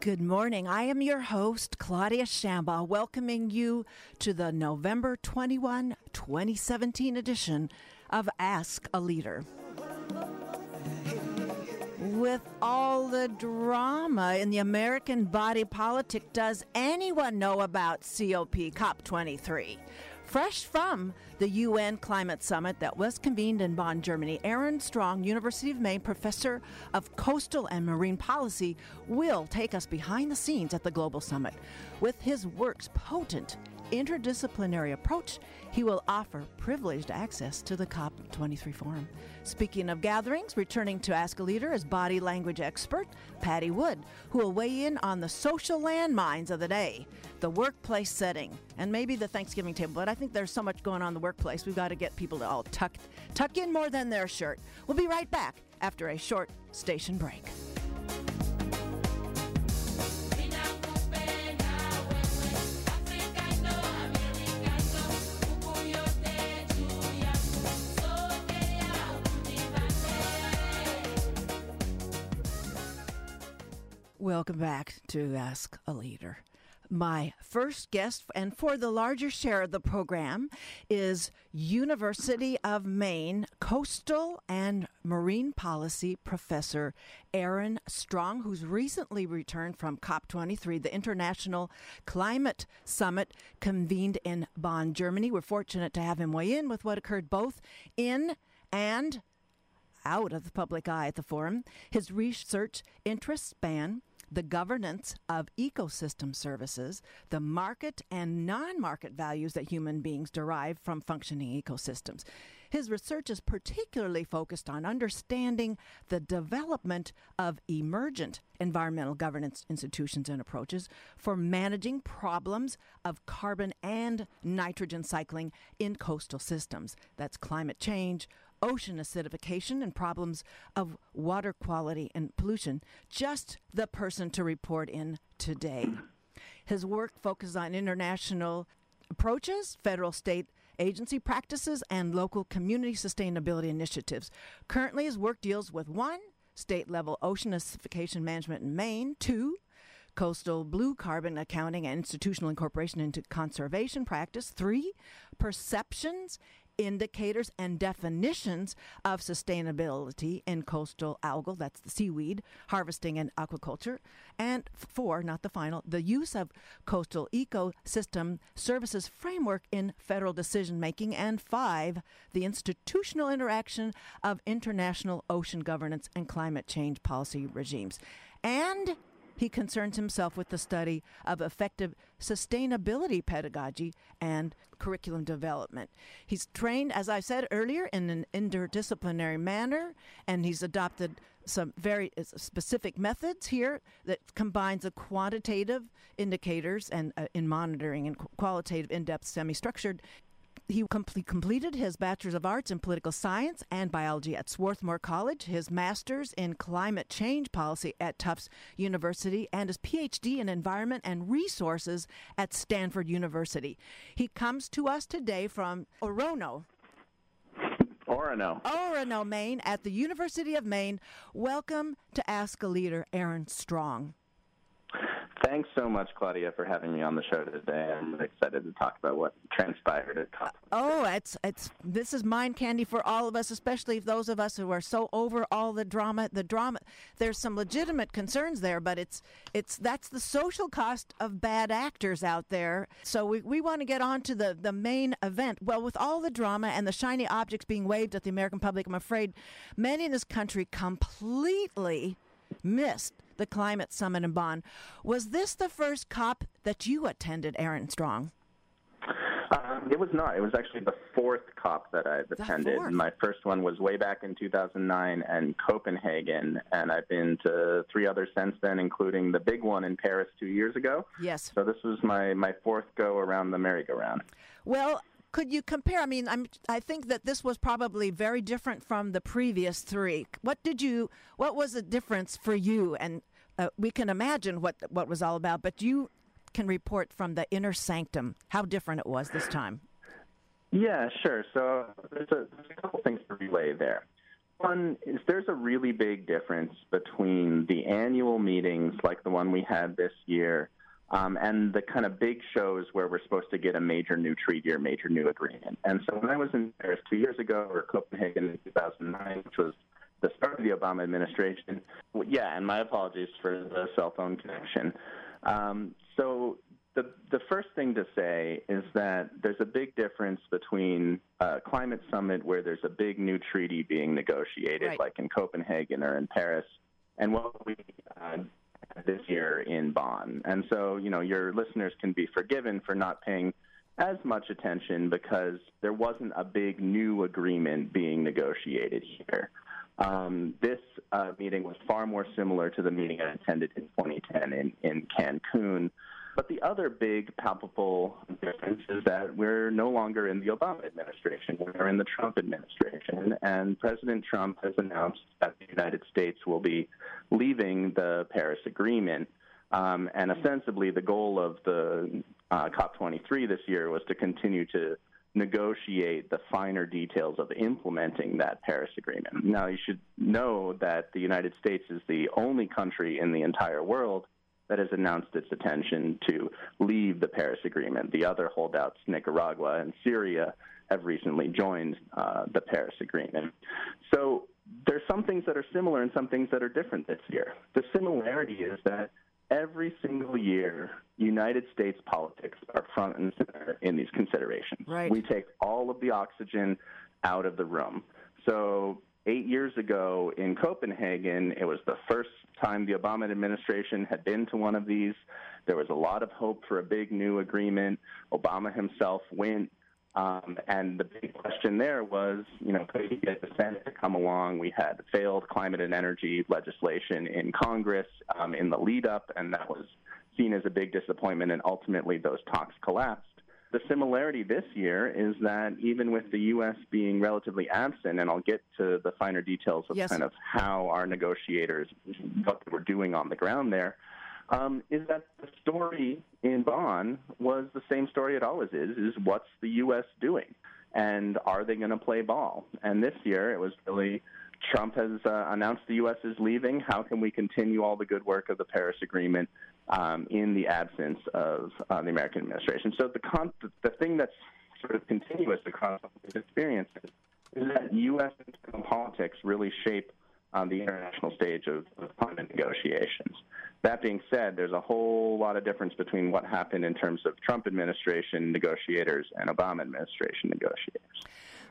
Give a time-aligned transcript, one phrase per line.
[0.00, 0.66] Good morning.
[0.66, 3.84] I am your host, Claudia Shambaugh, welcoming you
[4.20, 7.68] to the November 21, 2017 edition
[8.08, 9.44] of Ask a Leader.
[11.98, 19.76] With all the drama in the American body politic, does anyone know about COP COP23?
[20.30, 25.72] Fresh from the UN Climate Summit that was convened in Bonn, Germany, Aaron Strong, University
[25.72, 26.62] of Maine professor
[26.94, 28.76] of coastal and marine policy,
[29.08, 31.54] will take us behind the scenes at the Global Summit.
[32.00, 33.56] With his work's potent
[33.90, 35.38] interdisciplinary approach,
[35.70, 39.08] he will offer privileged access to the COP23 forum.
[39.44, 43.06] Speaking of gatherings, returning to Ask a Leader is body language expert
[43.40, 43.98] Patti Wood,
[44.30, 47.06] who will weigh in on the social landmines of the day,
[47.40, 49.92] the workplace setting, and maybe the Thanksgiving table.
[49.94, 52.14] But I think there's so much going on in the workplace, we've got to get
[52.16, 52.92] people to all tuck,
[53.34, 54.58] tuck in more than their shirt.
[54.86, 57.44] We'll be right back after a short station break.
[74.20, 76.40] Welcome back to Ask a Leader.
[76.90, 80.50] My first guest, and for the larger share of the program,
[80.90, 86.92] is University of Maine Coastal and Marine Policy Professor
[87.32, 91.70] Aaron Strong, who's recently returned from COP23, the International
[92.04, 95.30] Climate Summit convened in Bonn, Germany.
[95.30, 97.62] We're fortunate to have him weigh in with what occurred both
[97.96, 98.36] in
[98.70, 99.22] and
[100.04, 101.64] out of the public eye at the forum.
[101.90, 109.54] His research interests span the governance of ecosystem services, the market and non market values
[109.54, 112.24] that human beings derive from functioning ecosystems.
[112.70, 115.76] His research is particularly focused on understanding
[116.08, 124.28] the development of emergent environmental governance institutions and approaches for managing problems of carbon and
[124.44, 126.94] nitrogen cycling in coastal systems.
[127.16, 128.28] That's climate change,
[128.62, 130.44] ocean acidification and problems
[130.76, 135.88] of water quality and pollution, just the person to report in today.
[136.64, 138.68] His work focuses on international
[139.10, 140.46] approaches, federal state
[140.78, 144.30] agency practices, and local community sustainability initiatives.
[144.68, 146.20] Currently, his work deals with one,
[146.54, 149.56] state level ocean acidification management in Maine, two,
[150.14, 154.92] coastal blue carbon accounting and institutional incorporation into conservation practice, three,
[155.38, 156.38] perceptions
[156.80, 158.74] indicators and definitions
[159.04, 163.98] of sustainability in coastal algal, that's the seaweed, harvesting and aquaculture.
[164.38, 166.50] And four, not the final, the use of
[166.86, 171.14] coastal ecosystem services framework in federal decision making.
[171.14, 172.02] And five,
[172.32, 173.92] the institutional interaction
[174.24, 177.98] of international ocean governance and climate change policy regimes.
[178.42, 178.96] And
[179.40, 185.88] he concerns himself with the study of effective sustainability pedagogy and curriculum development.
[186.26, 189.94] He's trained, as I said earlier, in an interdisciplinary manner,
[190.26, 195.84] and he's adopted some very uh, specific methods here that combines the quantitative
[196.18, 200.02] indicators and uh, in monitoring and qualitative in-depth semi-structured
[200.70, 205.44] he complete, completed his Bachelor's of Arts in Political Science and Biology at Swarthmore College,
[205.44, 211.30] his Master's in Climate Change Policy at Tufts University, and his PhD in Environment and
[211.30, 212.06] Resources
[212.38, 213.78] at Stanford University.
[214.14, 216.64] He comes to us today from Orono,
[218.06, 218.62] Orono.
[218.64, 221.00] Orono, Maine, at the University of Maine.
[221.32, 224.14] Welcome to Ask a Leader, Aaron Strong.
[225.44, 227.94] Thanks so much, Claudia, for having me on the show today.
[227.96, 230.54] I'm excited to talk about what transpired at COP.
[230.70, 234.56] Oh, it's it's this is mind candy for all of us, especially those of us
[234.56, 236.28] who are so over all the drama.
[236.32, 236.80] The drama,
[237.18, 239.22] there's some legitimate concerns there, but it's
[239.54, 242.86] it's that's the social cost of bad actors out there.
[243.02, 245.58] So we, we want to get on to the the main event.
[245.62, 248.86] Well, with all the drama and the shiny objects being waved at the American public,
[248.86, 249.32] I'm afraid
[249.76, 252.16] many in this country completely
[252.62, 254.62] missed the climate summit in Bonn.
[255.02, 258.30] Was this the first COP that you attended, Aaron Strong?
[259.50, 260.36] Um, it was not.
[260.36, 262.78] It was actually the fourth COP that I've attended.
[262.92, 268.06] My first one was way back in 2009 in Copenhagen, and I've been to three
[268.06, 271.06] others since then, including the big one in Paris two years ago.
[271.20, 271.50] Yes.
[271.54, 274.22] So this was my, my fourth go around the merry-go-round.
[274.64, 275.00] Well,
[275.32, 276.00] could you compare?
[276.00, 280.26] I mean, I'm, I think that this was probably very different from the previous three.
[280.42, 281.10] What did you?
[281.36, 282.96] What was the difference for you?
[282.96, 283.22] And
[283.60, 286.10] uh, we can imagine what what was all about, but you
[286.54, 289.80] can report from the inner sanctum how different it was this time.
[290.72, 291.44] Yeah, sure.
[291.52, 294.06] So there's a, there's a couple things to relay there.
[294.58, 299.64] One is there's a really big difference between the annual meetings like the one we
[299.68, 300.70] had this year
[301.10, 304.34] um, and the kind of big shows where we're supposed to get a major new
[304.34, 305.78] treaty or major new agreement.
[305.84, 309.58] And so when I was in Paris two years ago or Copenhagen in 2009, which
[309.58, 309.74] was
[310.20, 311.80] the start of the Obama administration,
[312.26, 314.92] yeah, and my apologies for the cell phone connection.
[315.42, 316.58] Um, so
[316.94, 322.00] the the first thing to say is that there's a big difference between a climate
[322.10, 324.98] summit where there's a big new treaty being negotiated, right.
[324.98, 326.66] like in Copenhagen or in Paris,
[327.18, 327.76] and what we
[328.20, 328.38] uh,
[329.06, 330.42] this year in Bonn.
[330.44, 333.52] And so, you know, your listeners can be forgiven for not paying
[333.98, 339.50] as much attention because there wasn't a big new agreement being negotiated here.
[340.00, 340.78] Um, this
[341.12, 345.06] uh, meeting was far more similar to the meeting I attended in 2010 in, in
[345.18, 345.90] Cancun.
[346.36, 351.58] But the other big palpable difference is that we're no longer in the Obama administration.
[351.58, 353.34] We're in the Trump administration.
[353.42, 356.88] And President Trump has announced that the United States will be
[357.30, 359.28] leaving the Paris Agreement.
[359.72, 364.96] Um, and ostensibly, the goal of the uh, COP23 this year was to continue to
[365.34, 369.44] negotiate the finer details of implementing that Paris Agreement.
[369.44, 373.82] Now, you should know that the United States is the only country in the entire
[373.82, 374.26] world
[374.68, 378.12] that has announced its intention to leave the Paris Agreement.
[378.12, 380.54] The other holdouts, Nicaragua and Syria,
[380.90, 383.52] have recently joined uh, the Paris Agreement.
[384.12, 384.44] So
[384.86, 387.54] there's some things that are similar and some things that are different this year.
[387.74, 389.10] The similarity is that
[389.50, 394.86] every single year, United States politics are front and center in these considerations.
[394.86, 395.10] Right.
[395.10, 396.76] We take all of the oxygen
[397.24, 398.02] out of the room.
[398.48, 402.30] So eight years ago in Copenhagen, it was the first
[402.62, 405.14] time the Obama administration had been to one of these.
[405.66, 407.98] There was a lot of hope for a big new agreement.
[408.32, 409.70] Obama himself went.
[410.14, 413.92] Um, and the big question there was, you know, could he get the Senate to
[413.92, 414.58] come along?
[414.58, 418.08] We had failed climate and energy legislation in Congress
[418.38, 419.84] um, in the lead up, and that was
[420.36, 423.26] seen as a big disappointment, and ultimately those talks collapsed.
[423.72, 426.74] The similarity this year is that even with the U.S.
[426.90, 430.10] being relatively absent, and I'll get to the finer details of yes.
[430.10, 431.86] kind of how our negotiators,
[432.42, 433.96] what they were doing on the ground there,
[434.50, 439.14] um, is that the story in Bonn was the same story it always is: is
[439.24, 440.04] what's the U.S.
[440.20, 440.54] doing,
[440.94, 442.64] and are they going to play ball?
[442.82, 444.22] And this year, it was really
[444.74, 446.16] Trump has uh, announced the U.S.
[446.24, 446.80] is leaving.
[446.80, 449.48] How can we continue all the good work of the Paris Agreement
[449.88, 452.92] um, in the absence of uh, the American administration?
[453.00, 454.32] So the, con- the thing that's
[454.80, 457.10] sort of continuous across these experiences
[457.54, 458.32] is that U.S.
[458.88, 460.12] politics really shape
[460.52, 463.36] um, the international stage of, of climate negotiations.
[463.82, 467.40] That being said, there's a whole lot of difference between what happened in terms of
[467.40, 471.24] Trump administration negotiators and Obama administration negotiators.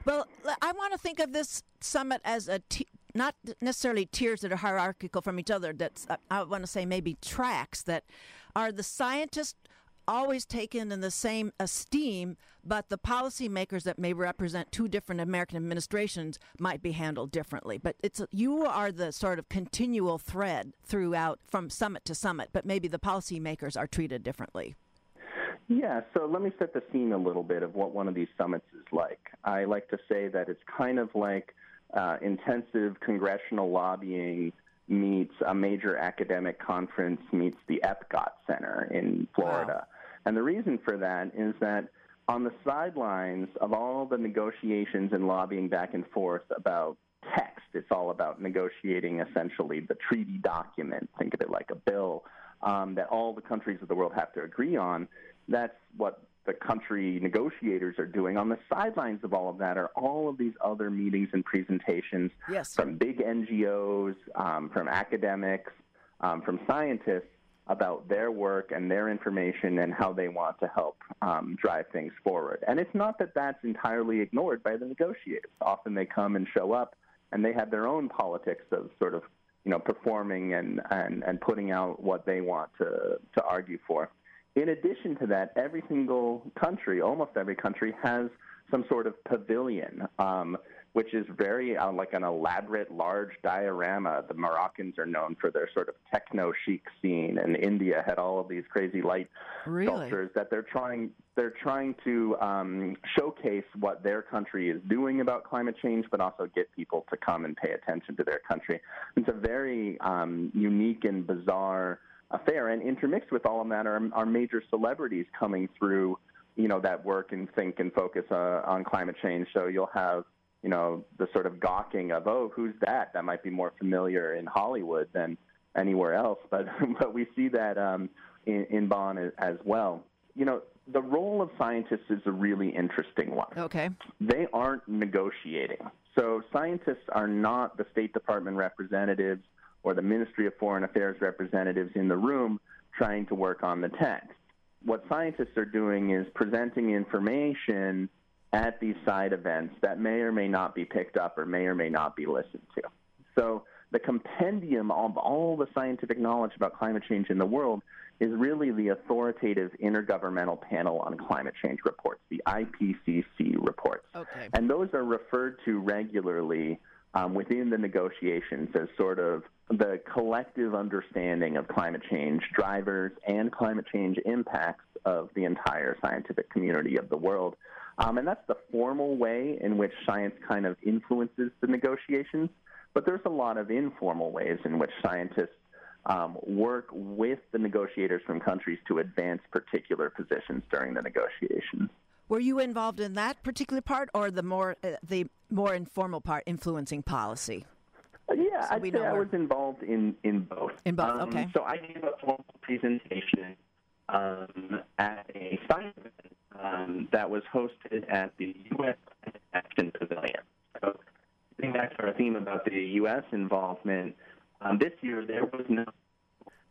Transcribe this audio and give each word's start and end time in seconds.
Well, 0.06 0.28
I 0.62 0.72
want 0.72 0.94
to 0.94 0.98
think 0.98 1.20
of 1.20 1.34
this 1.34 1.62
summit 1.82 2.22
as 2.24 2.48
a 2.48 2.60
t- 2.70 2.88
not 3.14 3.36
necessarily 3.62 4.06
tiers 4.06 4.42
that 4.42 4.52
are 4.52 4.58
hierarchical 4.58 5.22
from 5.22 5.40
each 5.40 5.52
other. 5.52 5.74
That's 5.74 6.08
I 6.32 6.44
want 6.44 6.64
to 6.64 6.68
say 6.68 6.86
maybe 6.86 7.18
tracks 7.22 7.84
that 7.84 8.06
are 8.56 8.72
the 8.72 8.84
scientists 8.84 9.56
always 10.10 10.44
taken 10.44 10.92
in 10.92 11.02
the 11.02 11.12
same 11.12 11.54
esteem, 11.60 12.36
but 12.66 12.90
the 12.90 12.98
policymakers 12.98 13.84
that 13.84 14.00
may 14.00 14.12
represent 14.12 14.72
two 14.72 14.88
different 14.88 15.22
American 15.22 15.56
administrations 15.56 16.40
might 16.60 16.82
be 16.82 16.92
handled 16.92 17.32
differently. 17.32 17.78
But 17.78 17.96
it's 18.04 18.22
you 18.32 18.66
are 18.66 18.92
the 18.92 19.12
sort 19.12 19.40
of 19.40 19.48
continual 19.48 20.18
thread 20.18 20.74
throughout 20.84 21.40
from 21.48 21.70
summit 21.70 22.04
to 22.06 22.16
summit, 22.16 22.50
but 22.52 22.66
maybe 22.66 22.88
the 22.88 23.00
policymakers 23.00 23.78
are 23.78 23.88
treated 23.88 24.24
differently. 24.24 24.76
Yeah, 25.68 26.02
so 26.16 26.26
let 26.26 26.42
me 26.42 26.52
set 26.58 26.74
the 26.74 26.82
scene 26.92 27.14
a 27.14 27.18
little 27.18 27.44
bit 27.44 27.62
of 27.62 27.76
what 27.76 27.94
one 27.94 28.08
of 28.08 28.16
these 28.16 28.28
summits 28.38 28.66
is 28.74 28.86
like. 28.92 29.20
I 29.44 29.66
like 29.66 29.88
to 29.90 30.00
say 30.10 30.28
that 30.28 30.50
it's 30.50 30.64
kind 30.76 30.98
of 30.98 31.10
like 31.14 31.54
uh, 31.94 32.18
intensive 32.24 33.00
congressional 33.02 33.70
lobbying 33.70 34.52
meets 34.88 35.34
a 35.46 35.54
major 35.54 35.96
academic 35.96 36.60
conference 36.60 37.22
meets 37.32 37.58
the 37.68 37.80
Epcot 37.86 38.32
Center 38.48 38.90
in 38.92 39.28
Florida. 39.36 39.86
Wow. 39.86 39.99
And 40.26 40.36
the 40.36 40.44
reason 40.44 40.80
for 40.84 40.98
that 40.98 41.32
is 41.36 41.54
that 41.60 41.90
on 42.28 42.44
the 42.44 42.52
sidelines 42.64 43.48
of 43.60 43.74
all 43.74 44.06
the 44.06 44.18
negotiations 44.18 45.12
and 45.14 45.28
lobbying 45.28 45.68
back 45.68 45.94
and 45.94 46.06
forth 46.12 46.44
about 46.56 46.98
text, 47.36 47.66
it's 47.74 47.92
all 47.92 48.12
about 48.12 48.42
negotiating 48.42 49.20
essentially 49.20 49.80
the 49.80 49.96
treaty 49.96 50.38
document. 50.38 51.10
Think 51.18 51.34
of 51.34 51.42
it 51.42 51.50
like 51.50 51.72
a 51.72 51.76
bill 51.76 52.24
um, 52.62 52.96
that 52.96 53.08
all 53.08 53.34
the 53.34 53.42
countries 53.42 53.80
of 53.82 53.88
the 53.88 53.96
world 53.96 54.14
have 54.16 54.32
to 54.34 54.44
agree 54.44 54.78
on. 54.78 55.08
That's 55.48 55.76
what 55.98 56.22
the 56.46 56.54
country 56.54 57.20
negotiators 57.20 57.98
are 58.00 58.06
doing. 58.06 58.38
On 58.38 58.50
the 58.50 58.58
sidelines 58.72 59.24
of 59.24 59.34
all 59.34 59.50
of 59.50 59.58
that 59.60 59.78
are 59.78 59.92
all 59.96 60.30
of 60.30 60.38
these 60.38 60.54
other 60.64 60.90
meetings 60.90 61.30
and 61.34 61.44
presentations 61.44 62.32
yes. 62.50 62.76
from 62.76 62.96
big 62.96 63.20
NGOs, 63.20 64.16
um, 64.36 64.70
from 64.70 64.88
academics, 64.88 65.72
um, 66.22 66.42
from 66.42 66.60
scientists 66.68 67.30
about 67.70 68.10
their 68.10 68.32
work 68.32 68.72
and 68.76 68.90
their 68.90 69.10
information 69.10 69.80
and 69.80 69.94
how 69.94 70.12
they 70.12 70.28
want 70.28 70.60
to 70.60 70.68
help 70.68 70.98
um, 71.22 71.56
drive 71.62 71.86
things 71.94 72.12
forward. 72.24 72.64
And 72.68 72.80
it's 72.80 72.94
not 72.96 73.20
that 73.20 73.34
that's 73.36 73.64
entirely 73.64 74.20
ignored 74.20 74.64
by 74.64 74.76
the 74.76 74.86
negotiators. 74.86 75.52
Often 75.62 75.94
they 75.94 76.06
come 76.06 76.36
and 76.36 76.48
show 76.54 76.74
up 76.74 76.96
and 77.32 77.46
they 77.46 77.54
have 77.54 77.70
their 77.70 77.88
own 77.88 78.10
politics 78.10 78.64
of 78.72 78.90
sort 78.98 79.14
of 79.14 79.22
you 79.66 79.72
know 79.72 79.80
performing 79.80 80.56
and, 80.56 80.82
and, 80.90 81.24
and 81.24 81.40
putting 81.40 81.72
out 81.72 82.02
what 82.02 82.26
they 82.26 82.42
want 82.42 82.72
to, 82.80 83.20
to 83.36 83.44
argue 83.44 83.78
for. 83.88 84.10
In 84.56 84.70
addition 84.70 85.16
to 85.18 85.28
that, 85.28 85.54
every 85.56 85.84
single 85.88 86.52
country, 86.60 87.02
almost 87.02 87.32
every 87.38 87.56
country, 87.56 87.94
has 88.02 88.30
some 88.72 88.84
sort 88.90 89.06
of 89.06 89.24
pavilion, 89.24 90.08
um, 90.18 90.58
which 90.94 91.14
is 91.14 91.26
very 91.38 91.78
uh, 91.78 91.92
like 91.92 92.14
an 92.14 92.24
elaborate, 92.24 92.92
large 92.92 93.32
diorama. 93.44 94.24
The 94.28 94.34
Moroccans 94.34 94.98
are 94.98 95.06
known 95.06 95.36
for 95.40 95.52
their 95.52 95.70
sort 95.74 95.90
of 95.90 95.96
techno 96.12 96.52
chic 96.66 96.84
scene, 97.02 97.38
and 97.38 97.56
India 97.56 98.04
had 98.06 98.18
all 98.18 98.40
of 98.40 98.48
these 98.48 98.64
crazy 98.70 99.02
light 99.02 99.30
really? 99.66 99.88
sculptures 99.88 100.32
that 100.36 100.50
they're 100.50 100.64
trying 100.64 101.12
they're 101.36 101.54
trying 101.64 101.96
to 102.04 102.36
um, 102.42 102.98
showcase 103.18 103.64
what 103.80 104.04
their 104.04 104.22
country 104.22 104.70
is 104.70 104.82
doing 104.90 105.22
about 105.22 105.46
climate 105.46 105.76
change, 105.82 106.06
but 106.12 106.20
also 106.20 106.50
get 106.54 106.70
people 106.76 107.06
to 107.10 107.16
come 107.16 107.46
and 107.46 107.56
pay 107.56 107.72
attention 107.72 108.16
to 108.18 108.24
their 108.24 108.42
country. 108.46 108.82
It's 109.16 109.30
a 109.30 109.40
very 109.40 109.98
um, 110.02 110.52
unique 110.54 111.06
and 111.06 111.26
bizarre 111.26 112.00
affair. 112.32 112.70
And 112.70 112.82
intermixed 112.82 113.32
with 113.32 113.46
all 113.46 113.62
of 113.62 113.70
that 113.70 113.88
are, 113.88 114.02
are 114.14 114.26
major 114.26 114.62
celebrities 114.70 115.26
coming 115.38 115.70
through, 115.78 116.18
you 116.58 116.68
know, 116.68 116.82
that 116.82 117.06
work 117.06 117.32
and 117.32 117.48
think 117.54 117.80
and 117.80 117.94
focus 117.94 118.26
uh, 118.32 118.62
on 118.66 118.84
climate 118.84 119.16
change. 119.22 119.48
So 119.54 119.68
you'll 119.68 119.90
have 119.94 120.26
you 120.64 120.70
know, 120.70 121.06
the 121.18 121.28
sort 121.32 121.46
of 121.46 121.60
gawking 121.60 122.12
of, 122.12 122.28
oh, 122.28 122.52
who's 122.54 122.74
that? 122.82 123.14
That 123.14 123.24
might 123.24 123.44
be 123.44 123.50
more 123.50 123.74
familiar 123.78 124.36
in 124.36 124.46
Hollywood 124.46 125.08
than 125.14 125.38
anywhere 125.78 126.14
else. 126.14 126.40
But 126.50 126.68
but 127.00 127.14
we 127.14 127.28
see 127.36 127.48
that 127.50 127.78
um, 127.78 128.10
in, 128.46 128.66
in 128.70 128.88
Bonn 128.88 129.32
as 129.38 129.56
well. 129.64 130.04
You 130.36 130.46
know, 130.46 130.62
the 130.92 131.02
role 131.02 131.42
of 131.42 131.50
scientists 131.58 132.10
is 132.10 132.22
a 132.26 132.32
really 132.32 132.70
interesting 132.70 133.36
one. 133.36 133.48
Okay. 133.58 133.90
They 134.20 134.48
aren't 134.54 134.88
negotiating. 134.88 135.90
So 136.18 136.42
scientists 136.52 137.08
are 137.10 137.28
not 137.28 137.78
the 137.78 137.86
State 137.92 138.14
Department 138.14 138.58
representatives 138.58 139.44
or 139.84 139.94
the 139.94 140.02
Ministry 140.02 140.48
of 140.48 140.54
Foreign 140.60 140.84
Affairs 140.84 141.18
representatives 141.22 141.92
in 141.96 142.08
the 142.08 142.18
room 142.18 142.60
trying 142.98 143.26
to 143.28 143.36
work 143.36 143.64
on 143.64 143.82
the 143.82 143.90
text. 143.90 144.30
What 144.84 145.04
scientists 145.08 145.58
are 145.58 145.66
doing 145.66 146.12
is 146.12 146.26
presenting 146.34 146.92
information 146.92 148.10
at 148.54 148.80
these 148.80 148.96
side 149.06 149.34
events 149.34 149.76
that 149.82 150.00
may 150.00 150.22
or 150.22 150.32
may 150.32 150.48
not 150.48 150.74
be 150.74 150.86
picked 150.86 151.18
up 151.18 151.38
or 151.38 151.46
may 151.46 151.66
or 151.66 151.76
may 151.76 151.90
not 151.90 152.16
be 152.16 152.26
listened 152.26 152.66
to. 152.76 152.82
So 153.38 153.64
the 153.92 154.00
compendium 154.00 154.92
of 154.92 155.18
all 155.18 155.56
the 155.58 155.68
scientific 155.74 156.20
knowledge 156.20 156.52
about 156.56 156.78
climate 156.78 157.04
change 157.08 157.30
in 157.30 157.38
the 157.38 157.46
world 157.46 157.82
is 158.20 158.32
really 158.34 158.72
the 158.72 158.90
authoritative 158.90 159.72
Intergovernmental 159.82 160.60
Panel 160.62 161.00
on 161.00 161.18
Climate 161.18 161.54
Change 161.62 161.80
reports, 161.86 162.22
the 162.30 162.42
IPCC 162.48 163.56
reports. 163.66 164.06
Okay. 164.14 164.50
And 164.54 164.70
those 164.70 164.90
are 164.94 165.06
referred 165.06 165.58
to 165.66 165.80
regularly 165.80 166.80
um, 167.14 167.34
within 167.34 167.70
the 167.70 167.78
negotiations 167.78 168.70
as 168.76 168.88
sort 168.98 169.20
of 169.20 169.44
the 169.70 170.02
collective 170.14 170.76
understanding 170.76 171.58
of 171.58 171.68
climate 171.68 172.02
change 172.10 172.42
drivers 172.54 173.12
and 173.28 173.52
climate 173.52 173.86
change 173.92 174.18
impacts 174.26 174.86
of 175.06 175.30
the 175.36 175.46
entire 175.46 175.98
scientific 176.02 176.50
community 176.50 176.98
of 176.98 177.10
the 177.10 177.18
world. 177.18 177.56
Um, 178.00 178.18
and 178.18 178.26
that's 178.26 178.46
the 178.48 178.58
formal 178.72 179.18
way 179.18 179.58
in 179.62 179.78
which 179.78 179.92
science 180.06 180.34
kind 180.48 180.66
of 180.66 180.78
influences 180.82 181.52
the 181.60 181.68
negotiations. 181.68 182.50
But 182.94 183.06
there's 183.06 183.22
a 183.26 183.30
lot 183.30 183.58
of 183.58 183.70
informal 183.70 184.32
ways 184.32 184.58
in 184.66 184.80
which 184.80 184.90
scientists 185.04 185.50
um, 186.06 186.38
work 186.48 186.88
with 186.92 187.40
the 187.52 187.60
negotiators 187.60 188.22
from 188.26 188.40
countries 188.40 188.80
to 188.88 189.00
advance 189.00 189.42
particular 189.52 190.10
positions 190.10 190.64
during 190.72 190.94
the 190.94 191.02
negotiations. 191.02 191.90
Were 192.30 192.40
you 192.40 192.60
involved 192.60 193.00
in 193.00 193.14
that 193.16 193.44
particular 193.44 193.82
part, 193.82 194.10
or 194.14 194.32
the 194.32 194.44
more 194.44 194.76
uh, 194.84 194.92
the 195.08 195.28
more 195.50 195.74
informal 195.74 196.22
part, 196.22 196.44
influencing 196.46 197.04
policy? 197.04 197.66
Uh, 198.30 198.36
yeah, 198.36 198.68
so 198.68 198.76
I'd 198.76 198.94
say 198.94 199.06
I 199.06 199.14
was 199.14 199.28
involved 199.34 199.84
in 199.84 200.16
in 200.24 200.42
both. 200.42 200.72
In 200.86 200.96
both, 200.96 201.10
um, 201.10 201.30
okay. 201.30 201.48
So 201.54 201.64
I 201.64 201.78
gave 201.78 202.04
a 202.04 202.12
formal 202.22 202.46
presentation 202.62 203.56
um, 204.12 204.82
at 204.98 205.30
a 205.36 205.60
science 205.70 205.98
event 205.98 206.36
um, 206.62 207.08
that 207.12 207.30
was 207.30 207.44
hosted 207.54 208.06
at 208.10 208.34
the 208.38 208.56
U.S. 208.78 208.98
Action 209.54 209.92
Pavilion. 209.98 210.42
So, 210.82 210.98
getting 211.58 211.74
back 211.74 211.96
to 211.98 212.04
our 212.08 212.14
theme 212.14 212.36
about 212.36 212.66
the 212.66 212.76
U.S. 212.76 213.24
involvement, 213.32 214.16
um, 214.62 214.78
this 214.78 214.94
year 215.02 215.26
there 215.26 215.46
was 215.46 215.66
no 215.70 215.86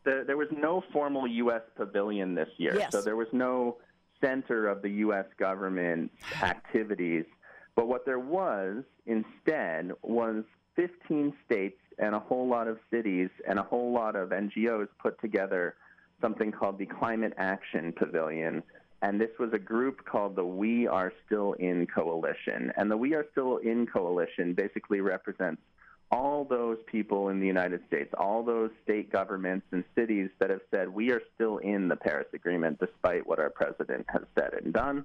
the, 0.04 0.25
there 0.26 0.37
was 0.37 0.49
no 0.57 0.83
formal 0.92 1.26
U.S. 1.26 1.62
pavilion 1.76 2.35
this 2.35 2.49
year, 2.57 2.75
yes. 2.76 2.92
so 2.92 3.02
there 3.02 3.16
was 3.16 3.28
no 3.33 3.76
center 4.21 4.66
of 4.68 4.83
the 4.83 4.90
U.S. 4.90 5.26
government 5.38 6.11
activities. 6.42 7.25
But 7.76 7.88
what 7.88 8.04
there 8.04 8.18
was 8.18 8.85
instead 9.07 9.92
was 10.02 10.45
15 10.76 11.33
states 11.45 11.78
and 11.99 12.14
a 12.14 12.18
whole 12.18 12.49
lot 12.49 12.68
of 12.68 12.78
cities 12.90 13.28
and 13.47 13.59
a 13.59 13.62
whole 13.62 13.92
lot 13.92 14.16
of 14.16 14.30
NGOs 14.30 14.88
put 15.00 15.21
together 15.21 15.75
something 16.20 16.52
called 16.52 16.78
the 16.78 16.87
Climate 16.87 17.34
Action 17.37 17.92
Pavilion. 17.92 18.62
And 19.00 19.20
this 19.20 19.30
was 19.38 19.52
a 19.52 19.58
group 19.58 20.04
called 20.04 20.34
the 20.34 20.44
We 20.44 20.87
Are 20.87 21.12
Still 21.26 21.52
In 21.54 21.87
Coalition. 21.87 22.72
And 22.76 22.90
the 22.90 22.96
We 22.96 23.14
Are 23.14 23.26
Still 23.32 23.58
In 23.58 23.87
Coalition 23.87 24.54
basically 24.54 25.00
represents 25.00 25.62
all 26.10 26.44
those 26.44 26.78
people 26.87 27.28
in 27.28 27.38
the 27.38 27.46
United 27.46 27.80
States, 27.87 28.12
all 28.18 28.42
those 28.42 28.70
state 28.82 29.12
governments 29.12 29.66
and 29.72 29.84
cities 29.94 30.30
that 30.38 30.50
have 30.50 30.62
said 30.70 30.88
we 30.88 31.12
are 31.12 31.20
still 31.34 31.58
in 31.58 31.88
the 31.88 31.96
Paris 31.96 32.28
Agreement 32.32 32.80
despite 32.80 33.26
what 33.26 33.38
our 33.38 33.50
president 33.50 34.06
has 34.08 34.22
said 34.34 34.54
and 34.54 34.72
done. 34.72 35.04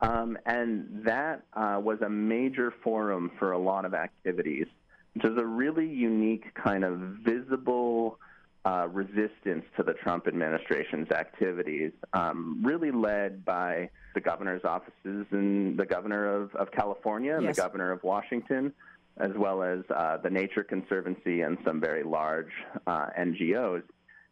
Um, 0.00 0.36
and 0.46 1.04
that 1.06 1.44
uh, 1.54 1.80
was 1.82 2.00
a 2.02 2.08
major 2.08 2.72
forum 2.82 3.30
for 3.38 3.52
a 3.52 3.58
lot 3.58 3.84
of 3.84 3.94
activities, 3.94 4.66
which 5.14 5.24
is 5.24 5.38
a 5.38 5.44
really 5.44 5.88
unique 5.88 6.52
kind 6.54 6.84
of 6.84 6.98
visible 6.98 8.18
uh, 8.64 8.86
resistance 8.90 9.64
to 9.76 9.82
the 9.82 9.94
Trump 9.94 10.28
administration's 10.28 11.10
activities, 11.10 11.92
um, 12.12 12.62
really 12.64 12.90
led 12.90 13.44
by 13.44 13.90
the 14.14 14.20
governor's 14.20 14.62
offices 14.64 15.26
and 15.30 15.78
the 15.78 15.86
governor 15.86 16.42
of, 16.42 16.54
of 16.54 16.70
California 16.70 17.34
and 17.34 17.44
yes. 17.44 17.56
the 17.56 17.62
governor 17.62 17.90
of 17.90 18.02
Washington 18.02 18.72
as 19.18 19.30
well 19.36 19.62
as 19.62 19.80
uh, 19.94 20.16
the 20.18 20.30
Nature 20.30 20.64
Conservancy 20.64 21.42
and 21.42 21.58
some 21.66 21.80
very 21.80 22.02
large 22.02 22.50
uh, 22.86 23.06
NGOs. 23.18 23.82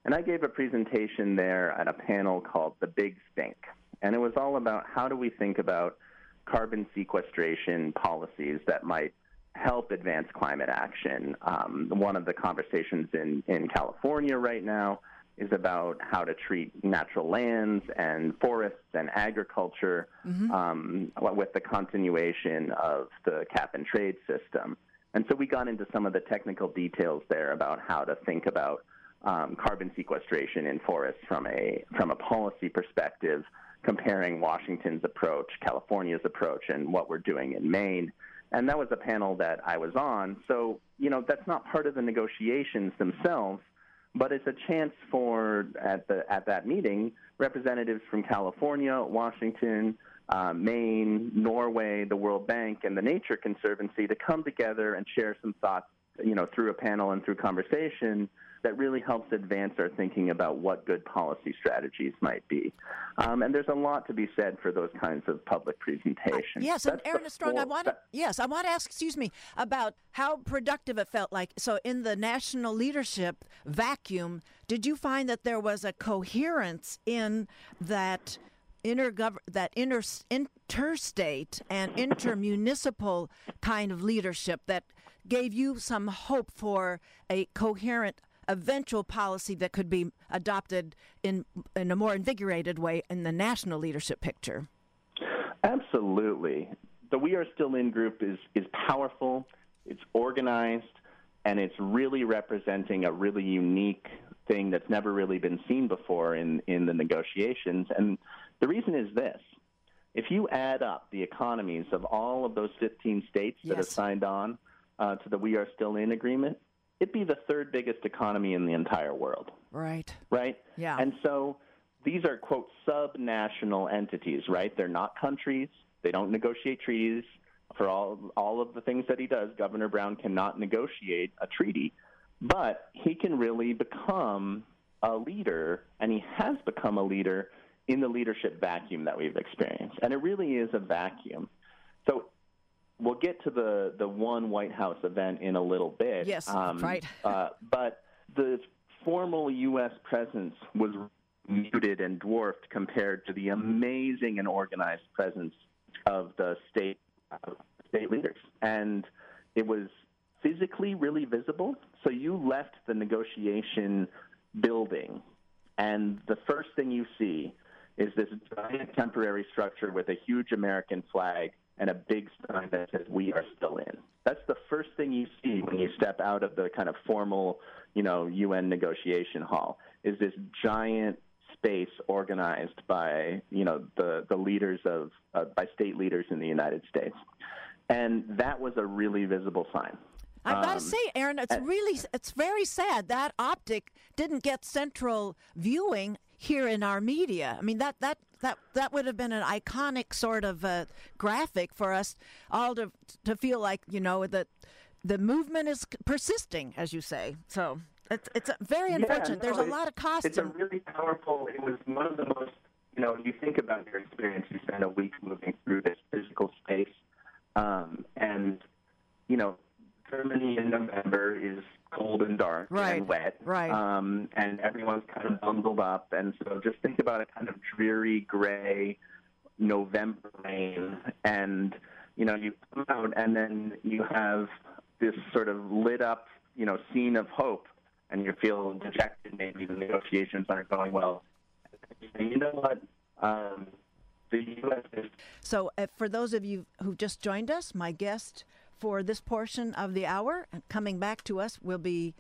And 0.05 0.15
I 0.15 0.23
gave 0.23 0.43
a 0.43 0.49
presentation 0.49 1.37
there 1.37 1.73
at 1.73 1.87
a 1.87 1.93
panel 1.93 2.41
called 2.41 2.75
The 2.81 2.87
Big 2.87 3.17
Stink. 3.33 3.57
And 4.01 4.15
it 4.15 4.19
was 4.19 4.33
all 4.37 4.57
about 4.57 4.85
how 4.93 5.09
do 5.09 5.17
we 5.17 5.29
think 5.29 5.59
about 5.59 5.99
carbon 6.47 6.87
sequestration 6.95 7.93
policies 7.93 8.61
that 8.67 8.83
might 8.83 9.13
help 9.63 9.91
advance 9.91 10.29
climate 10.33 10.69
action. 10.69 11.37
Um, 11.43 11.89
one 11.91 12.17
of 12.17 12.25
the 12.25 12.33
conversations 12.33 13.09
in, 13.13 13.43
in 13.47 13.69
California 13.69 14.37
right 14.37 14.65
now 14.65 15.01
is 15.39 15.49
about 15.53 15.97
how 16.01 16.23
to 16.25 16.35
treat 16.35 16.73
natural 16.85 17.29
lands 17.29 17.85
and 17.97 18.35
forests 18.41 18.79
and 18.95 19.09
agriculture 19.15 20.09
mm-hmm. 20.27 20.51
um, 20.51 21.13
with 21.33 21.53
the 21.55 21.61
continuation 21.61 22.71
of 22.73 23.09
the 23.25 23.45
cap 23.55 23.75
and 23.75 23.87
trade 23.87 24.17
system. 24.27 24.77
And 25.15 25.25
so 25.29 25.35
we 25.35 25.47
got 25.47 25.67
into 25.67 25.87
some 25.93 26.07
of 26.07 26.13
the 26.13 26.21
technical 26.21 26.69
details 26.69 27.23
there 27.29 27.53
about 27.53 27.81
how 27.87 28.05
to 28.05 28.17
think 28.27 28.47
about 28.47 28.85
um, 29.23 29.57
carbon 29.57 29.91
sequestration 29.97 30.67
in 30.67 30.79
forests 30.81 31.21
from 31.27 31.47
a 31.47 31.85
from 31.97 32.11
a 32.11 32.17
policy 32.17 32.69
perspective, 32.69 33.45
comparing 33.83 34.41
Washington's 34.41 35.05
approach, 35.05 35.51
California's 35.63 36.23
approach, 36.25 36.65
and 36.69 36.93
what 36.93 37.09
we're 37.11 37.19
doing 37.19 37.53
in 37.53 37.71
Maine. 37.71 38.13
And 38.53 38.69
that 38.69 38.79
was 38.79 38.89
a 38.91 38.97
panel 38.97 39.37
that 39.37 39.61
I 39.65 39.77
was 39.77 39.95
on. 39.95 40.37
So 40.49 40.81
you 40.99 41.11
know 41.11 41.25
that's 41.27 41.47
not 41.47 41.65
part 41.71 41.87
of 41.87 41.95
the 41.95 42.03
negotiations 42.03 42.93
themselves 42.99 43.61
but 44.15 44.33
it's 44.33 44.47
a 44.47 44.55
chance 44.67 44.93
for 45.11 45.67
at 45.81 46.07
the 46.09 46.25
at 46.31 46.47
that 46.47 46.67
meeting 46.67 47.13
representatives 47.39 48.01
from 48.11 48.23
California, 48.23 49.01
Washington, 49.01 49.97
uh, 50.29 50.53
Maine, 50.53 51.31
Norway, 51.35 52.05
the 52.05 52.17
World 52.17 52.47
Bank, 52.47 52.81
and 52.85 52.97
the 52.97 53.03
Nature 53.03 53.37
Conservancy 53.37 54.07
to 54.07 54.15
come 54.15 54.43
together 54.43 54.95
and 54.95 55.07
share 55.17 55.37
some 55.41 55.55
thoughts, 55.61 55.87
you 56.23 56.35
know, 56.35 56.47
through 56.55 56.71
a 56.71 56.75
panel 56.75 57.13
and 57.13 57.25
through 57.25 57.37
conversation 57.37 58.29
that 58.63 58.77
really 58.77 59.01
helps 59.01 59.33
advance 59.33 59.75
our 59.79 59.89
thinking 59.89 60.31
about 60.31 60.59
what 60.59 60.85
good 60.85 61.05
policy 61.05 61.55
strategies 61.59 62.13
might 62.21 62.47
be. 62.49 62.73
Um, 63.19 63.43
and 63.43 63.55
there's 63.55 63.69
a 63.69 63.75
lot 63.75 64.07
to 64.09 64.13
be 64.13 64.29
said 64.37 64.59
for 64.61 64.71
those 64.71 64.91
kinds 65.01 65.25
of 65.29 65.45
public 65.45 65.79
presentations. 65.79 66.57
Uh, 66.57 66.61
yes, 66.61 66.83
That's 66.83 67.03
and 67.05 67.15
Aaron 67.15 67.31
Strong, 67.31 67.59
I 67.59 67.65
want 67.65 67.87
to, 67.87 67.97
yes, 68.13 68.39
I 68.39 68.47
want 68.47 68.67
to 68.67 68.71
ask, 68.71 68.87
excuse 68.87 69.17
me, 69.17 69.31
about 69.57 69.95
how 70.13 70.37
productive 70.37 70.99
it 70.99 71.09
felt 71.09 71.33
like. 71.33 71.53
So 71.57 71.79
in 71.85 72.03
the 72.03 72.17
national 72.17 72.75
leadership 72.75 73.45
vacuum, 73.65 74.43
did 74.69 74.85
you 74.85 74.97
find 74.97 75.29
that 75.29 75.45
there 75.45 75.61
was 75.61 75.85
a 75.85 75.93
coherence 75.93 76.99
in 77.07 77.49
that 77.81 78.39
intergov- 78.85 79.39
that 79.51 79.73
inter- 79.75 80.03
interstate 80.31 81.61
and 81.71 81.95
intermunicipal 81.97 83.29
kind 83.61 83.93
of 83.93 84.03
leadership 84.03 84.63
that 84.67 84.85
gave 85.29 85.53
you 85.53 85.79
some 85.79 86.09
hope 86.09 86.51
for 86.51 87.01
a 87.31 87.47
coherent 87.55 88.21
eventual 88.51 89.05
policy 89.05 89.55
that 89.55 89.73
could 89.73 89.89
be 89.89 90.11
adopted 90.31 90.97
in 91.23 91.45
in 91.77 91.91
a 91.91 91.97
more 91.97 92.15
invigorated 92.15 92.79
way 92.79 93.03
in 93.09 93.23
the 93.23 93.33
national 93.33 93.79
leadership 93.79 94.21
picture. 94.21 94.69
Absolutely. 95.63 96.69
The 97.11 97.19
We 97.19 97.35
Are 97.35 97.47
Still 97.55 97.75
In 97.75 97.91
group 97.91 98.23
is 98.23 98.39
is 98.55 98.65
powerful, 98.89 99.47
it's 99.87 100.01
organized, 100.13 100.85
and 101.45 101.59
it's 101.59 101.75
really 101.79 102.25
representing 102.25 103.05
a 103.05 103.13
really 103.13 103.43
unique 103.43 104.07
thing 104.49 104.71
that's 104.71 104.89
never 104.89 105.13
really 105.13 105.39
been 105.39 105.61
seen 105.69 105.87
before 105.87 106.35
in, 106.37 106.61
in 106.67 106.87
the 106.87 106.95
negotiations. 106.95 107.87
And 107.97 108.19
the 108.61 108.69
reason 108.69 108.95
is 108.95 109.15
this. 109.15 109.39
If 110.15 110.25
you 110.29 110.49
add 110.49 110.83
up 110.83 111.07
the 111.13 111.23
economies 111.23 111.87
of 111.93 112.05
all 112.05 112.45
of 112.45 112.55
those 112.57 112.71
15 112.81 113.23
states 113.31 113.59
that 113.63 113.77
yes. 113.77 113.77
have 113.77 113.87
signed 113.87 114.25
on 114.25 114.59
uh, 114.99 115.17
to 115.17 115.29
the 115.29 115.39
We 115.39 115.55
Are 115.57 115.69
Still 115.77 115.97
In 115.97 116.13
agreement, 116.13 116.59
it'd 117.01 117.13
be 117.13 117.25
the 117.25 117.39
third 117.49 117.73
biggest 117.73 118.05
economy 118.05 118.55
in 118.55 118.67
the 118.67 118.75
entire 118.75 119.15
world. 119.15 119.51
Right. 119.73 120.15
Right? 120.31 120.59
Yeah. 120.77 120.97
And 120.99 121.15
so 121.23 121.57
these 122.05 122.25
are, 122.25 122.37
quote, 122.37 122.69
subnational 122.87 123.93
entities, 123.93 124.43
right? 124.49 124.77
They're 124.77 124.89
not 124.89 125.15
countries. 125.21 125.69
They 126.03 126.11
don't 126.11 126.31
negotiate 126.31 126.81
treaties. 126.81 127.25
For 127.77 127.89
all, 127.89 128.33
all 128.37 128.61
of 128.61 128.75
the 128.75 128.81
things 128.81 129.05
that 129.09 129.19
he 129.19 129.27
does, 129.27 129.51
Governor 129.57 129.89
Brown 129.89 130.17
cannot 130.17 130.59
negotiate 130.59 131.33
a 131.41 131.47
treaty, 131.47 131.93
but 132.41 132.89
he 132.93 133.15
can 133.15 133.39
really 133.39 133.73
become 133.73 134.65
a 135.03 135.17
leader, 135.17 135.85
and 136.01 136.11
he 136.11 136.23
has 136.37 136.57
become 136.67 136.99
a 136.99 137.03
leader 137.03 137.49
in 137.87 138.01
the 138.01 138.09
leadership 138.09 138.61
vacuum 138.61 139.05
that 139.05 139.17
we've 139.17 139.37
experienced. 139.37 139.99
And 140.03 140.13
it 140.13 140.17
really 140.17 140.57
is 140.57 140.69
a 140.73 140.79
vacuum. 140.79 141.49
So 142.09 142.27
we'll 143.01 143.15
get 143.15 143.43
to 143.45 143.51
the 143.51 143.95
the 143.99 144.07
one 144.07 144.51
White 144.51 144.73
House 144.73 144.99
event 145.03 145.41
in 145.41 145.57
a 145.57 145.63
little 145.63 145.91
bit. 145.91 146.27
Yes, 146.27 146.49
um, 146.49 146.79
right. 146.79 147.05
uh, 147.25 147.51
but 147.71 148.03
the 148.37 148.61
formal 149.05 149.51
U.S. 149.51 149.93
presence 150.05 150.55
was 150.75 150.95
muted 151.49 152.01
and 152.01 152.19
dwarfed 152.19 152.69
compared 152.71 153.27
to 153.27 153.33
the 153.33 153.49
amazing 153.49 154.39
and 154.39 154.47
organized 154.47 155.03
presence 155.13 155.55
of 156.07 156.33
the 156.37 156.57
state 156.71 156.99
uh, 157.33 157.53
state 157.89 158.11
leaders, 158.11 158.37
and 158.63 159.05
it 159.55 159.67
was 159.67 159.89
physically 160.43 160.95
really 160.95 161.25
visible. 161.25 161.75
So 162.05 162.11
you 162.11 162.37
left 162.37 162.75
the 162.87 162.95
negotiation 162.95 164.09
building, 164.61 165.23
and 165.79 166.19
the 166.29 166.37
first 166.47 166.71
thing 166.77 166.91
you 166.91 167.07
see 167.19 167.55
is 168.01 168.13
this 168.17 168.29
giant 168.57 168.93
temporary 168.95 169.47
structure 169.53 169.93
with 169.93 170.09
a 170.09 170.17
huge 170.27 170.53
American 170.53 171.03
flag 171.13 171.53
and 171.79 171.91
a 171.91 171.95
big 171.95 172.29
sign 172.51 172.69
that 172.73 172.91
says 172.91 173.07
"We 173.09 173.33
are 173.33 173.45
still 173.57 173.77
in." 173.77 173.99
That's 174.25 174.41
the 174.49 174.57
first 174.69 174.89
thing 174.97 175.13
you 175.13 175.27
see 175.43 175.61
when 175.61 175.79
you 175.79 175.91
step 175.97 176.21
out 176.21 176.43
of 176.43 176.57
the 176.57 176.71
kind 176.75 176.89
of 176.89 176.95
formal, 177.07 177.61
you 177.95 178.03
know, 178.03 178.27
UN 178.27 178.69
negotiation 178.69 179.43
hall. 179.43 179.79
Is 180.03 180.19
this 180.19 180.33
giant 180.63 181.19
space 181.53 181.91
organized 182.09 182.81
by 182.89 183.43
you 183.51 183.65
know 183.65 183.85
the 183.97 184.25
the 184.29 184.37
leaders 184.37 184.81
of 184.87 185.11
uh, 185.35 185.45
by 185.55 185.67
state 185.75 185.97
leaders 185.97 186.25
in 186.31 186.41
the 186.41 186.49
United 186.49 186.83
States, 186.89 187.17
and 187.91 188.25
that 188.29 188.59
was 188.59 188.73
a 188.77 188.85
really 188.85 189.27
visible 189.27 189.67
sign. 189.73 189.97
I've 190.43 190.65
got 190.65 190.71
to 190.71 190.73
um, 190.73 190.81
say, 190.81 190.97
Aaron, 191.15 191.39
it's 191.39 191.57
really 191.61 192.01
it's 192.15 192.31
very 192.31 192.65
sad 192.65 193.09
that 193.09 193.35
optic 193.39 193.93
didn't 194.17 194.43
get 194.43 194.65
central 194.65 195.37
viewing 195.55 196.17
here 196.41 196.67
in 196.67 196.83
our 196.83 197.03
media. 197.03 197.57
I 197.59 197.63
mean 197.63 197.79
that 197.79 197.97
that 198.01 198.17
that 198.41 198.59
that 198.73 198.95
would 198.95 199.05
have 199.05 199.17
been 199.17 199.31
an 199.31 199.43
iconic 199.43 200.15
sort 200.15 200.43
of 200.43 200.65
uh, 200.65 200.87
graphic 201.19 201.75
for 201.75 201.93
us 201.93 202.17
all 202.51 202.75
to 202.75 202.91
to 203.25 203.37
feel 203.37 203.61
like 203.61 203.83
you 203.91 204.01
know 204.01 204.27
that 204.27 204.49
the 205.05 205.19
movement 205.19 205.69
is 205.69 205.87
persisting, 206.07 206.73
as 206.79 206.95
you 206.95 207.03
say. 207.03 207.37
So 207.47 207.81
it's 208.11 208.29
it's 208.35 208.51
very 208.63 208.95
unfortunate. 208.95 209.43
Yeah, 209.43 209.51
no, 209.51 209.55
There's 209.55 209.69
a 209.69 209.71
lot 209.71 209.87
of 209.87 209.95
cost. 209.97 210.25
It's 210.25 210.39
a 210.39 210.45
really 210.45 210.81
powerful. 210.81 211.47
It 211.55 211.63
was 211.63 211.77
one 211.85 212.07
of 212.07 212.17
the 212.17 212.25
most. 212.25 212.53
You 212.97 213.03
know, 213.03 213.19
you 213.23 213.35
think 213.39 213.59
about 213.59 213.87
your 213.87 214.01
experience. 214.01 214.47
You 214.49 214.61
spend 214.63 214.83
a 214.83 214.89
week 214.89 215.13
moving 215.23 215.55
through 215.65 215.83
this 215.83 215.99
physical 216.11 216.51
space, 216.65 216.89
um, 217.55 218.07
and 218.17 218.59
you 219.29 219.37
know, 219.37 219.57
Germany 220.11 220.57
in 220.57 220.71
November 220.71 221.39
is 221.39 221.63
cold 221.91 222.23
and 222.23 222.39
dark 222.39 222.69
right, 222.71 222.99
and 222.99 223.09
wet, 223.09 223.37
right? 223.45 223.71
Um, 223.71 224.29
and 224.35 224.61
everyone's 224.61 225.05
kind 225.13 225.27
of 225.27 225.41
bundled 225.41 225.81
up, 225.81 226.13
and 226.13 226.35
so 226.45 226.61
just 226.63 226.79
think 226.83 226.99
about 226.99 227.21
a 227.21 227.27
kind 227.27 227.49
of 227.49 227.55
dreary 227.77 228.21
gray 228.21 228.99
November 229.59 230.31
rain, 230.45 230.97
and 231.25 231.75
you 232.17 232.25
know, 232.25 232.35
you 232.35 232.53
come 232.75 232.85
out, 232.89 233.13
and 233.17 233.35
then 233.35 233.73
you 233.83 234.05
have 234.11 234.49
this 235.01 235.15
sort 235.33 235.49
of 235.49 235.71
lit 235.71 236.03
up, 236.03 236.27
you 236.57 236.67
know, 236.67 236.79
scene 236.93 237.17
of 237.17 237.27
hope 237.29 237.67
and 238.11 238.25
you 238.25 238.35
feel 238.41 238.75
dejected, 238.75 239.37
maybe 239.39 239.67
the 239.67 239.75
negotiations 239.75 240.47
aren't 240.49 240.69
going 240.69 240.93
well. 240.93 241.23
You 242.19 242.39
know 242.39 242.51
what? 242.51 242.81
Um, 243.23 243.69
the 244.31 244.39
U.S. 244.63 244.85
is. 244.93 245.11
So, 245.43 245.71
uh, 245.77 245.87
for 245.97 246.09
those 246.09 246.35
of 246.35 246.45
you 246.45 246.67
who've 246.83 246.97
just 246.97 247.21
joined 247.21 247.51
us, 247.51 247.75
my 247.75 247.93
guest 247.93 248.45
for 248.81 249.03
this 249.03 249.21
portion 249.21 249.75
of 249.75 249.95
the 249.95 250.07
hour, 250.07 250.47
coming 250.69 250.99
back 250.99 251.23
to 251.25 251.39
us, 251.41 251.59
will 251.63 251.79
be 251.79 252.15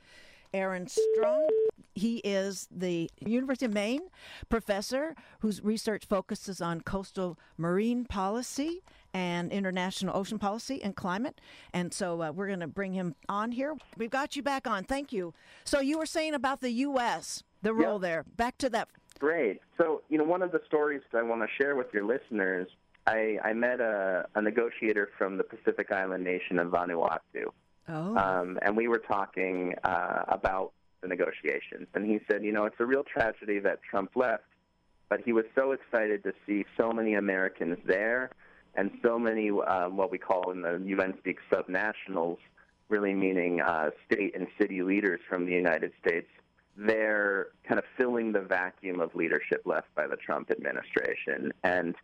Aaron 0.52 0.86
Strong. 0.88 1.48
He 1.94 2.18
is 2.18 2.68
the 2.70 3.10
University 3.20 3.66
of 3.66 3.72
Maine 3.72 4.02
professor 4.48 5.14
whose 5.40 5.62
research 5.62 6.06
focuses 6.06 6.60
on 6.60 6.82
coastal 6.82 7.38
marine 7.56 8.04
policy 8.04 8.82
and 9.12 9.50
international 9.50 10.16
ocean 10.16 10.38
policy 10.38 10.82
and 10.82 10.94
climate. 10.94 11.40
And 11.72 11.92
so 11.92 12.22
uh, 12.22 12.32
we're 12.32 12.46
going 12.46 12.60
to 12.60 12.68
bring 12.68 12.92
him 12.92 13.16
on 13.28 13.52
here. 13.52 13.76
We've 13.96 14.10
got 14.10 14.36
you 14.36 14.42
back 14.42 14.66
on. 14.66 14.84
Thank 14.84 15.12
you. 15.12 15.34
So 15.64 15.80
you 15.80 15.98
were 15.98 16.06
saying 16.06 16.34
about 16.34 16.60
the 16.60 16.70
U.S., 16.70 17.42
the 17.62 17.74
role 17.74 17.94
yep. 17.94 18.02
there. 18.02 18.24
Back 18.36 18.58
to 18.58 18.70
that. 18.70 18.88
Great. 19.18 19.60
So, 19.76 20.02
you 20.08 20.16
know, 20.16 20.24
one 20.24 20.42
of 20.42 20.52
the 20.52 20.60
stories 20.66 21.02
that 21.12 21.18
I 21.18 21.22
want 21.22 21.42
to 21.42 21.48
share 21.62 21.76
with 21.76 21.88
your 21.92 22.04
listeners, 22.04 22.68
I, 23.06 23.38
I 23.42 23.52
met 23.52 23.80
a, 23.80 24.26
a 24.34 24.42
negotiator 24.42 25.08
from 25.16 25.36
the 25.38 25.44
Pacific 25.44 25.90
Island 25.90 26.24
nation 26.24 26.58
of 26.58 26.68
Vanuatu. 26.68 27.52
Oh. 27.88 28.16
Um, 28.16 28.58
and 28.62 28.76
we 28.76 28.88
were 28.88 28.98
talking 28.98 29.74
uh, 29.84 30.22
about 30.28 30.72
the 31.00 31.08
negotiations. 31.08 31.88
And 31.94 32.04
he 32.04 32.20
said, 32.30 32.44
you 32.44 32.52
know, 32.52 32.64
it's 32.66 32.76
a 32.78 32.86
real 32.86 33.04
tragedy 33.04 33.58
that 33.60 33.80
Trump 33.82 34.12
left, 34.14 34.44
but 35.08 35.20
he 35.24 35.32
was 35.32 35.44
so 35.54 35.72
excited 35.72 36.22
to 36.24 36.32
see 36.46 36.64
so 36.76 36.92
many 36.92 37.14
Americans 37.14 37.78
there 37.84 38.30
and 38.74 38.90
so 39.02 39.18
many 39.18 39.50
um, 39.50 39.96
what 39.96 40.10
we 40.10 40.18
call 40.18 40.52
in 40.52 40.62
the 40.62 40.80
UN 40.84 41.14
speak 41.18 41.38
subnationals, 41.50 42.38
really 42.88 43.14
meaning 43.14 43.60
uh, 43.60 43.90
state 44.06 44.34
and 44.36 44.46
city 44.60 44.82
leaders 44.82 45.20
from 45.28 45.46
the 45.46 45.52
United 45.52 45.92
States. 46.04 46.28
They're 46.76 47.48
kind 47.66 47.78
of 47.78 47.84
filling 47.98 48.32
the 48.32 48.40
vacuum 48.40 49.00
of 49.00 49.14
leadership 49.14 49.62
left 49.64 49.92
by 49.94 50.06
the 50.06 50.16
Trump 50.16 50.50
administration, 50.50 51.52
and 51.64 51.96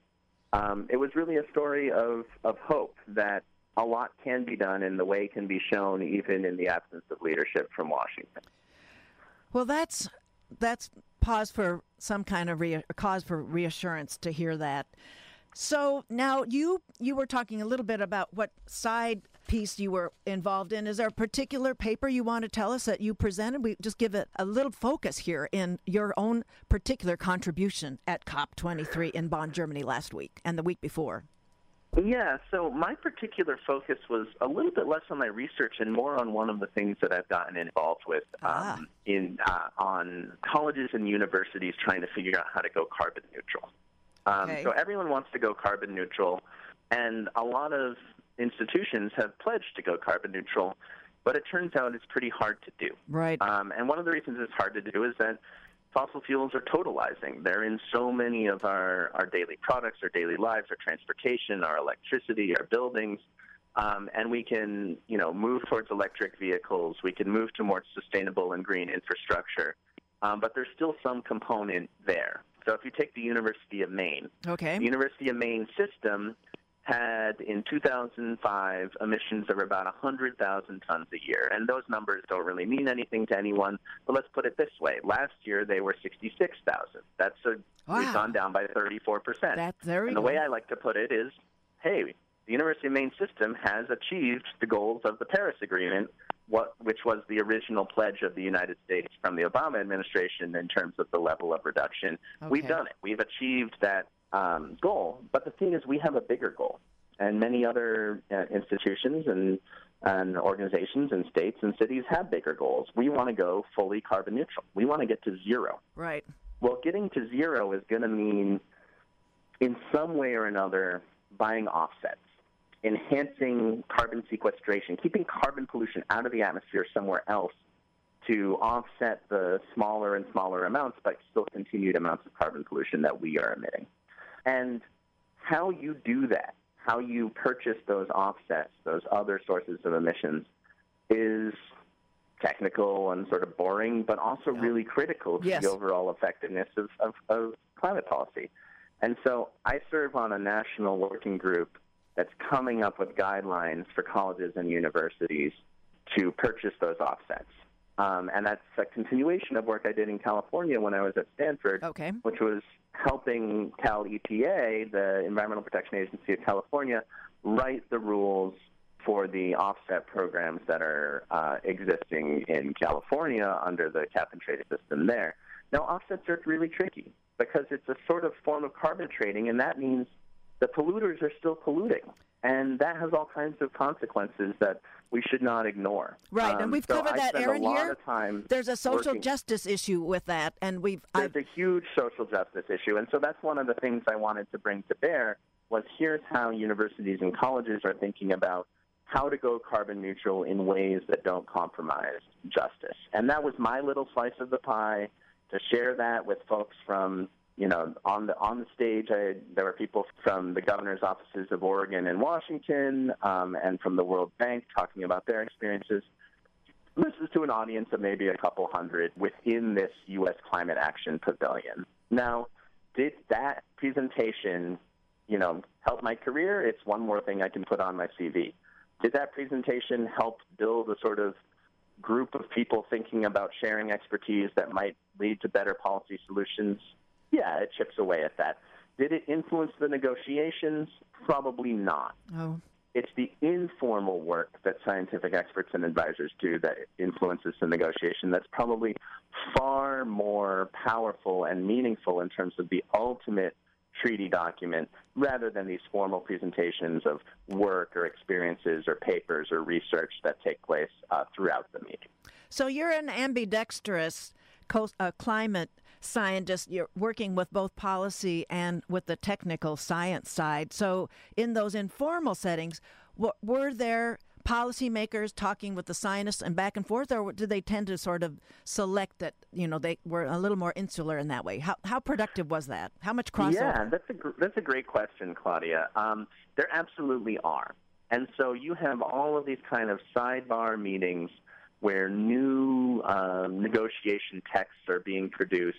um, 0.57 0.87
it 0.91 0.97
was 0.97 1.11
really 1.15 1.37
a 1.37 1.49
story 1.51 1.91
of 1.91 2.25
of 2.45 2.57
hope 2.59 2.95
that 3.09 3.43
a 3.77 3.85
lot 3.85 4.13
can 4.25 4.45
be 4.45 4.57
done, 4.57 4.83
and 4.83 4.99
the 4.99 5.05
way 5.05 5.29
can 5.29 5.47
be 5.47 5.61
shown 5.73 6.03
even 6.03 6.45
in 6.45 6.57
the 6.57 6.69
absence 6.69 7.05
of 7.11 7.21
leadership 7.21 7.69
from 7.75 7.91
Washington. 7.91 8.43
Well, 9.53 9.67
that's 9.67 10.09
that's 10.59 10.91
pause 11.21 11.51
for 11.51 11.83
some 11.99 12.25
kind 12.25 12.49
of 12.49 12.61
re- 12.61 12.85
cause 12.97 13.23
for 13.23 13.43
reassurance 13.43 14.17
to 14.19 14.31
hear 14.31 14.57
that. 14.57 14.87
So 15.55 16.05
now 16.09 16.45
you 16.45 16.83
you 16.99 17.15
were 17.15 17.27
talking 17.27 17.61
a 17.61 17.67
little 17.67 17.85
bit 17.85 18.01
about 18.01 18.33
what 18.33 18.51
side 18.67 19.23
piece 19.47 19.79
you 19.79 19.91
were 19.91 20.13
involved 20.27 20.73
in. 20.73 20.87
Is 20.87 20.99
there 20.99 21.09
a 21.09 21.13
particular 21.13 21.75
paper 21.75 22.09
you 22.09 22.25
want 22.25 22.43
to 22.43 22.49
tell 22.49 22.73
us 22.73 22.85
that 22.85 23.01
you 23.01 23.15
presented? 23.15 23.63
We 23.63 23.77
just 23.81 23.99
give 23.99 24.15
it 24.15 24.29
a 24.37 24.45
little 24.45 24.73
focus 24.73 25.19
here 25.19 25.49
in 25.53 25.79
your 25.87 26.13
own 26.17 26.45
particular 26.69 27.17
contribution 27.17 27.99
at 28.07 28.25
COP23 28.25 29.11
in 29.13 29.29
Bonn, 29.29 29.53
Germany 29.53 29.83
last 29.83 30.13
week 30.13 30.41
and 30.45 30.59
the 30.59 30.63
week 30.63 30.81
before. 30.81 31.25
Yeah, 32.05 32.37
so 32.51 32.71
my 32.71 32.95
particular 32.95 33.59
focus 33.67 33.97
was 34.11 34.27
a 34.43 34.47
little 34.47 34.71
bit 34.71 34.87
less 34.87 35.01
on 35.11 35.19
my 35.19 35.27
research 35.27 35.77
and 35.79 35.91
more 35.91 36.21
on 36.21 36.35
one 36.35 36.51
of 36.51 36.61
the 36.61 36.67
things 36.67 36.99
that 37.01 37.11
I've 37.11 37.29
gotten 37.29 37.57
involved 37.57 38.03
with 38.07 38.25
ah. 38.43 38.75
um, 38.75 38.89
in 39.07 39.39
uh, 39.47 39.69
on 39.79 40.33
colleges 40.45 40.91
and 40.93 41.09
universities 41.09 41.73
trying 41.83 42.03
to 42.03 42.07
figure 42.15 42.39
out 42.39 42.47
how 42.53 42.61
to 42.61 42.69
go 42.69 42.87
carbon 42.87 43.23
neutral. 43.33 43.71
Um, 44.27 44.51
okay. 44.51 44.63
So 44.63 44.73
everyone 44.73 45.09
wants 45.09 45.31
to 45.33 45.39
go 45.39 45.55
carbon 45.55 45.95
neutral, 45.95 46.43
and 46.91 47.31
a 47.35 47.43
lot 47.43 47.73
of 47.73 47.97
institutions 48.39 49.13
have 49.17 49.39
pledged 49.39 49.77
to 49.77 49.83
go 49.83 49.97
carbon 49.97 50.33
neutral, 50.33 50.77
but 51.25 51.37
it 51.37 51.45
turns 51.51 51.75
out 51.77 51.95
it's 51.95 52.05
pretty 52.09 52.29
hard 52.29 52.59
to 52.63 52.71
do. 52.79 52.95
Right. 53.09 53.41
Um, 53.41 53.73
and 53.77 53.89
one 53.89 53.99
of 53.99 54.05
the 54.05 54.11
reasons 54.11 54.39
it's 54.41 54.53
hard 54.53 54.75
to 54.75 54.81
do 54.81 55.05
is 55.05 55.15
that 55.19 55.39
fossil 55.93 56.21
fuels 56.21 56.53
are 56.55 56.61
totalizing. 56.61 57.43
They're 57.43 57.65
in 57.65 57.81
so 57.93 58.13
many 58.13 58.47
of 58.47 58.65
our, 58.65 59.11
our 59.15 59.27
daily 59.27 59.59
products, 59.61 59.99
our 60.03 60.11
daily 60.11 60.37
lives, 60.37 60.67
our 60.71 60.77
transportation, 60.83 61.65
our 61.65 61.79
electricity, 61.79 62.55
our 62.57 62.65
buildings. 62.65 63.19
Um, 63.77 64.09
and 64.15 64.31
we 64.31 64.43
can, 64.43 64.97
you 65.07 65.19
know, 65.19 65.35
move 65.35 65.63
towards 65.69 65.91
electric 65.91 66.39
vehicles. 66.39 66.97
We 67.03 67.13
can 67.13 67.29
move 67.31 67.53
to 67.55 67.65
more 67.65 67.83
sustainable 67.95 68.53
and 68.53 68.65
green 68.65 68.89
infrastructure. 68.89 69.77
Um, 70.23 70.41
but 70.41 70.55
there's 70.55 70.69
still 70.75 70.95
some 71.03 71.23
component 71.23 71.91
there. 72.07 72.43
So 72.67 72.75
if 72.75 72.81
you 72.85 72.91
take 72.91 73.15
the 73.15 73.21
University 73.21 73.83
of 73.83 73.91
Maine, 73.91 74.29
okay, 74.47 74.79
the 74.79 74.85
University 74.85 75.29
of 75.29 75.37
Maine 75.37 75.67
system 75.77 76.35
had 76.87 77.41
in 77.41 77.65
2005 77.69 78.91
emissions 79.01 79.47
of 79.49 79.59
about 79.59 79.87
100,000 79.87 80.83
tons 80.89 81.07
a 81.13 81.27
year. 81.27 81.51
And 81.53 81.69
those 81.69 81.83
numbers 81.89 82.23
don't 82.29 82.45
really 82.45 82.65
mean 82.65 82.87
anything 82.89 83.27
to 83.27 83.37
anyone. 83.37 83.79
But 84.07 84.15
let's 84.15 84.29
put 84.33 84.47
it 84.47 84.57
this 84.57 84.71
way 84.81 84.99
last 85.03 85.33
year 85.43 85.65
they 85.65 85.81
were 85.81 85.97
66,000. 86.01 87.01
That's 87.19 87.35
a, 87.45 87.57
wow. 87.91 87.99
we've 87.99 88.13
gone 88.13 88.33
down 88.33 88.53
by 88.53 88.67
34%. 88.67 89.57
That's 89.57 89.77
very 89.83 90.09
and 90.09 90.17
the 90.17 90.21
way 90.21 90.39
I 90.39 90.47
like 90.47 90.69
to 90.69 90.77
put 90.77 90.97
it 90.97 91.11
is 91.11 91.33
hey, 91.83 92.15
the 92.47 92.53
University 92.53 92.87
of 92.87 92.93
Maine 92.93 93.13
system 93.19 93.57
has 93.63 93.87
achieved 93.91 94.45
the 94.61 94.67
goals 94.67 95.03
of 95.05 95.19
the 95.19 95.25
Paris 95.25 95.57
Agreement 95.63 96.09
what, 96.49 96.75
which 96.81 97.01
was 97.05 97.19
the 97.29 97.41
original 97.41 97.85
pledge 97.85 98.23
of 98.23 98.35
the 98.35 98.43
United 98.43 98.77
States 98.85 99.09
from 99.21 99.37
the 99.37 99.43
Obama 99.43 99.81
administration 99.81 100.55
in 100.55 100.69
terms 100.69 100.95
of 100.99 101.07
the 101.13 101.19
level 101.19 101.53
of 101.53 101.61
reduction. 101.65 102.19
Okay. 102.41 102.51
We've 102.51 102.69
done 102.69 102.87
it. 102.87 102.95
We've 103.03 103.21
achieved 103.21 103.77
that 103.81 104.07
um, 104.33 104.77
goal. 104.81 105.23
But 105.33 105.45
the 105.45 105.51
thing 105.53 105.75
is, 105.75 105.83
we 105.87 105.99
have 105.99 106.17
a 106.17 106.21
bigger 106.21 106.51
goal, 106.51 106.81
and 107.19 107.41
many 107.41 107.65
other 107.65 108.23
uh, 108.31 108.45
institutions 108.53 109.27
and 109.27 109.59
and 110.03 110.37
organizations 110.37 111.11
and 111.11 111.25
states 111.31 111.57
and 111.63 111.75
cities 111.79 112.05
have 112.09 112.31
bigger 112.31 112.53
goals. 112.53 112.89
We 112.95 113.09
want 113.09 113.29
to 113.29 113.35
go 113.35 113.65
fully 113.75 114.01
carbon 114.01 114.35
neutral. 114.35 114.65
We 114.75 114.85
want 114.85 115.01
to 115.01 115.07
get 115.07 115.23
to 115.25 115.37
zero. 115.43 115.81
Right. 115.97 116.25
Well, 116.61 116.79
getting 116.85 117.09
to 117.11 117.29
zero 117.31 117.73
is 117.73 117.83
going 117.89 118.03
to 118.03 118.09
mean, 118.09 118.61
in 119.61 119.75
some 119.93 120.17
way 120.17 120.35
or 120.35 120.47
another, 120.47 121.03
buying 121.39 121.67
offsets 121.67 122.19
enhancing 122.87 123.83
carbon 123.89 124.23
sequestration, 124.31 124.97
keeping 124.97 125.25
carbon 125.25 125.67
pollution 125.67 126.05
out 126.11 126.25
of 126.25 126.33
the 126.33 126.43
atmosphere 126.43 126.87
somewhere 126.95 127.23
else 127.29 127.53
to 128.27 128.57
offset 128.61 129.23
the 129.29 129.61
smaller 129.75 130.17
and 130.17 130.25
smaller 130.33 130.65
amounts, 130.65 130.99
but 131.05 131.17
still 131.31 131.47
continued 131.53 131.97
amounts 131.97 132.25
of 132.27 132.35
carbon 132.35 132.65
pollution 132.65 133.03
that 133.03 133.21
we 133.21 133.39
are 133.39 133.55
emitting. 133.55 133.87
And 134.47 134.81
how 135.37 135.71
you 135.71 135.97
do 136.05 136.29
that, 136.29 136.55
how 136.77 137.01
you 137.01 137.29
purchase 137.31 137.79
those 137.87 138.09
offsets, 138.11 138.71
those 138.85 139.03
other 139.13 139.41
sources 139.47 139.79
of 139.85 139.93
emissions, 139.93 140.47
is 141.11 141.53
technical 142.41 143.11
and 143.13 143.27
sort 143.29 143.43
of 143.43 143.57
boring, 143.57 144.03
but 144.03 144.19
also 144.19 144.51
really 144.51 144.85
critical 144.85 145.39
to 145.39 145.47
yes. 145.47 145.63
the 145.63 145.71
overall 145.71 146.11
effectiveness 146.11 146.69
of, 146.77 146.89
of, 147.01 147.15
of 147.29 147.55
climate 147.79 148.07
policy. 148.07 148.51
And 149.03 149.17
so 149.25 149.51
I 149.65 149.81
serve 149.91 150.17
on 150.17 150.33
a 150.33 150.39
national 150.39 150.99
working 150.99 151.39
group 151.39 151.79
that's 152.15 152.33
coming 152.51 152.83
up 152.83 152.99
with 152.99 153.15
guidelines 153.15 153.85
for 153.95 154.03
colleges 154.03 154.53
and 154.57 154.71
universities 154.71 155.53
to 156.17 156.33
purchase 156.33 156.73
those 156.81 156.97
offsets. 157.01 157.45
Um, 157.99 158.31
and 158.35 158.47
that's 158.47 158.61
a 158.77 158.85
continuation 158.85 159.57
of 159.57 159.65
work 159.65 159.83
I 159.87 159.93
did 159.93 160.09
in 160.09 160.19
California 160.19 160.79
when 160.81 160.93
I 160.93 161.01
was 161.01 161.15
at 161.17 161.27
Stanford, 161.35 161.83
okay. 161.83 162.13
which 162.23 162.41
was 162.41 162.63
helping 162.93 163.73
Cal 163.83 164.05
EPA, 164.05 164.91
the 164.91 165.25
Environmental 165.25 165.63
Protection 165.63 165.99
Agency 165.99 166.35
of 166.35 166.45
California, 166.45 167.03
write 167.43 167.89
the 167.91 167.99
rules 167.99 168.55
for 169.05 169.29
the 169.29 169.55
offset 169.55 170.07
programs 170.07 170.61
that 170.67 170.83
are 170.83 171.25
uh, 171.31 171.57
existing 171.65 172.45
in 172.49 172.75
California 172.75 173.59
under 173.65 173.89
the 173.89 174.05
cap 174.13 174.29
and 174.33 174.41
trade 174.41 174.59
system 174.69 175.07
there. 175.07 175.37
Now, 175.73 175.81
offsets 175.81 176.29
are 176.29 176.41
really 176.45 176.69
tricky 176.69 177.13
because 177.39 177.65
it's 177.71 177.89
a 177.89 177.95
sort 178.07 178.25
of 178.25 178.33
form 178.45 178.65
of 178.65 178.75
carbon 178.75 179.09
trading, 179.09 179.49
and 179.49 179.61
that 179.61 179.79
means 179.79 180.07
the 180.61 180.67
polluters 180.67 181.23
are 181.23 181.33
still 181.39 181.55
polluting. 181.55 182.01
And 182.43 182.79
that 182.79 182.97
has 182.97 183.11
all 183.13 183.29
kinds 183.33 183.57
of 183.61 183.73
consequences 183.73 184.55
that 184.61 184.81
we 185.11 185.23
should 185.31 185.43
not 185.43 185.67
ignore. 185.67 186.17
Right, 186.31 186.55
um, 186.55 186.63
and 186.63 186.73
we've 186.73 186.85
so 186.87 186.97
covered 186.97 187.15
I 187.15 187.17
that, 187.17 187.37
Aaron. 187.37 187.63
here, 187.63 187.97
there's 188.49 188.69
a 188.69 188.77
social 188.77 189.13
working. 189.13 189.23
justice 189.23 189.67
issue 189.67 190.03
with 190.03 190.25
that, 190.27 190.55
and 190.61 190.83
we've. 190.83 191.03
There's 191.15 191.31
I've... 191.35 191.37
a 191.37 191.47
huge 191.55 191.85
social 191.99 192.25
justice 192.25 192.65
issue, 192.69 192.97
and 192.97 193.07
so 193.11 193.19
that's 193.19 193.41
one 193.43 193.59
of 193.59 193.67
the 193.67 193.75
things 193.75 194.03
I 194.09 194.17
wanted 194.17 194.51
to 194.53 194.59
bring 194.59 194.83
to 194.89 194.95
bear. 194.97 195.39
Was 195.69 195.83
here's 195.99 196.21
how 196.31 196.51
universities 196.51 197.19
and 197.21 197.37
colleges 197.37 197.81
are 197.85 197.95
thinking 197.95 198.33
about 198.33 198.69
how 199.05 199.29
to 199.29 199.37
go 199.37 199.59
carbon 199.59 200.01
neutral 200.01 200.45
in 200.45 200.65
ways 200.65 201.01
that 201.09 201.25
don't 201.25 201.47
compromise 201.47 202.21
justice, 202.49 202.97
and 203.13 203.29
that 203.31 203.43
was 203.43 203.55
my 203.59 203.81
little 203.81 204.09
slice 204.15 204.39
of 204.41 204.51
the 204.51 204.59
pie 204.59 205.09
to 205.51 205.59
share 205.71 205.95
that 205.97 206.27
with 206.27 206.39
folks 206.49 206.77
from 206.85 207.29
you 207.57 207.69
know, 207.69 207.95
on 208.05 208.27
the 208.27 208.39
on 208.39 208.61
the 208.61 208.67
stage, 208.75 209.09
I, 209.11 209.35
there 209.55 209.65
were 209.65 209.73
people 209.73 210.05
from 210.23 210.53
the 210.53 210.61
governor's 210.61 211.03
offices 211.03 211.49
of 211.51 211.63
Oregon 211.63 212.07
and 212.07 212.21
Washington, 212.21 213.13
um, 213.23 213.57
and 213.63 213.81
from 213.81 213.97
the 213.97 214.05
World 214.05 214.31
Bank 214.39 214.65
talking 214.77 215.05
about 215.05 215.27
their 215.27 215.43
experiences. 215.43 216.03
This 216.97 217.13
is 217.23 217.29
to 217.35 217.43
an 217.43 217.51
audience 217.51 217.89
of 217.93 218.01
maybe 218.01 218.29
a 218.29 218.37
couple 218.37 218.69
hundred 218.73 219.13
within 219.17 219.75
this 219.75 219.91
U.S. 220.07 220.35
Climate 220.51 220.79
Action 220.81 221.19
Pavilion. 221.19 221.85
Now, 222.11 222.49
did 222.95 223.13
that 223.29 223.65
presentation, 223.77 224.79
you 225.27 225.39
know, 225.39 225.63
help 225.81 226.03
my 226.03 226.15
career? 226.15 226.63
It's 226.67 226.85
one 226.85 227.01
more 227.01 227.21
thing 227.21 227.43
I 227.43 227.49
can 227.49 227.65
put 227.65 227.81
on 227.81 227.97
my 227.97 228.09
CV. 228.19 228.55
Did 229.03 229.13
that 229.13 229.33
presentation 229.33 230.07
help 230.07 230.39
build 230.59 230.89
a 230.89 230.97
sort 231.03 231.19
of 231.19 231.35
group 232.01 232.35
of 232.35 232.49
people 232.51 232.87
thinking 232.89 233.25
about 233.25 233.51
sharing 233.61 233.91
expertise 233.91 234.51
that 234.57 234.73
might 234.73 234.97
lead 235.19 235.41
to 235.43 235.49
better 235.49 235.75
policy 235.75 236.19
solutions? 236.27 236.79
Yeah, 237.37 237.59
it 237.59 237.71
chips 237.77 237.99
away 237.99 238.23
at 238.25 238.37
that. 238.39 238.59
Did 238.99 239.13
it 239.13 239.25
influence 239.29 239.73
the 239.79 239.89
negotiations? 239.89 240.89
Probably 241.25 241.73
not. 241.73 242.15
Oh. 242.37 242.61
It's 242.95 243.11
the 243.15 243.31
informal 243.43 244.21
work 244.21 244.51
that 244.65 244.77
scientific 244.87 245.35
experts 245.35 245.69
and 245.75 245.85
advisors 245.85 246.33
do 246.41 246.59
that 246.61 246.77
influences 246.99 247.55
the 247.61 247.67
negotiation 247.67 248.31
that's 248.31 248.47
probably 248.53 248.97
far 249.55 250.07
more 250.07 250.71
powerful 250.87 251.45
and 251.45 251.67
meaningful 251.67 252.21
in 252.21 252.31
terms 252.31 252.55
of 252.59 252.71
the 252.71 252.83
ultimate 252.97 253.55
treaty 254.01 254.29
document 254.29 254.89
rather 255.15 255.51
than 255.51 255.67
these 255.67 255.81
formal 255.93 256.21
presentations 256.21 257.03
of 257.05 257.21
work 257.49 257.93
or 257.97 258.07
experiences 258.07 258.85
or 258.87 258.95
papers 258.95 259.49
or 259.51 259.63
research 259.63 260.13
that 260.25 260.37
take 260.43 260.61
place 260.63 260.89
uh, 261.11 261.25
throughout 261.35 261.67
the 261.73 261.81
meeting. 261.81 262.09
So 262.49 262.67
you're 262.67 262.91
an 262.91 263.11
ambidextrous 263.11 264.33
co- 264.69 264.89
uh, 264.99 265.13
climate 265.19 265.71
scientist, 266.07 266.71
you're 266.71 266.89
working 266.97 267.35
with 267.35 267.53
both 267.53 267.77
policy 267.77 268.47
and 268.49 268.83
with 268.89 269.07
the 269.07 269.17
technical 269.17 269.77
science 269.77 270.31
side. 270.31 270.73
So, 270.73 271.09
in 271.37 271.53
those 271.53 271.75
informal 271.75 272.35
settings, 272.35 272.81
were 273.43 273.73
there 273.73 274.19
policymakers 274.47 275.35
talking 275.35 275.75
with 275.75 275.87
the 275.87 275.95
scientists 275.95 276.41
and 276.41 276.55
back 276.55 276.77
and 276.77 276.87
forth, 276.87 277.11
or 277.11 277.33
did 277.33 277.51
they 277.51 277.61
tend 277.61 277.89
to 277.89 277.99
sort 277.99 278.23
of 278.23 278.39
select 278.65 279.19
that 279.19 279.35
you 279.53 279.67
know 279.67 279.79
they 279.79 279.99
were 280.05 280.25
a 280.25 280.39
little 280.39 280.57
more 280.57 280.73
insular 280.77 281.19
in 281.19 281.29
that 281.29 281.45
way? 281.45 281.59
How 281.59 281.75
how 281.85 282.01
productive 282.01 282.51
was 282.51 282.67
that? 282.69 282.93
How 283.01 283.13
much 283.13 283.33
crossover? 283.33 283.55
Yeah, 283.55 283.85
that's 283.91 284.09
a 284.11 284.15
that's 284.39 284.57
a 284.57 284.61
great 284.61 284.87
question, 284.87 285.35
Claudia. 285.35 285.89
Um, 285.97 286.29
there 286.57 286.69
absolutely 286.73 287.39
are, 287.43 287.75
and 288.11 288.29
so 288.37 288.53
you 288.53 288.75
have 288.75 289.03
all 289.03 289.37
of 289.37 289.47
these 289.47 289.59
kind 289.69 289.91
of 289.91 289.99
sidebar 290.17 290.81
meetings 290.81 291.31
where 291.81 292.09
new 292.09 293.03
um, 293.03 293.61
negotiation 293.61 294.43
texts 294.53 294.89
are 294.89 295.01
being 295.01 295.29
produced 295.29 295.79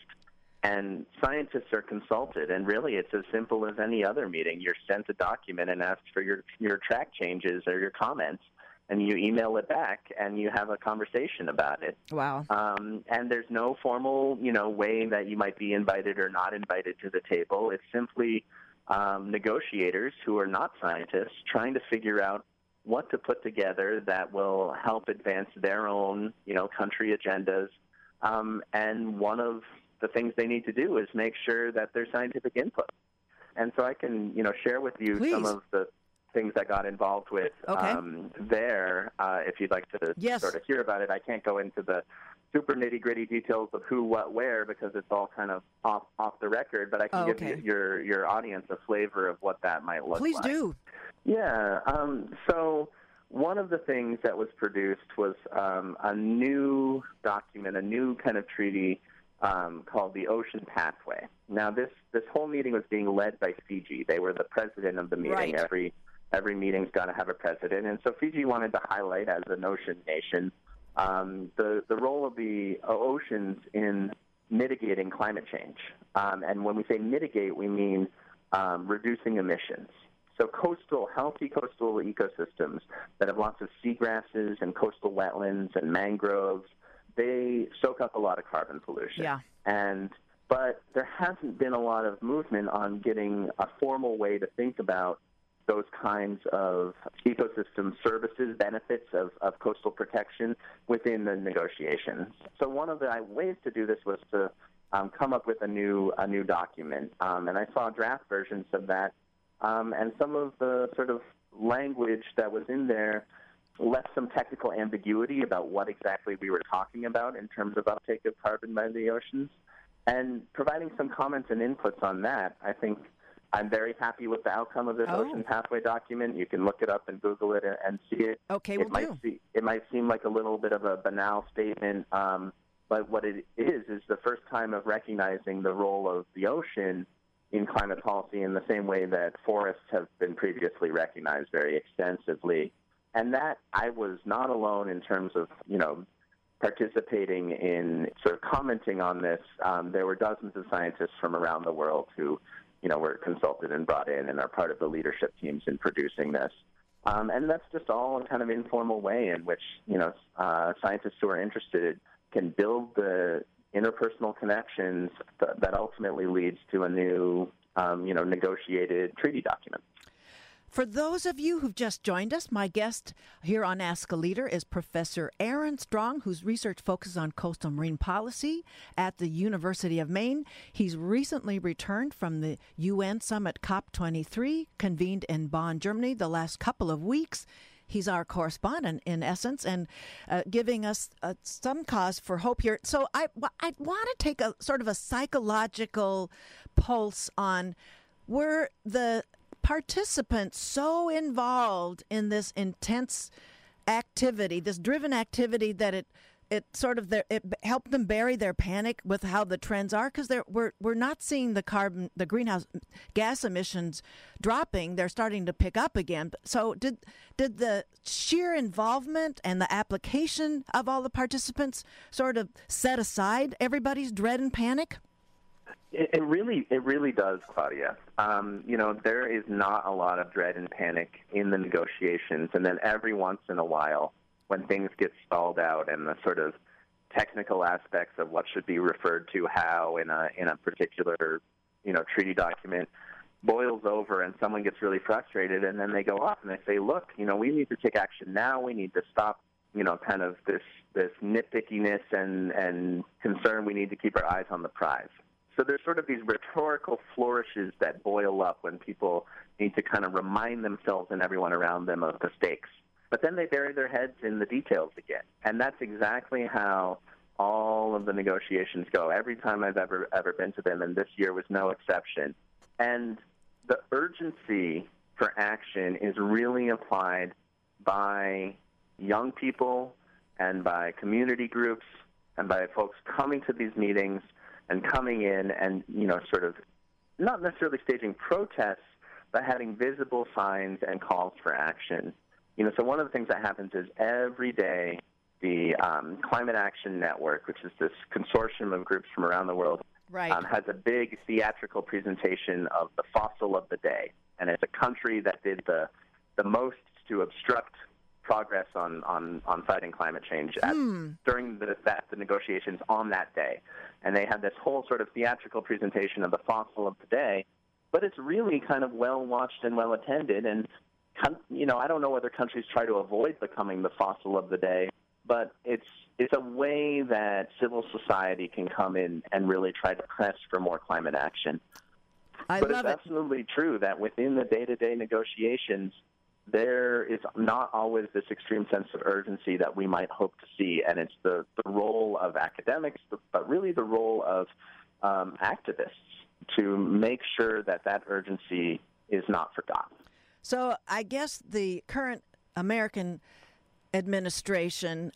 and 0.68 1.06
scientists 1.24 1.72
are 1.72 1.82
consulted 1.82 2.52
and 2.52 2.68
really 2.68 2.96
it's 2.96 3.14
as 3.14 3.24
simple 3.32 3.66
as 3.66 3.76
any 3.82 4.04
other 4.04 4.28
meeting. 4.28 4.60
You're 4.60 4.76
sent 4.90 5.06
a 5.10 5.14
document 5.14 5.70
and 5.70 5.82
asked 5.82 6.10
for 6.14 6.22
your 6.22 6.44
your 6.60 6.78
track 6.78 7.10
changes 7.14 7.64
or 7.68 7.80
your 7.80 7.92
comments 7.92 8.44
and 8.90 9.02
you 9.02 9.16
email 9.18 9.58
it 9.58 9.68
back 9.68 10.12
and 10.20 10.40
you 10.40 10.50
have 10.54 10.70
a 10.70 10.78
conversation 10.78 11.50
about 11.50 11.84
it. 11.84 11.98
Wow. 12.12 12.44
Um, 12.50 13.04
and 13.08 13.30
there's 13.30 13.50
no 13.50 13.78
formal 13.82 14.38
you 14.42 14.52
know 14.52 14.70
way 14.70 15.06
that 15.06 15.28
you 15.28 15.38
might 15.38 15.58
be 15.58 15.74
invited 15.74 16.20
or 16.20 16.30
not 16.30 16.54
invited 16.54 16.96
to 17.04 17.10
the 17.10 17.22
table. 17.30 17.72
It's 17.72 17.84
simply 17.94 18.44
um, 18.90 19.32
negotiators 19.32 20.14
who 20.26 20.38
are 20.38 20.48
not 20.48 20.72
scientists 20.82 21.38
trying 21.50 21.74
to 21.76 21.82
figure 21.90 22.22
out 22.22 22.46
what 22.84 23.10
to 23.12 23.18
put 23.18 23.44
together 23.44 24.02
that 24.06 24.32
will 24.32 24.74
help 24.82 25.10
advance 25.10 25.50
their 25.58 25.88
own, 25.88 26.34
you 26.46 26.54
know, 26.54 26.70
country 26.78 27.18
agendas. 27.18 27.68
Um, 28.22 28.64
and 28.74 29.20
one 29.20 29.42
of 29.42 29.62
the 30.02 30.08
things 30.08 30.34
they 30.38 30.48
need 30.48 30.66
to 30.66 30.72
do 30.72 30.98
is 30.98 31.08
make 31.14 31.34
sure 31.48 31.72
that 31.72 31.90
there's 31.94 32.10
scientific 32.12 32.54
input. 32.56 32.90
And 33.56 33.72
so 33.78 33.84
I 33.84 33.94
can, 33.94 34.34
you 34.36 34.44
know, 34.44 34.54
share 34.64 34.82
with 34.82 34.94
you 35.00 35.18
Please. 35.18 35.32
some 35.32 35.46
of 35.46 35.64
the 35.72 35.88
things 36.34 36.54
I 36.56 36.64
got 36.64 36.86
involved 36.86 37.30
with 37.32 37.52
okay. 37.68 37.90
um, 37.90 38.32
there. 38.40 39.12
Uh, 39.18 39.40
if 39.46 39.60
you'd 39.60 39.72
like 39.72 39.90
to 40.00 40.14
yes. 40.18 40.42
sort 40.42 40.56
of 40.56 40.62
hear 40.68 40.82
about 40.82 41.02
it, 41.02 41.10
I 41.10 41.20
can't 41.20 41.44
go 41.44 41.58
into 41.58 41.82
the 41.82 42.04
super 42.54 42.76
nitty 42.76 43.02
gritty 43.02 43.26
details 43.26 43.70
of 43.74 43.82
who, 43.90 44.04
what, 44.04 44.34
where 44.34 44.64
because 44.66 44.92
it's 44.94 45.08
all 45.12 45.30
kind 45.36 45.50
of 45.50 45.64
off 45.84 46.04
off 46.20 46.40
the 46.40 46.50
record. 46.50 46.92
But 46.92 47.02
I 47.02 47.08
can 47.08 47.24
oh, 47.24 47.26
give 47.26 47.38
okay. 47.38 47.58
you, 47.58 47.64
your 47.64 48.02
your 48.04 48.28
audience 48.28 48.68
a 48.70 48.78
flavor 48.86 49.28
of 49.28 49.38
what 49.42 49.60
that 49.64 49.84
might 49.84 50.08
look 50.08 50.20
Please 50.20 50.36
like. 50.36 50.44
Please 50.44 50.52
do. 50.52 50.76
Yeah. 51.26 51.80
Um, 51.88 52.30
so 52.50 52.90
one 53.30 53.58
of 53.58 53.70
the 53.70 53.80
things 53.80 54.20
that 54.24 54.38
was 54.38 54.48
produced 54.58 55.18
was 55.18 55.36
um, 55.52 55.98
a 56.04 56.16
new 56.16 57.04
document, 57.24 57.76
a 57.76 57.82
new 57.82 58.16
kind 58.16 58.38
of 58.38 58.48
treaty 58.48 59.02
um, 59.42 59.84
called 59.86 60.14
the 60.14 60.28
Ocean 60.28 60.66
Pathway. 60.66 61.28
Now, 61.50 61.72
this 61.72 61.90
this 62.12 62.24
whole 62.32 62.48
meeting 62.48 62.74
was 62.74 62.84
being 62.90 63.08
led 63.08 63.40
by 63.40 63.54
Fiji. 63.68 64.06
They 64.08 64.20
were 64.20 64.34
the 64.34 64.46
president 64.46 64.98
of 64.98 65.10
the 65.10 65.18
meeting. 65.18 65.38
Right. 65.38 65.56
Every 65.56 65.94
every 66.34 66.56
meeting's 66.56 66.90
got 66.92 67.06
to 67.06 67.14
have 67.14 67.30
a 67.30 67.34
president, 67.34 67.86
and 67.86 68.00
so 68.04 68.14
Fiji 68.20 68.46
wanted 68.46 68.72
to 68.74 68.80
highlight 68.84 69.30
as 69.30 69.44
an 69.48 69.64
ocean 69.64 69.98
nation 70.08 70.52
um, 70.98 71.52
the 71.56 71.84
the 71.88 71.96
role 71.96 72.26
of 72.26 72.36
the 72.36 72.80
oceans 72.84 73.58
in 73.74 74.12
mitigating 74.50 75.10
climate 75.10 75.46
change. 75.52 75.78
Um, 76.16 76.44
and 76.44 76.64
when 76.64 76.76
we 76.76 76.84
say 76.90 76.98
mitigate, 76.98 77.56
we 77.56 77.68
mean 77.68 78.08
um, 78.52 78.88
reducing 78.88 79.38
emissions. 79.38 79.90
So 80.40 80.48
coastal, 80.48 81.10
healthy 81.14 81.50
coastal 81.50 81.96
ecosystems 81.96 82.80
that 83.20 83.28
have 83.28 83.38
lots 83.38 83.62
of 83.62 83.70
seagrasses 83.84 84.62
and 84.62 84.76
coastal 84.76 85.12
wetlands 85.12 85.76
and 85.76 85.92
mangroves, 85.92 86.70
they 87.18 87.68
soak 87.82 88.00
up 88.02 88.16
a 88.16 88.20
lot 88.20 88.40
of 88.40 88.46
carbon 88.46 88.80
pollution. 88.80 89.24
Yeah. 89.24 89.40
And 89.66 90.10
but 90.50 90.82
there 90.94 91.10
hasn't 91.18 91.58
been 91.58 91.74
a 91.74 91.82
lot 91.82 92.06
of 92.06 92.22
movement 92.24 92.70
on 92.70 93.00
getting 93.00 93.50
a 93.60 93.68
formal 93.80 94.18
way 94.18 94.38
to 94.38 94.48
think 94.56 94.80
about 94.80 95.20
those 95.68 95.84
kinds 96.02 96.40
of 96.54 96.94
ecosystem 97.26 97.94
services, 98.02 98.56
benefits 98.58 99.10
of, 99.12 99.32
of 99.42 99.60
coastal 99.60 99.92
protection 99.92 100.56
within 100.88 101.26
the 101.26 101.36
negotiations. 101.36 102.28
So 102.58 102.70
one 102.70 102.88
of 102.88 103.00
the 103.00 103.12
ways 103.28 103.58
to 103.66 103.72
do 103.72 103.86
this 103.86 103.98
was 104.06 104.20
to 104.32 104.50
um, 104.94 105.10
come 105.10 105.34
up 105.34 105.46
with 105.46 105.62
a 105.62 105.68
new 105.68 106.14
a 106.18 106.26
new 106.26 106.46
document, 106.46 107.12
um, 107.20 107.50
and 107.50 107.58
I 107.58 107.66
saw 107.74 107.90
draft 107.90 108.24
versions 108.30 108.66
of 108.72 108.88
that 108.88 109.12
um, 109.62 109.94
and 109.94 110.12
some 110.20 110.36
of 110.36 110.54
the 110.60 110.90
sort 110.96 111.10
of 111.10 111.22
language 111.60 112.24
that 112.36 112.52
was 112.52 112.64
in 112.70 112.88
there 112.88 113.26
left 113.80 114.10
some 114.16 114.28
technical 114.30 114.72
ambiguity 114.72 115.42
about 115.42 115.70
what 115.70 115.90
exactly 115.90 116.36
we 116.40 116.50
were 116.50 116.62
talking 116.70 117.06
about 117.06 117.36
in 117.36 117.48
terms 117.50 117.78
of 117.78 117.88
uptake 117.88 118.26
of 118.26 118.34
carbon 118.42 118.74
by 118.74 118.88
the 118.90 119.10
oceans. 119.10 119.50
And 120.08 120.42
providing 120.54 120.90
some 120.98 121.10
comments 121.10 121.50
and 121.52 121.62
inputs 121.62 122.02
on 122.02 122.22
that, 122.22 122.56
I 122.64 122.74
think 122.74 122.98
I'm 123.54 123.70
very 123.70 123.94
happy 124.00 124.28
with 124.28 124.44
the 124.44 124.52
outcome 124.52 124.88
of 124.88 124.98
this 124.98 125.08
oh. 125.10 125.26
Ocean 125.26 125.44
Pathway 125.44 125.82
document. 125.82 126.38
You 126.38 126.46
can 126.46 126.66
look 126.66 126.82
it 126.82 126.90
up 126.90 127.08
and 127.08 127.22
Google 127.22 127.54
it 127.54 127.64
and 127.86 128.00
see 128.10 128.24
it. 128.24 128.40
Okay, 128.50 128.74
it 128.74 128.80
we'll 128.80 128.90
might 128.90 129.08
do. 129.08 129.18
See, 129.22 129.40
it 129.54 129.64
might 129.64 129.84
seem 129.92 130.08
like 130.08 130.24
a 130.26 130.30
little 130.30 130.58
bit 130.58 130.74
of 130.74 130.86
a 130.86 130.98
banal 130.98 131.46
statement, 131.52 132.06
um, 132.12 132.54
but 132.90 133.10
what 133.10 133.26
it 133.26 133.46
is 133.58 133.84
is 133.90 134.02
the 134.08 134.18
first 134.18 134.42
time 134.50 134.74
of 134.74 134.86
recognizing 134.86 135.62
the 135.62 135.74
role 135.74 136.10
of 136.10 136.26
the 136.36 136.48
ocean 136.48 137.06
in 137.52 137.66
climate 137.66 138.04
policy 138.04 138.42
in 138.42 138.54
the 138.54 138.64
same 138.68 138.88
way 138.88 139.06
that 139.06 139.34
forests 139.46 139.82
have 139.92 140.08
been 140.20 140.36
previously 140.36 140.92
recognized 140.92 141.50
very 141.52 141.78
extensively. 141.78 142.74
And 143.18 143.34
that 143.34 143.58
I 143.74 143.90
was 143.90 144.20
not 144.26 144.52
alone 144.52 144.90
in 144.90 145.02
terms 145.02 145.32
of, 145.34 145.48
you 145.68 145.80
know, 145.80 146.06
participating 146.62 147.50
in 147.50 148.08
sort 148.22 148.36
of 148.36 148.42
commenting 148.42 149.02
on 149.02 149.24
this. 149.24 149.42
Um, 149.66 149.92
there 149.92 150.06
were 150.06 150.14
dozens 150.14 150.56
of 150.56 150.66
scientists 150.70 151.18
from 151.20 151.36
around 151.36 151.66
the 151.66 151.72
world 151.72 152.10
who, 152.16 152.40
you 152.84 152.90
know, 152.90 153.00
were 153.00 153.16
consulted 153.16 153.72
and 153.72 153.88
brought 153.88 154.08
in 154.08 154.30
and 154.30 154.40
are 154.40 154.48
part 154.48 154.70
of 154.70 154.78
the 154.78 154.86
leadership 154.86 155.34
teams 155.42 155.64
in 155.66 155.80
producing 155.80 156.32
this. 156.32 156.52
Um, 157.08 157.32
and 157.32 157.50
that's 157.50 157.64
just 157.72 157.90
all 157.90 158.22
a 158.22 158.28
kind 158.28 158.44
of 158.44 158.52
informal 158.52 159.02
way 159.02 159.30
in 159.30 159.46
which, 159.46 159.62
you 159.88 159.98
know, 159.98 160.14
uh, 160.36 160.74
scientists 160.80 161.16
who 161.20 161.28
are 161.30 161.42
interested 161.42 162.00
can 162.32 162.54
build 162.56 162.94
the 162.96 163.44
interpersonal 163.74 164.38
connections 164.38 165.10
th- 165.40 165.54
that 165.58 165.74
ultimately 165.74 166.28
leads 166.28 166.60
to 166.72 166.84
a 166.84 166.90
new, 166.90 167.52
um, 167.78 168.06
you 168.06 168.14
know, 168.14 168.24
negotiated 168.24 169.18
treaty 169.18 169.42
document. 169.42 169.84
For 170.70 170.86
those 170.86 171.26
of 171.26 171.40
you 171.40 171.60
who've 171.60 171.74
just 171.74 172.04
joined 172.04 172.34
us, 172.34 172.52
my 172.52 172.68
guest 172.68 173.14
here 173.42 173.64
on 173.64 173.82
Ask 173.82 174.12
a 174.12 174.16
Leader 174.16 174.46
is 174.46 174.64
Professor 174.64 175.32
Aaron 175.40 175.78
Strong, 175.78 176.22
whose 176.22 176.44
research 176.44 176.80
focuses 176.84 177.18
on 177.18 177.32
coastal 177.32 177.72
marine 177.72 177.98
policy 177.98 178.64
at 178.98 179.18
the 179.18 179.30
University 179.30 179.98
of 179.98 180.10
Maine. 180.10 180.46
He's 180.72 180.96
recently 180.96 181.58
returned 181.58 182.14
from 182.14 182.42
the 182.42 182.58
UN 182.76 183.22
Summit 183.22 183.60
COP23, 183.64 184.68
convened 184.78 185.24
in 185.30 185.48
Bonn, 185.48 185.80
Germany, 185.80 186.14
the 186.14 186.28
last 186.28 186.60
couple 186.60 186.92
of 186.92 187.02
weeks. 187.02 187.48
He's 187.88 188.10
our 188.10 188.26
correspondent, 188.26 189.02
in 189.06 189.24
essence, 189.24 189.66
and 189.66 189.88
uh, 190.30 190.44
giving 190.50 190.86
us 190.86 191.10
uh, 191.24 191.36
some 191.42 191.86
cause 191.86 192.20
for 192.20 192.40
hope 192.40 192.62
here. 192.62 192.80
So 192.84 193.08
I, 193.14 193.28
I 193.62 193.74
want 193.80 194.10
to 194.10 194.16
take 194.20 194.42
a 194.42 194.54
sort 194.60 194.82
of 194.82 194.90
a 194.90 194.94
psychological 194.94 196.30
pulse 196.76 197.30
on 197.38 197.76
where 198.26 198.70
the 198.86 199.24
participants 199.68 200.58
so 200.58 201.10
involved 201.10 202.02
in 202.10 202.30
this 202.30 202.54
intense 202.56 203.30
activity, 203.86 204.62
this 204.62 204.78
driven 204.78 205.12
activity 205.12 205.74
that 205.74 205.94
it 205.94 206.08
it 206.50 206.64
sort 206.74 206.98
of 206.98 207.12
it 207.12 207.44
helped 207.64 207.92
them 207.92 208.06
bury 208.06 208.38
their 208.38 208.54
panic 208.54 209.02
with 209.04 209.24
how 209.24 209.44
the 209.44 209.58
trends 209.58 209.94
are 209.94 210.10
because 210.10 210.32
we're 210.48 210.72
we're 210.80 210.94
not 210.94 211.22
seeing 211.22 211.54
the 211.54 211.62
carbon 211.62 212.10
the 212.16 212.26
greenhouse 212.26 212.66
gas 213.14 213.44
emissions 213.44 214.02
dropping. 214.40 214.96
They're 214.96 215.10
starting 215.10 215.46
to 215.46 215.52
pick 215.52 215.76
up 215.76 215.98
again. 215.98 216.32
So 216.46 216.74
did 216.74 217.00
did 217.36 217.58
the 217.58 217.84
sheer 218.06 218.56
involvement 218.56 219.42
and 219.44 219.60
the 219.60 219.70
application 219.70 220.64
of 220.74 220.88
all 220.88 221.02
the 221.02 221.10
participants 221.10 221.84
sort 222.10 222.38
of 222.38 222.48
set 222.70 223.00
aside 223.00 223.54
everybody's 223.60 224.14
dread 224.14 224.40
and 224.40 224.54
panic 224.54 225.00
it, 225.92 226.10
it 226.14 226.24
really, 226.24 226.68
it 226.70 226.84
really 226.84 227.12
does, 227.12 227.40
Claudia. 227.54 227.98
Um, 228.18 228.64
you 228.68 228.78
know, 228.78 228.94
there 229.04 229.28
is 229.32 229.44
not 229.48 229.86
a 229.86 229.92
lot 229.92 230.20
of 230.20 230.32
dread 230.32 230.56
and 230.56 230.70
panic 230.70 231.20
in 231.32 231.50
the 231.50 231.58
negotiations, 231.58 232.50
and 232.54 232.66
then 232.66 232.78
every 232.84 233.14
once 233.14 233.40
in 233.50 233.60
a 233.60 233.66
while, 233.66 234.14
when 234.48 234.66
things 234.68 234.90
get 234.98 235.12
stalled 235.26 235.60
out 235.60 235.92
and 235.92 236.08
the 236.08 236.16
sort 236.24 236.40
of 236.40 236.54
technical 237.16 237.64
aspects 237.64 238.14
of 238.18 238.30
what 238.30 238.46
should 238.54 238.66
be 238.66 238.80
referred 238.80 239.30
to 239.34 239.48
how 239.52 239.98
in 239.98 240.10
a 240.10 240.30
in 240.38 240.48
a 240.48 240.58
particular, 240.58 241.42
you 241.84 241.94
know, 241.94 242.04
treaty 242.14 242.34
document 242.34 242.88
boils 243.44 243.82
over 243.86 244.24
and 244.24 244.34
someone 244.40 244.64
gets 244.64 244.82
really 244.82 245.00
frustrated 245.00 245.64
and 245.64 245.80
then 245.80 245.92
they 245.92 246.04
go 246.04 246.18
off 246.18 246.38
and 246.42 246.52
they 246.52 246.58
say, 246.66 246.80
look, 246.80 247.10
you 247.18 247.26
know, 247.26 247.36
we 247.36 247.50
need 247.50 247.70
to 247.70 247.76
take 247.76 247.96
action 247.96 248.34
now. 248.34 248.60
We 248.60 248.74
need 248.74 248.94
to 248.94 249.02
stop, 249.12 249.40
you 249.76 249.84
know, 249.84 249.98
kind 249.98 250.22
of 250.22 250.36
this 250.46 250.62
this 250.94 251.12
nitpickiness 251.24 252.02
and 252.12 252.52
and 252.52 253.04
concern. 253.22 253.66
We 253.66 253.74
need 253.74 253.90
to 253.92 253.96
keep 253.96 254.18
our 254.18 254.26
eyes 254.26 254.46
on 254.50 254.64
the 254.64 254.70
prize. 254.70 255.10
So 255.58 255.64
there's 255.64 255.84
sort 255.84 255.98
of 255.98 256.06
these 256.06 256.22
rhetorical 256.24 257.00
flourishes 257.16 257.74
that 257.80 258.04
boil 258.04 258.44
up 258.44 258.60
when 258.62 258.78
people 258.78 259.26
need 259.60 259.76
to 259.76 259.82
kind 259.82 260.06
of 260.06 260.14
remind 260.14 260.64
themselves 260.64 261.08
and 261.10 261.22
everyone 261.22 261.52
around 261.52 261.88
them 261.88 262.04
of 262.04 262.20
the 262.20 262.30
stakes. 262.38 262.70
But 263.10 263.24
then 263.24 263.36
they 263.36 263.48
bury 263.48 263.74
their 263.74 263.88
heads 263.88 264.14
in 264.22 264.38
the 264.38 264.46
details 264.46 264.92
again. 264.98 265.24
And 265.44 265.60
that's 265.60 265.82
exactly 265.82 266.46
how 266.46 267.00
all 267.40 267.96
of 267.96 268.06
the 268.06 268.14
negotiations 268.14 268.86
go. 268.92 269.10
Every 269.10 269.36
time 269.36 269.64
I've 269.64 269.78
ever 269.78 270.08
ever 270.14 270.34
been 270.34 270.52
to 270.54 270.62
them, 270.62 270.82
and 270.82 270.96
this 270.96 271.08
year 271.16 271.34
was 271.34 271.46
no 271.50 271.70
exception. 271.70 272.36
And 272.80 273.18
the 273.68 273.80
urgency 273.92 274.88
for 275.16 275.34
action 275.38 275.96
is 275.98 276.16
really 276.18 276.70
applied 276.70 277.32
by 277.84 278.56
young 279.00 279.32
people 279.32 279.96
and 280.40 280.64
by 280.64 280.92
community 280.92 281.48
groups 281.48 281.86
and 282.38 282.48
by 282.48 282.68
folks 282.76 282.98
coming 283.06 283.42
to 283.42 283.54
these 283.54 283.76
meetings 283.76 284.22
and 284.70 284.84
coming 284.84 285.22
in 285.22 285.52
and 285.52 285.84
you 285.88 286.08
know 286.08 286.20
sort 286.30 286.44
of 286.44 286.56
not 287.20 287.42
necessarily 287.42 287.80
staging 287.84 288.14
protests, 288.14 288.86
but 289.32 289.44
having 289.44 289.76
visible 289.76 290.28
signs 290.36 290.80
and 290.88 291.02
calls 291.02 291.34
for 291.42 291.54
action. 291.54 292.14
You 292.58 292.66
know, 292.66 292.72
so 292.78 292.84
one 292.84 293.00
of 293.00 293.06
the 293.06 293.12
things 293.12 293.28
that 293.30 293.42
happens 293.42 293.72
is 293.74 293.88
every 293.98 294.52
day 294.52 295.00
the 295.42 295.76
um, 295.76 296.18
Climate 296.24 296.56
Action 296.56 297.00
Network, 297.00 297.48
which 297.48 297.58
is 297.64 297.72
this 297.80 297.92
consortium 298.12 298.74
of 298.74 298.84
groups 298.86 299.08
from 299.14 299.26
around 299.26 299.48
the 299.48 299.56
world, 299.56 299.82
right. 300.12 300.32
um, 300.32 300.44
has 300.46 300.64
a 300.68 300.74
big 300.74 301.18
theatrical 301.28 301.82
presentation 301.82 302.68
of 302.68 302.90
the 302.98 303.04
fossil 303.14 303.56
of 303.56 303.66
the 303.70 303.78
day, 303.78 304.12
and 304.40 304.50
it's 304.50 304.64
a 304.64 304.80
country 304.80 305.20
that 305.22 305.44
did 305.44 305.62
the 305.68 305.90
the 306.38 306.44
most 306.44 306.78
to 307.08 307.22
obstruct 307.22 307.74
progress 308.28 308.66
on, 308.76 309.04
on, 309.06 309.42
on 309.46 309.64
fighting 309.64 309.90
climate 309.92 310.22
change 310.30 310.54
at, 310.62 310.74
hmm. 310.74 311.12
during 311.26 311.58
the, 311.60 311.78
that, 311.86 312.04
the 312.12 312.18
negotiations 312.18 312.80
on 312.90 313.10
that 313.10 313.34
day. 313.34 313.62
And 314.04 314.16
they 314.16 314.26
had 314.26 314.42
this 314.42 314.54
whole 314.62 314.84
sort 314.88 315.00
of 315.00 315.08
theatrical 315.14 315.62
presentation 315.62 316.24
of 316.24 316.32
the 316.32 316.40
fossil 316.46 316.88
of 316.88 316.96
the 317.00 317.08
day, 317.08 317.46
but 317.92 318.04
it's 318.04 318.18
really 318.18 318.60
kind 318.60 318.84
of 318.84 318.92
well 318.92 319.26
watched 319.26 319.64
and 319.64 319.78
well 319.78 319.94
attended. 319.94 320.46
And, 320.46 320.68
you 321.50 321.66
know, 321.66 321.78
I 321.78 321.88
don't 321.88 322.02
know 322.02 322.10
whether 322.10 322.30
countries 322.30 322.66
try 322.72 322.86
to 322.86 322.96
avoid 322.96 323.40
becoming 323.40 323.82
the 323.82 323.92
fossil 323.98 324.38
of 324.38 324.50
the 324.50 324.58
day, 324.58 324.90
but 325.26 325.54
it's 325.64 325.86
it's 326.20 326.34
a 326.34 326.40
way 326.40 327.04
that 327.04 327.50
civil 327.62 327.86
society 327.92 328.48
can 328.48 328.68
come 328.68 328.96
in 328.96 329.22
and 329.32 329.48
really 329.48 329.72
try 329.72 329.94
to 329.94 330.04
press 330.04 330.34
for 330.50 330.60
more 330.60 330.80
climate 330.80 331.14
action. 331.14 331.60
I 332.50 332.60
but 332.60 332.72
it's 332.72 332.80
it. 332.80 332.86
absolutely 332.88 333.46
true 333.56 333.78
that 333.80 334.00
within 334.00 334.36
the 334.36 334.44
day-to-day 334.44 334.96
negotiations, 334.96 335.94
there 336.52 337.04
is 337.04 337.20
not 337.36 337.70
always 337.74 338.06
this 338.14 338.24
extreme 338.32 338.66
sense 338.72 338.88
of 338.94 339.02
urgency 339.06 339.58
that 339.58 339.76
we 339.76 339.86
might 339.86 340.10
hope 340.10 340.34
to 340.40 340.46
see, 340.58 340.82
and 340.88 340.98
it's 340.98 341.14
the, 341.24 341.46
the 341.64 341.70
role 341.70 342.18
of 342.22 342.36
academics, 342.36 343.02
but 343.32 343.50
really 343.50 343.72
the 343.72 343.84
role 343.84 344.24
of 344.26 344.48
um, 345.04 345.38
activists 345.44 345.90
to 346.56 346.78
make 346.78 347.20
sure 347.38 347.64
that 347.64 347.84
that 347.84 348.04
urgency 348.08 348.80
is 349.10 349.24
not 349.28 349.54
forgotten. 349.54 349.98
So 350.42 350.76
I 350.88 351.04
guess 351.04 351.42
the 351.48 351.84
current 351.88 352.24
American 352.56 353.20
administration 353.94 355.12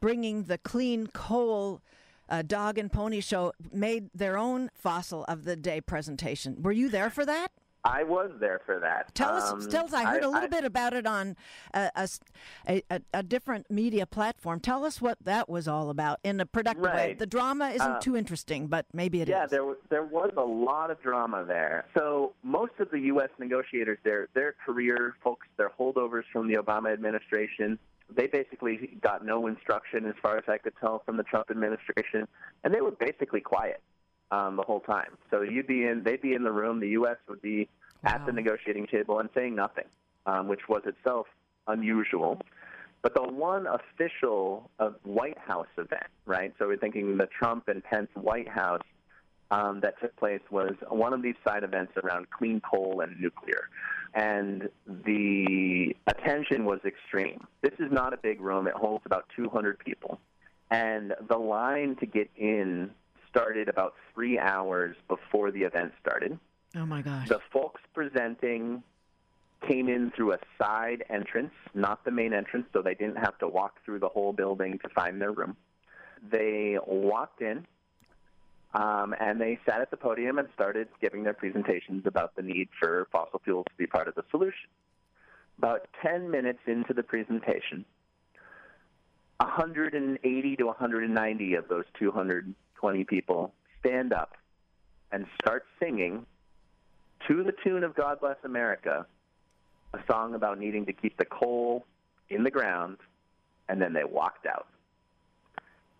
bringing 0.00 0.44
the 0.44 0.58
clean 0.58 1.06
coal 1.08 1.80
uh, 2.28 2.42
dog 2.42 2.78
and 2.78 2.90
pony 2.90 3.20
show 3.20 3.52
made 3.72 4.10
their 4.14 4.36
own 4.36 4.70
fossil 4.74 5.24
of 5.24 5.44
the 5.44 5.56
day 5.56 5.80
presentation. 5.80 6.62
Were 6.62 6.72
you 6.72 6.88
there 6.88 7.10
for 7.10 7.24
that? 7.24 7.48
I 7.84 8.02
was 8.02 8.30
there 8.40 8.62
for 8.64 8.78
that. 8.80 9.14
Tell 9.14 9.34
us, 9.34 9.50
um, 9.50 9.68
tell 9.68 9.84
us. 9.84 9.92
I 9.92 10.04
heard 10.04 10.22
I, 10.22 10.26
a 10.26 10.30
little 10.30 10.44
I, 10.44 10.48
bit 10.48 10.64
about 10.64 10.94
it 10.94 11.06
on 11.06 11.36
a, 11.74 11.90
a, 12.66 12.82
a, 12.90 13.00
a, 13.12 13.22
different 13.22 13.70
media 13.70 14.06
platform. 14.06 14.60
Tell 14.60 14.86
us 14.86 15.02
what 15.02 15.18
that 15.24 15.50
was 15.50 15.68
all 15.68 15.90
about 15.90 16.18
in 16.24 16.40
a 16.40 16.46
productive 16.46 16.86
right. 16.86 17.10
way. 17.10 17.14
The 17.14 17.26
drama 17.26 17.68
isn't 17.68 17.80
uh, 17.82 18.00
too 18.00 18.16
interesting, 18.16 18.68
but 18.68 18.86
maybe 18.94 19.20
it 19.20 19.28
yeah, 19.28 19.44
is. 19.44 19.50
there 19.50 19.64
was 19.64 19.76
there 19.90 20.04
was 20.04 20.30
a 20.38 20.42
lot 20.42 20.90
of 20.90 21.02
drama 21.02 21.44
there. 21.46 21.84
So 21.94 22.32
most 22.42 22.72
of 22.78 22.90
the 22.90 23.00
U.S. 23.00 23.28
negotiators, 23.38 23.98
their 24.02 24.28
their 24.32 24.54
career 24.64 25.16
folks, 25.22 25.46
their 25.58 25.70
holdovers 25.78 26.24
from 26.32 26.48
the 26.48 26.54
Obama 26.54 26.90
administration, 26.90 27.78
they 28.08 28.28
basically 28.28 28.98
got 29.02 29.26
no 29.26 29.46
instruction, 29.46 30.06
as 30.06 30.14
far 30.22 30.38
as 30.38 30.44
I 30.48 30.56
could 30.56 30.74
tell, 30.80 31.02
from 31.04 31.18
the 31.18 31.22
Trump 31.22 31.50
administration, 31.50 32.26
and 32.62 32.72
they 32.72 32.80
were 32.80 32.92
basically 32.92 33.42
quiet 33.42 33.82
um, 34.30 34.56
the 34.56 34.62
whole 34.62 34.80
time. 34.80 35.16
So 35.30 35.42
you'd 35.42 35.66
be 35.66 35.86
in, 35.86 36.02
they'd 36.04 36.22
be 36.22 36.34
in 36.34 36.42
the 36.42 36.52
room. 36.52 36.80
The 36.80 36.90
U.S. 36.90 37.16
would 37.28 37.42
be 37.42 37.68
wow. 38.02 38.14
at 38.14 38.26
the 38.26 38.32
negotiating 38.32 38.86
table 38.86 39.20
and 39.20 39.28
saying 39.34 39.54
nothing, 39.54 39.86
um, 40.26 40.48
which 40.48 40.68
was 40.68 40.82
itself 40.86 41.26
unusual. 41.66 42.40
But 43.02 43.14
the 43.14 43.22
one 43.22 43.66
official 43.66 44.70
uh, 44.78 44.90
White 45.02 45.38
House 45.38 45.68
event, 45.76 46.06
right? 46.24 46.54
So 46.58 46.66
we're 46.66 46.78
thinking 46.78 47.18
the 47.18 47.26
Trump 47.26 47.68
and 47.68 47.84
Pence 47.84 48.08
White 48.14 48.48
House 48.48 48.80
um, 49.50 49.80
that 49.80 50.00
took 50.00 50.16
place 50.16 50.40
was 50.50 50.72
one 50.88 51.12
of 51.12 51.22
these 51.22 51.34
side 51.46 51.64
events 51.64 51.92
around 52.02 52.30
clean 52.30 52.60
coal 52.60 53.02
and 53.02 53.20
nuclear. 53.20 53.68
And 54.14 54.68
the 54.86 55.94
attention 56.06 56.64
was 56.64 56.80
extreme. 56.86 57.46
This 57.62 57.74
is 57.78 57.92
not 57.92 58.14
a 58.14 58.16
big 58.16 58.40
room, 58.40 58.66
it 58.66 58.74
holds 58.74 59.04
about 59.04 59.26
200 59.36 59.78
people. 59.78 60.18
And 60.70 61.14
the 61.28 61.36
line 61.36 61.96
to 61.96 62.06
get 62.06 62.30
in 62.36 62.90
started 63.34 63.68
about 63.68 63.94
three 64.14 64.38
hours 64.38 64.96
before 65.08 65.50
the 65.50 65.62
event 65.62 65.92
started. 66.00 66.38
Oh 66.76 66.86
my 66.86 67.02
gosh. 67.02 67.28
The 67.28 67.40
folks 67.52 67.80
presenting 67.92 68.82
came 69.68 69.88
in 69.88 70.12
through 70.14 70.34
a 70.34 70.38
side 70.58 71.04
entrance, 71.10 71.52
not 71.74 72.04
the 72.04 72.10
main 72.10 72.32
entrance, 72.32 72.66
so 72.72 72.82
they 72.82 72.94
didn't 72.94 73.16
have 73.16 73.36
to 73.38 73.48
walk 73.48 73.78
through 73.84 73.98
the 73.98 74.08
whole 74.08 74.32
building 74.32 74.78
to 74.82 74.88
find 74.90 75.20
their 75.20 75.32
room. 75.32 75.56
They 76.30 76.78
walked 76.86 77.42
in. 77.42 77.66
Um, 78.74 79.14
and 79.20 79.40
they 79.40 79.60
sat 79.64 79.80
at 79.80 79.92
the 79.92 79.96
podium 79.96 80.38
and 80.38 80.48
started 80.52 80.88
giving 81.00 81.22
their 81.22 81.32
presentations 81.32 82.06
about 82.06 82.34
the 82.34 82.42
need 82.42 82.68
for 82.80 83.06
fossil 83.12 83.40
fuels 83.44 83.66
to 83.70 83.76
be 83.76 83.86
part 83.86 84.08
of 84.08 84.16
the 84.16 84.24
solution. 84.32 84.68
About 85.58 85.86
10 86.02 86.28
minutes 86.28 86.58
into 86.66 86.92
the 86.92 87.04
presentation, 87.04 87.84
180 89.38 90.56
to 90.56 90.66
190 90.66 91.54
of 91.54 91.68
those 91.68 91.84
220 92.84 93.04
people 93.04 93.50
stand 93.80 94.12
up 94.12 94.32
and 95.10 95.26
start 95.40 95.64
singing 95.80 96.26
to 97.26 97.42
the 97.42 97.52
tune 97.64 97.82
of 97.82 97.94
God 97.94 98.20
Bless 98.20 98.36
America, 98.44 99.06
a 99.94 99.98
song 100.06 100.34
about 100.34 100.58
needing 100.58 100.84
to 100.84 100.92
keep 100.92 101.16
the 101.16 101.24
coal 101.24 101.86
in 102.28 102.44
the 102.44 102.50
ground, 102.50 102.98
and 103.70 103.80
then 103.80 103.94
they 103.94 104.04
walked 104.04 104.46
out. 104.46 104.66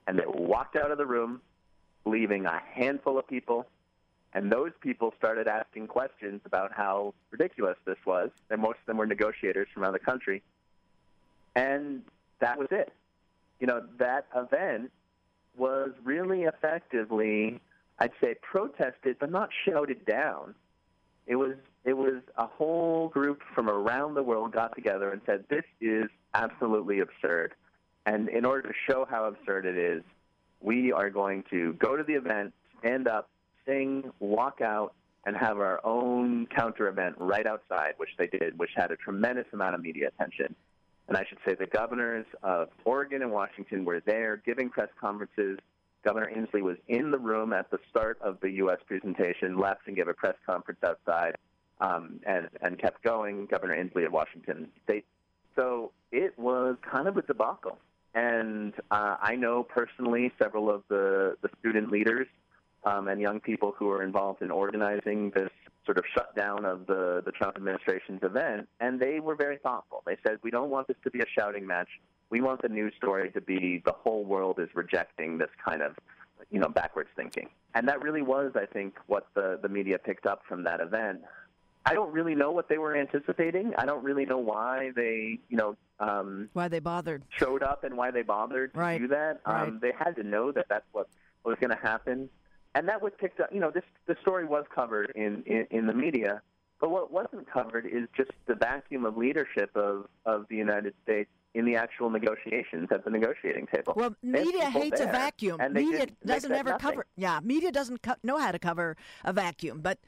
And 0.06 0.18
they 0.18 0.26
walked 0.26 0.76
out 0.76 0.90
of 0.90 0.98
the 0.98 1.06
room 1.06 1.40
leaving 2.04 2.44
a 2.44 2.60
handful 2.74 3.18
of 3.18 3.26
people. 3.26 3.66
And 4.34 4.52
those 4.52 4.72
people 4.82 5.14
started 5.16 5.48
asking 5.48 5.86
questions 5.86 6.42
about 6.44 6.72
how 6.72 7.14
ridiculous 7.30 7.78
this 7.86 7.96
was. 8.04 8.28
And 8.50 8.60
most 8.60 8.78
of 8.80 8.86
them 8.86 8.98
were 8.98 9.06
negotiators 9.06 9.68
from 9.72 9.84
around 9.84 9.94
the 9.94 10.00
country. 10.00 10.42
And 11.56 12.02
that 12.40 12.58
was 12.58 12.68
it. 12.70 12.92
You 13.58 13.68
know, 13.68 13.82
that 13.98 14.26
event 14.36 14.90
was 15.56 15.90
really 16.02 16.42
effectively, 16.42 17.60
I'd 17.98 18.12
say, 18.20 18.34
protested, 18.42 19.16
but 19.18 19.30
not 19.30 19.50
shouted 19.64 20.04
down. 20.04 20.54
It 21.26 21.36
was 21.36 21.54
it 21.84 21.94
was 21.94 22.22
a 22.36 22.46
whole 22.46 23.08
group 23.08 23.42
from 23.54 23.68
around 23.68 24.14
the 24.14 24.22
world 24.22 24.52
got 24.52 24.74
together 24.74 25.10
and 25.10 25.20
said, 25.26 25.44
"This 25.48 25.64
is 25.80 26.08
absolutely 26.34 27.00
absurd." 27.00 27.54
And 28.06 28.28
in 28.28 28.44
order 28.44 28.68
to 28.68 28.74
show 28.86 29.06
how 29.08 29.24
absurd 29.24 29.64
it 29.64 29.76
is, 29.76 30.02
we 30.60 30.92
are 30.92 31.10
going 31.10 31.44
to 31.50 31.72
go 31.74 31.96
to 31.96 32.02
the 32.02 32.14
event, 32.14 32.52
stand 32.78 33.08
up, 33.08 33.30
sing, 33.66 34.10
walk 34.18 34.60
out, 34.60 34.94
and 35.26 35.36
have 35.36 35.58
our 35.58 35.80
own 35.84 36.46
counter 36.46 36.88
event 36.88 37.16
right 37.18 37.46
outside, 37.46 37.94
which 37.96 38.10
they 38.18 38.26
did, 38.26 38.58
which 38.58 38.70
had 38.74 38.90
a 38.90 38.96
tremendous 38.96 39.46
amount 39.52 39.74
of 39.74 39.82
media 39.82 40.08
attention. 40.08 40.54
And 41.08 41.16
I 41.16 41.24
should 41.28 41.38
say 41.46 41.54
the 41.54 41.66
governors 41.66 42.26
of 42.42 42.68
Oregon 42.84 43.22
and 43.22 43.30
Washington 43.30 43.84
were 43.84 44.00
there 44.00 44.38
giving 44.44 44.70
press 44.70 44.88
conferences. 44.98 45.58
Governor 46.02 46.30
Inslee 46.34 46.62
was 46.62 46.76
in 46.88 47.10
the 47.10 47.18
room 47.18 47.52
at 47.52 47.70
the 47.70 47.78
start 47.90 48.18
of 48.22 48.38
the 48.40 48.50
U.S. 48.52 48.78
presentation, 48.86 49.58
left 49.58 49.86
and 49.86 49.96
gave 49.96 50.08
a 50.08 50.14
press 50.14 50.36
conference 50.46 50.80
outside, 50.84 51.36
um, 51.80 52.20
and, 52.26 52.48
and 52.62 52.78
kept 52.78 53.02
going. 53.02 53.46
Governor 53.46 53.76
Inslee 53.76 54.06
of 54.06 54.12
Washington 54.12 54.68
State. 54.84 55.04
So 55.56 55.92
it 56.10 56.38
was 56.38 56.76
kind 56.82 57.06
of 57.06 57.16
a 57.16 57.22
debacle. 57.22 57.78
And 58.14 58.72
uh, 58.90 59.16
I 59.20 59.34
know 59.34 59.62
personally 59.62 60.32
several 60.38 60.70
of 60.70 60.84
the, 60.88 61.36
the 61.42 61.50
student 61.58 61.90
leaders 61.90 62.28
um, 62.84 63.08
and 63.08 63.20
young 63.20 63.40
people 63.40 63.74
who 63.76 63.90
are 63.90 64.02
involved 64.02 64.42
in 64.42 64.50
organizing 64.50 65.30
this 65.30 65.50
sort 65.84 65.98
of 65.98 66.04
shutdown 66.14 66.64
of 66.64 66.86
the, 66.86 67.22
the 67.24 67.32
Trump 67.32 67.56
administration's 67.56 68.22
event, 68.22 68.68
and 68.80 68.98
they 68.98 69.20
were 69.20 69.34
very 69.34 69.58
thoughtful. 69.58 70.02
They 70.06 70.16
said, 70.26 70.38
We 70.42 70.50
don't 70.50 70.70
want 70.70 70.88
this 70.88 70.96
to 71.04 71.10
be 71.10 71.20
a 71.20 71.26
shouting 71.38 71.66
match. 71.66 71.88
We 72.30 72.40
want 72.40 72.62
the 72.62 72.68
news 72.68 72.94
story 72.96 73.30
to 73.32 73.40
be 73.40 73.82
the 73.84 73.92
whole 73.92 74.24
world 74.24 74.58
is 74.58 74.68
rejecting 74.74 75.38
this 75.38 75.50
kind 75.64 75.82
of 75.82 75.96
you 76.50 76.58
know 76.58 76.68
backwards 76.68 77.08
thinking 77.16 77.48
and 77.74 77.88
that 77.88 78.02
really 78.02 78.20
was 78.20 78.52
i 78.54 78.66
think 78.66 78.94
what 79.06 79.28
the 79.34 79.58
the 79.62 79.68
media 79.68 79.96
picked 79.98 80.26
up 80.26 80.42
from 80.46 80.62
that 80.64 80.78
event 80.78 81.20
I 81.86 81.92
don't 81.92 82.12
really 82.12 82.34
know 82.34 82.50
what 82.50 82.68
they 82.68 82.78
were 82.78 82.96
anticipating. 82.96 83.74
I 83.76 83.84
don't 83.84 84.02
really 84.02 84.24
know 84.24 84.38
why 84.38 84.92
they, 84.96 85.38
you 85.50 85.56
know, 85.56 85.76
um, 86.00 86.48
why 86.54 86.68
they 86.68 86.78
bothered 86.78 87.22
showed 87.38 87.62
up 87.62 87.84
and 87.84 87.96
why 87.96 88.10
they 88.10 88.22
bothered 88.22 88.72
to 88.72 88.80
right. 88.80 88.98
do 88.98 89.08
that. 89.08 89.40
Right. 89.46 89.68
Um, 89.68 89.80
they 89.82 89.92
had 89.96 90.16
to 90.16 90.22
know 90.22 90.50
that 90.52 90.66
that's 90.68 90.86
what 90.92 91.08
was 91.44 91.56
going 91.60 91.70
to 91.70 91.82
happen, 91.82 92.30
and 92.74 92.88
that 92.88 93.02
was 93.02 93.12
picked 93.18 93.40
up. 93.40 93.50
You 93.52 93.60
know, 93.60 93.70
this 93.70 93.84
the 94.06 94.16
story 94.22 94.44
was 94.44 94.64
covered 94.74 95.12
in, 95.14 95.42
in 95.46 95.66
in 95.70 95.86
the 95.86 95.94
media, 95.94 96.42
but 96.80 96.90
what 96.90 97.12
wasn't 97.12 97.50
covered 97.50 97.86
is 97.86 98.08
just 98.16 98.30
the 98.46 98.54
vacuum 98.54 99.04
of 99.04 99.16
leadership 99.16 99.70
of 99.74 100.06
of 100.26 100.46
the 100.48 100.56
United 100.56 100.94
States 101.02 101.30
in 101.54 101.64
the 101.64 101.76
actual 101.76 102.10
negotiations 102.10 102.88
at 102.90 103.04
the 103.04 103.10
negotiating 103.10 103.66
table. 103.72 103.94
Well, 103.96 104.14
media 104.22 104.68
hates 104.68 105.00
a 105.00 105.06
vacuum. 105.06 105.60
Media 105.72 106.06
doesn't 106.26 106.50
ever 106.50 106.70
nothing. 106.70 106.90
cover. 106.90 107.06
Yeah, 107.16 107.38
media 107.42 107.70
doesn't 107.70 108.02
co- 108.02 108.16
know 108.24 108.38
how 108.38 108.50
to 108.50 108.58
cover 108.58 108.96
a 109.24 109.32
vacuum. 109.32 109.80
But 109.80 109.98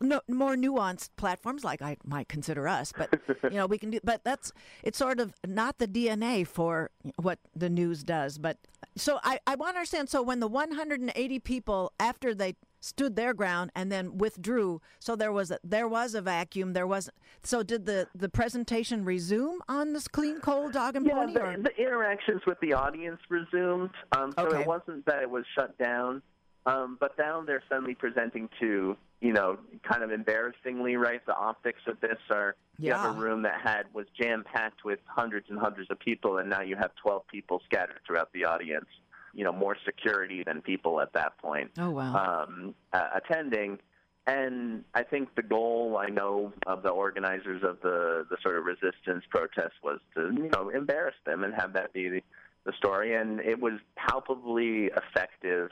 no, 0.00 0.20
more 0.28 0.56
nuanced 0.56 1.10
platforms, 1.16 1.64
like 1.64 1.80
I 1.80 1.96
might 2.04 2.28
consider 2.28 2.68
us, 2.68 2.92
but 2.96 3.18
you 3.44 3.50
know, 3.50 3.66
we 3.66 3.78
can 3.78 3.90
do. 3.90 4.00
But 4.04 4.24
that's 4.24 4.52
it's 4.82 4.98
sort 4.98 5.20
of 5.20 5.32
not 5.46 5.78
the 5.78 5.88
DNA 5.88 6.46
for 6.46 6.90
what 7.16 7.38
the 7.56 7.70
news 7.70 8.04
does. 8.04 8.36
But 8.36 8.58
so 8.94 9.18
I 9.24 9.38
I 9.46 9.54
want 9.54 9.74
to 9.74 9.78
understand. 9.78 10.10
So 10.10 10.22
when 10.22 10.40
the 10.40 10.48
180 10.48 11.38
people 11.38 11.92
after 11.98 12.34
they 12.34 12.56
stood 12.80 13.14
their 13.14 13.34
ground 13.34 13.70
and 13.74 13.92
then 13.92 14.18
withdrew. 14.18 14.80
So 14.98 15.14
there 15.14 15.32
was 15.32 15.50
a, 15.50 15.58
there 15.62 15.86
was 15.86 16.14
a 16.14 16.22
vacuum. 16.22 16.72
There 16.72 16.86
was 16.86 17.10
so 17.42 17.62
did 17.62 17.86
the 17.86 18.08
the 18.14 18.28
presentation 18.28 19.04
resume 19.04 19.60
on 19.68 19.92
this 19.92 20.08
clean 20.08 20.40
coal 20.40 20.70
dog 20.70 20.96
and 20.96 21.06
yeah, 21.06 21.14
pony? 21.14 21.32
The, 21.34 21.62
the 21.62 21.82
interactions 21.82 22.42
with 22.46 22.58
the 22.60 22.72
audience 22.72 23.20
resumed. 23.28 23.90
Um, 24.16 24.32
so 24.36 24.46
okay. 24.46 24.62
it 24.62 24.66
wasn't 24.66 25.04
that 25.06 25.22
it 25.22 25.30
was 25.30 25.44
shut 25.54 25.78
down, 25.78 26.22
um, 26.66 26.96
but 26.98 27.16
now 27.18 27.42
they're 27.46 27.62
suddenly 27.68 27.94
presenting 27.94 28.48
to 28.60 28.96
you 29.20 29.32
know 29.32 29.58
kind 29.82 30.02
of 30.02 30.10
embarrassingly 30.10 30.96
right. 30.96 31.24
The 31.26 31.36
optics 31.36 31.82
of 31.86 32.00
this 32.00 32.18
are 32.30 32.56
you 32.78 32.88
yeah. 32.88 33.02
have 33.02 33.16
a 33.16 33.20
room 33.20 33.42
that 33.42 33.60
had 33.62 33.84
was 33.92 34.06
jam 34.20 34.44
packed 34.50 34.84
with 34.84 34.98
hundreds 35.06 35.46
and 35.50 35.58
hundreds 35.58 35.90
of 35.90 35.98
people, 35.98 36.38
and 36.38 36.48
now 36.48 36.62
you 36.62 36.76
have 36.76 36.90
twelve 37.02 37.26
people 37.28 37.60
scattered 37.66 38.00
throughout 38.06 38.32
the 38.32 38.44
audience 38.44 38.86
you 39.34 39.44
know 39.44 39.52
more 39.52 39.76
security 39.84 40.42
than 40.44 40.62
people 40.62 41.00
at 41.00 41.12
that 41.12 41.38
point. 41.38 41.70
Oh 41.78 41.90
wow! 41.90 42.46
Um, 42.48 42.74
uh, 42.92 43.08
attending, 43.14 43.78
and 44.26 44.84
I 44.94 45.02
think 45.02 45.34
the 45.34 45.42
goal 45.42 45.98
I 45.98 46.08
know 46.08 46.52
of 46.66 46.82
the 46.82 46.90
organizers 46.90 47.62
of 47.62 47.78
the 47.82 48.26
the 48.30 48.36
sort 48.42 48.56
of 48.56 48.64
resistance 48.64 49.24
protest 49.30 49.74
was 49.82 50.00
to 50.14 50.32
you 50.34 50.50
know 50.54 50.70
embarrass 50.70 51.16
them 51.24 51.44
and 51.44 51.54
have 51.54 51.72
that 51.74 51.92
be 51.92 52.08
the, 52.08 52.22
the 52.64 52.72
story, 52.76 53.14
and 53.14 53.40
it 53.40 53.60
was 53.60 53.74
palpably 53.96 54.90
effective. 54.96 55.70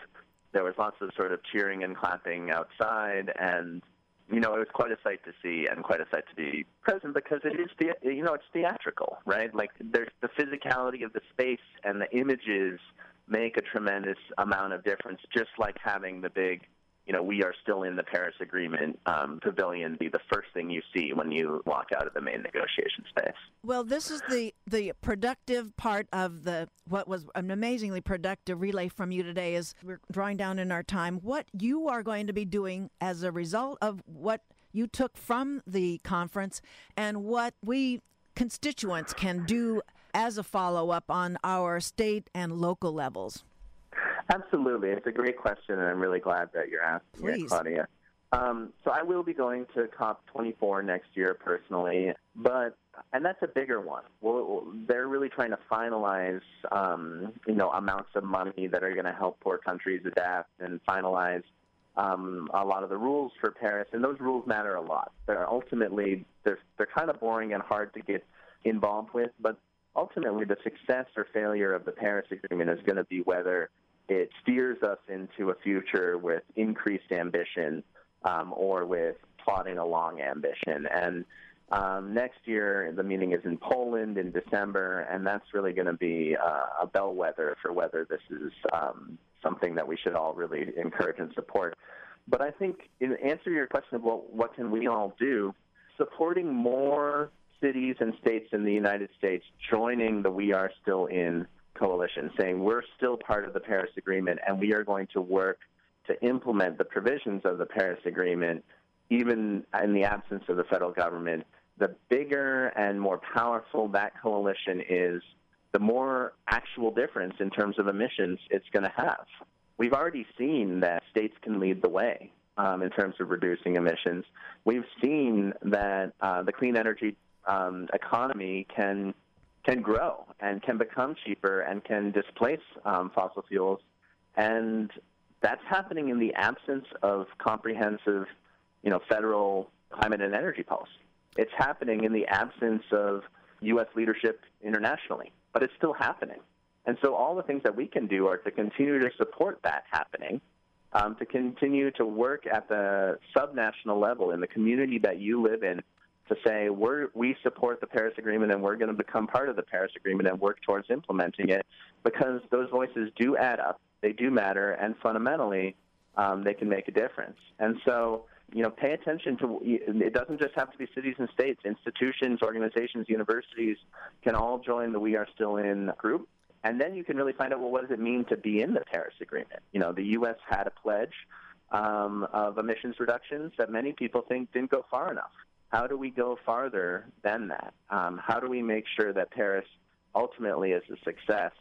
There 0.53 0.65
was 0.65 0.75
lots 0.79 0.97
of 1.03 1.11
sort 1.15 1.33
of 1.33 1.41
cheering 1.53 1.85
and 1.85 1.95
clapping 1.95 2.51
outside, 2.51 3.31
and 3.39 3.83
you 4.31 4.41
know, 4.41 4.55
it 4.55 4.59
was 4.59 4.69
quite 4.73 4.93
a 4.93 4.99
sight 5.03 5.25
to 5.25 5.33
see 5.43 5.67
and 5.71 5.83
quite 5.83 6.01
a 6.01 6.07
sight 6.11 6.25
to 6.29 6.35
be 6.35 6.67
present 6.83 7.15
because 7.15 7.41
it 7.45 7.59
is, 7.59 7.69
the, 7.79 7.95
you 8.03 8.23
know, 8.23 8.35
it's 8.35 8.45
theatrical, 8.53 9.19
right? 9.25 9.55
Like 9.55 9.71
there's 9.81 10.11
the 10.21 10.29
physicality 10.29 11.05
of 11.05 11.13
the 11.15 11.21
space 11.33 11.65
and 11.85 12.01
the 12.01 12.11
images 12.17 12.79
make 13.29 13.57
a 13.57 13.63
tremendous 13.63 14.19
amount 14.39 14.73
of 14.73 14.85
difference, 14.85 15.21
just 15.37 15.51
like 15.59 15.77
having 15.83 16.21
the 16.21 16.31
big, 16.31 16.63
you 17.07 17.13
know, 17.13 17.23
we 17.23 17.43
are 17.43 17.55
still 17.63 17.85
in 17.85 17.97
the 17.97 18.03
Paris 18.03 18.35
Agreement 18.41 18.99
um, 19.07 19.39
pavilion 19.43 19.97
be 19.99 20.09
the 20.09 20.21
first 20.31 20.49
thing 20.53 20.69
you 20.71 20.83
see 20.95 21.13
when 21.15 21.33
you 21.33 21.63
walk 21.67 21.89
out 21.95 22.07
of 22.07 22.15
the 22.15 22.21
main 22.21 22.43
negotiation 22.43 23.05
space. 23.09 23.35
Well, 23.65 23.85
this 23.85 24.11
is 24.11 24.21
the 24.29 24.55
the 24.67 24.93
productive 25.01 25.75
part 25.77 26.07
of 26.13 26.45
the 26.45 26.69
what 26.87 27.09
was 27.09 27.25
an 27.35 27.51
amazingly 27.51 28.01
productive 28.01 28.61
relay 28.61 28.89
from 28.89 29.11
you 29.11 29.23
today. 29.23 29.55
Is 29.55 29.75
we're 29.83 30.01
drawing 30.13 30.37
down 30.37 30.59
in 30.59 30.71
our 30.71 30.83
time. 30.83 31.17
What 31.23 31.47
you 31.59 31.89
are 31.89 32.03
going 32.03 32.27
to 32.27 32.33
be 32.33 32.45
doing 32.45 32.91
as 33.01 33.23
a 33.23 33.33
result 33.33 33.79
of 33.81 34.03
what 34.05 34.43
you 34.73 34.87
took 34.87 35.17
from 35.17 35.63
the 35.67 35.99
conference, 36.05 36.61
and 36.97 37.25
what 37.25 37.55
we 37.65 38.03
constituents 38.39 39.13
can 39.13 39.45
do 39.47 39.83
as 40.15 40.39
a 40.39 40.43
follow 40.43 40.91
up 40.91 41.11
on 41.11 41.39
our 41.45 41.81
state 41.81 42.31
and 42.35 42.53
local 42.53 42.93
levels? 42.93 43.45
Absolutely. 44.33 44.91
It's 44.91 45.07
a 45.07 45.13
great 45.13 45.39
question, 45.39 45.79
and 45.79 45.89
I'm 45.89 46.01
really 46.01 46.21
glad 46.21 46.51
that 46.55 46.69
you're 46.69 46.83
asking 46.83 47.21
Please. 47.21 47.45
it, 47.45 47.49
Claudia. 47.49 47.89
Um, 48.33 48.75
so 48.85 48.91
I 48.91 49.03
will 49.03 49.23
be 49.23 49.33
going 49.33 49.65
to 49.75 49.89
COP24 49.99 50.85
next 50.85 51.09
year 51.15 51.35
personally, 51.35 52.13
but 52.37 52.77
and 53.13 53.25
that's 53.25 53.43
a 53.43 53.47
bigger 53.47 53.81
one. 53.81 54.03
Well, 54.21 54.67
they're 54.87 55.07
really 55.07 55.29
trying 55.29 55.51
to 55.51 55.59
finalize, 55.71 56.43
um, 56.73 57.33
you 57.47 57.55
know, 57.55 57.71
amounts 57.71 58.11
of 58.17 58.25
money 58.25 58.67
that 58.67 58.83
are 58.83 58.93
going 58.93 59.07
to 59.07 59.13
help 59.13 59.41
poor 59.41 59.57
countries 59.57 60.03
adapt 60.05 60.51
and 60.61 60.81
finalize 60.85 61.45
um, 61.97 62.49
a 62.53 62.65
lot 62.65 62.83
of 62.83 62.91
the 62.91 62.97
rules 62.97 63.33
for 63.41 63.51
Paris. 63.51 63.89
And 63.93 64.05
those 64.05 64.21
rules 64.21 64.47
matter 64.47 64.75
a 64.75 64.83
lot. 64.83 65.13
They're 65.27 65.49
ultimately 65.49 66.27
they're 66.45 66.59
they're 66.77 66.89
kind 66.95 67.09
of 67.09 67.21
boring 67.21 67.55
and 67.55 67.63
hard 67.63 67.95
to 67.95 68.01
get 68.01 68.25
involved 68.65 69.15
with, 69.15 69.31
but 69.41 69.57
ultimately 69.99 70.45
the 70.45 70.57
success 70.63 71.07
or 71.17 71.27
failure 71.35 71.73
of 71.75 71.85
the 71.85 71.91
Paris 71.91 72.27
Agreement 72.31 72.71
is 72.71 72.79
going 72.87 72.97
to 72.97 73.05
be 73.05 73.21
whether 73.23 73.69
it 74.09 74.31
steers 74.41 74.81
us 74.83 74.99
into 75.09 75.51
a 75.51 75.55
future 75.57 76.17
with 76.17 76.43
increased 76.55 77.11
ambition 77.11 77.83
um, 78.23 78.55
or 78.57 78.87
with 78.87 79.17
plodding 79.45 79.79
along 79.79 80.21
ambition. 80.21 80.87
And 80.87 81.25
um, 81.71 82.15
next 82.15 82.39
year, 82.45 82.93
the 82.97 83.03
meeting 83.03 83.33
is 83.33 83.41
in 83.45 83.59
Poland 83.59 84.17
in 84.17 84.31
December, 84.31 85.01
and 85.11 85.27
that's 85.27 85.53
really 85.53 85.73
going 85.73 85.87
to 85.89 85.93
be 85.93 86.37
uh, 86.37 86.85
a 86.85 86.87
bellwether 86.87 87.57
for 87.61 87.73
whether 87.73 88.07
this 88.09 88.23
is 88.31 88.53
um, 88.73 89.19
something 89.43 89.75
that 89.75 89.87
we 89.87 89.97
should 89.97 90.15
all 90.15 90.33
really 90.33 90.69
encourage 90.77 91.19
and 91.19 91.33
support. 91.35 91.77
But 92.29 92.41
I 92.41 92.53
think, 92.53 92.89
in 93.01 93.17
answer 93.17 93.45
to 93.45 93.51
your 93.51 93.67
question 93.67 93.97
of 93.97 94.03
what 94.03 94.55
can 94.55 94.71
we 94.71 94.87
all 94.87 95.15
do, 95.19 95.55
supporting 95.97 96.55
more 96.55 97.31
cities 97.61 97.97
and 98.01 98.15
states 98.21 98.49
in 98.53 98.65
the 98.65 98.73
United 98.73 99.11
States 99.19 99.45
joining 99.71 100.23
the 100.23 100.31
We 100.31 100.53
Are 100.53 100.71
Still 100.83 101.07
In 101.07 101.47
coalition, 101.75 102.31
saying 102.39 102.63
we're 102.63 102.83
still 102.97 103.17
part 103.17 103.45
of 103.45 103.53
the 103.53 103.61
Paris 103.61 103.91
Agreement 103.97 104.41
and 104.47 104.59
we 104.59 104.75
are 104.75 104.85
going 104.85 105.07
to 105.13 105.21
work 105.21 105.59
to 106.07 106.21
implement 106.25 106.79
the 106.79 106.85
provisions 106.85 107.43
of 107.45 107.59
the 107.59 107.67
Paris 107.67 108.01
Agreement, 108.07 108.65
even 109.11 109.65
in 109.83 109.93
the 109.93 110.05
absence 110.05 110.43
of 110.49 110.57
the 110.57 110.65
federal 110.65 110.91
government, 110.91 111.45
the 111.79 111.95
bigger 112.09 112.69
and 112.69 113.01
more 113.01 113.21
powerful 113.35 113.89
that 113.89 114.13
coalition 114.21 114.83
is, 114.89 115.23
the 115.73 115.79
more 115.79 116.33
actual 116.49 116.91
difference 116.91 117.35
in 117.41 117.51
terms 117.51 117.79
of 117.79 117.89
emissions 117.89 118.39
it's 118.51 118.69
going 118.73 118.85
to 118.85 118.93
have. 118.97 119.27
We've 119.77 119.93
already 119.93 120.27
seen 120.37 120.81
that 120.81 121.03
states 121.11 121.35
can 121.43 121.61
lead 121.61 121.83
the 121.83 121.89
way 121.89 122.33
um, 122.57 122.83
in 122.83 122.91
terms 122.91 123.15
of 123.21 123.31
reducing 123.31 123.77
emissions. 123.77 124.25
We've 124.65 124.87
seen 125.01 125.53
that 125.63 126.15
uh, 126.21 126.43
the 126.43 126.53
clean 126.53 126.77
energy 126.77 127.17
um, 127.49 127.89
economy 127.93 128.67
can 128.75 129.15
can 129.65 129.83
grow 129.83 130.25
and 130.41 130.63
can 130.63 130.79
become 130.79 131.15
cheaper 131.27 131.61
and 131.61 131.85
can 131.85 132.11
displace 132.13 132.61
um, 132.85 133.11
fossil 133.15 133.45
fuels, 133.49 133.81
and 134.37 134.91
that's 135.41 135.63
happening 135.69 136.09
in 136.09 136.19
the 136.19 136.33
absence 136.35 136.87
of 137.03 137.27
comprehensive, 137.39 138.27
you 138.83 138.91
know, 138.91 139.01
federal 139.09 139.71
climate 139.91 140.21
and 140.21 140.35
energy 140.35 140.63
policy. 140.63 140.91
It's 141.37 141.53
happening 141.57 142.05
in 142.05 142.13
the 142.13 142.27
absence 142.27 142.83
of 142.93 143.23
U.S. 143.61 143.87
leadership 143.95 144.41
internationally, 144.63 145.33
but 145.53 145.63
it's 145.63 145.73
still 145.77 145.93
happening. 145.93 146.39
And 146.87 146.97
so 147.03 147.15
all 147.15 147.37
the 147.37 147.43
things 147.43 147.63
that 147.65 147.77
we 147.77 147.87
can 147.87 148.07
do 148.07 148.27
are 148.27 148.39
to 148.39 148.51
continue 148.51 148.99
to 148.99 149.11
support 149.17 149.61
that 149.65 149.85
happening, 149.91 150.41
um, 150.93 151.17
to 151.17 151.27
continue 151.27 151.91
to 151.93 152.05
work 152.05 152.47
at 152.47 152.69
the 152.69 153.19
subnational 153.37 154.01
level 154.01 154.31
in 154.31 154.41
the 154.41 154.47
community 154.47 154.99
that 155.01 155.21
you 155.21 155.43
live 155.43 155.63
in 155.63 155.83
to 156.29 156.37
say 156.47 156.69
we're, 156.69 157.09
we 157.15 157.37
support 157.43 157.81
the 157.81 157.87
Paris 157.87 158.15
Agreement 158.19 158.53
and 158.53 158.63
we're 158.63 158.77
going 158.77 158.91
to 158.91 158.97
become 158.97 159.27
part 159.27 159.49
of 159.49 159.57
the 159.57 159.63
Paris 159.63 159.93
Agreement 159.97 160.29
and 160.29 160.41
work 160.41 160.61
towards 160.63 160.91
implementing 160.91 161.49
it 161.49 161.67
because 162.05 162.41
those 162.51 162.71
voices 162.71 163.11
do 163.17 163.37
add 163.37 163.61
up, 163.61 163.81
they 164.01 164.13
do 164.13 164.31
matter, 164.31 164.73
and 164.73 164.95
fundamentally 165.03 165.77
um, 166.17 166.43
they 166.43 166.55
can 166.55 166.69
make 166.69 166.89
a 166.89 166.93
difference. 166.93 167.39
And 167.59 167.77
so, 167.85 168.25
you 168.53 168.63
know, 168.63 168.71
pay 168.71 168.93
attention 168.93 169.37
to 169.39 169.61
it. 169.63 170.13
Doesn't 170.13 170.41
just 170.41 170.55
have 170.57 170.73
to 170.73 170.79
be 170.79 170.87
cities 170.95 171.15
and 171.19 171.29
states, 171.31 171.61
institutions, 171.65 172.41
organizations, 172.43 173.07
universities 173.09 173.77
can 174.23 174.35
all 174.35 174.59
join 174.59 174.93
the 174.93 175.01
We 175.01 175.17
Are 175.17 175.27
Still 175.35 175.57
In 175.57 175.93
group. 175.99 176.29
And 176.65 176.81
then 176.81 176.95
you 176.95 177.05
can 177.05 177.17
really 177.17 177.33
find 177.33 177.53
out 177.53 177.61
well, 177.61 177.71
what 177.71 177.83
does 177.83 177.93
it 177.93 178.01
mean 178.01 178.25
to 178.27 178.37
be 178.37 178.63
in 178.63 178.75
the 178.75 178.81
Paris 178.81 179.15
Agreement? 179.21 179.61
You 179.73 179.81
know, 179.81 179.93
the 179.93 180.03
U.S. 180.05 180.37
had 180.49 180.67
a 180.67 180.71
pledge 180.71 181.13
um, 181.71 182.27
of 182.33 182.59
emissions 182.59 182.97
reductions 182.99 183.53
that 183.59 183.71
many 183.71 183.93
people 183.93 184.23
think 184.29 184.53
didn't 184.53 184.71
go 184.71 184.85
far 184.91 185.13
enough. 185.13 185.31
How 185.69 185.87
do 185.87 185.97
we 185.97 186.11
go 186.11 186.39
farther 186.47 187.07
than 187.23 187.49
that? 187.49 187.75
Um, 187.91 188.21
how 188.23 188.41
do 188.41 188.49
we 188.49 188.63
make 188.63 188.85
sure 188.99 189.13
that 189.13 189.31
Paris 189.31 189.67
ultimately 190.15 190.73
is 190.73 190.83
a 190.91 190.97
success? 191.05 191.53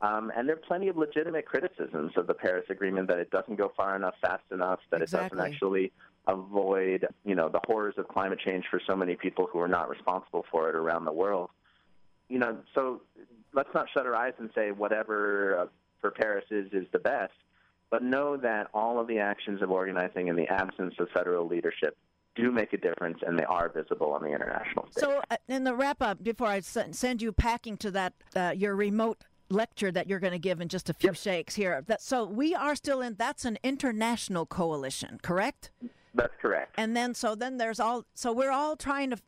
Um, 0.00 0.32
and 0.34 0.48
there 0.48 0.56
are 0.56 0.60
plenty 0.66 0.88
of 0.88 0.96
legitimate 0.96 1.46
criticisms 1.46 2.12
of 2.16 2.26
the 2.26 2.34
Paris 2.34 2.64
Agreement 2.70 3.08
that 3.08 3.18
it 3.18 3.30
doesn't 3.30 3.56
go 3.56 3.72
far 3.76 3.94
enough, 3.94 4.14
fast 4.20 4.42
enough, 4.50 4.80
that 4.90 5.00
exactly. 5.00 5.26
it 5.26 5.40
doesn't 5.40 5.52
actually 5.52 5.92
avoid, 6.26 7.06
you 7.24 7.34
know, 7.34 7.48
the 7.48 7.60
horrors 7.66 7.94
of 7.98 8.08
climate 8.08 8.40
change 8.44 8.64
for 8.70 8.80
so 8.86 8.96
many 8.96 9.14
people 9.14 9.48
who 9.52 9.60
are 9.60 9.68
not 9.68 9.88
responsible 9.88 10.44
for 10.50 10.68
it 10.68 10.74
around 10.74 11.04
the 11.04 11.12
world. 11.12 11.50
You 12.28 12.38
know, 12.38 12.58
so 12.74 13.02
let's 13.52 13.68
not 13.74 13.86
shut 13.92 14.06
our 14.06 14.16
eyes 14.16 14.32
and 14.38 14.50
say 14.54 14.72
whatever 14.72 15.58
uh, 15.58 15.66
for 16.00 16.10
Paris 16.10 16.44
is 16.50 16.72
is 16.72 16.86
the 16.92 16.98
best, 16.98 17.34
but 17.90 18.02
know 18.02 18.36
that 18.38 18.68
all 18.72 18.98
of 18.98 19.06
the 19.06 19.18
actions 19.18 19.62
of 19.62 19.70
organizing 19.70 20.28
in 20.28 20.36
the 20.36 20.48
absence 20.48 20.94
of 20.98 21.08
federal 21.10 21.46
leadership 21.46 21.96
do 22.34 22.50
make 22.50 22.72
a 22.72 22.78
difference 22.78 23.18
and 23.26 23.38
they 23.38 23.44
are 23.44 23.68
visible 23.68 24.12
on 24.12 24.22
the 24.22 24.28
international 24.28 24.88
stage. 24.90 25.04
So, 25.04 25.22
uh, 25.30 25.36
in 25.48 25.64
the 25.64 25.74
wrap 25.74 26.02
up, 26.02 26.22
before 26.22 26.48
I 26.48 26.60
send 26.60 27.22
you 27.22 27.32
packing 27.32 27.76
to 27.78 27.90
that 27.90 28.14
uh, 28.34 28.52
your 28.56 28.74
remote 28.74 29.24
lecture 29.50 29.92
that 29.92 30.08
you're 30.08 30.20
going 30.20 30.32
to 30.32 30.38
give 30.38 30.60
in 30.60 30.68
just 30.68 30.88
a 30.88 30.94
few 30.94 31.10
yep. 31.10 31.16
shakes 31.16 31.54
here. 31.54 31.82
That, 31.86 32.00
so 32.00 32.24
we 32.24 32.54
are 32.54 32.74
still 32.74 33.00
in. 33.02 33.14
That's 33.14 33.44
an 33.44 33.58
international 33.62 34.46
coalition, 34.46 35.18
correct? 35.22 35.70
That's 36.14 36.32
correct. 36.40 36.74
And 36.76 36.96
then 36.96 37.14
so 37.14 37.34
then 37.34 37.58
there's 37.58 37.80
all. 37.80 38.04
So 38.14 38.32
we're 38.32 38.50
all 38.50 38.76
trying 38.76 39.10
to 39.10 39.18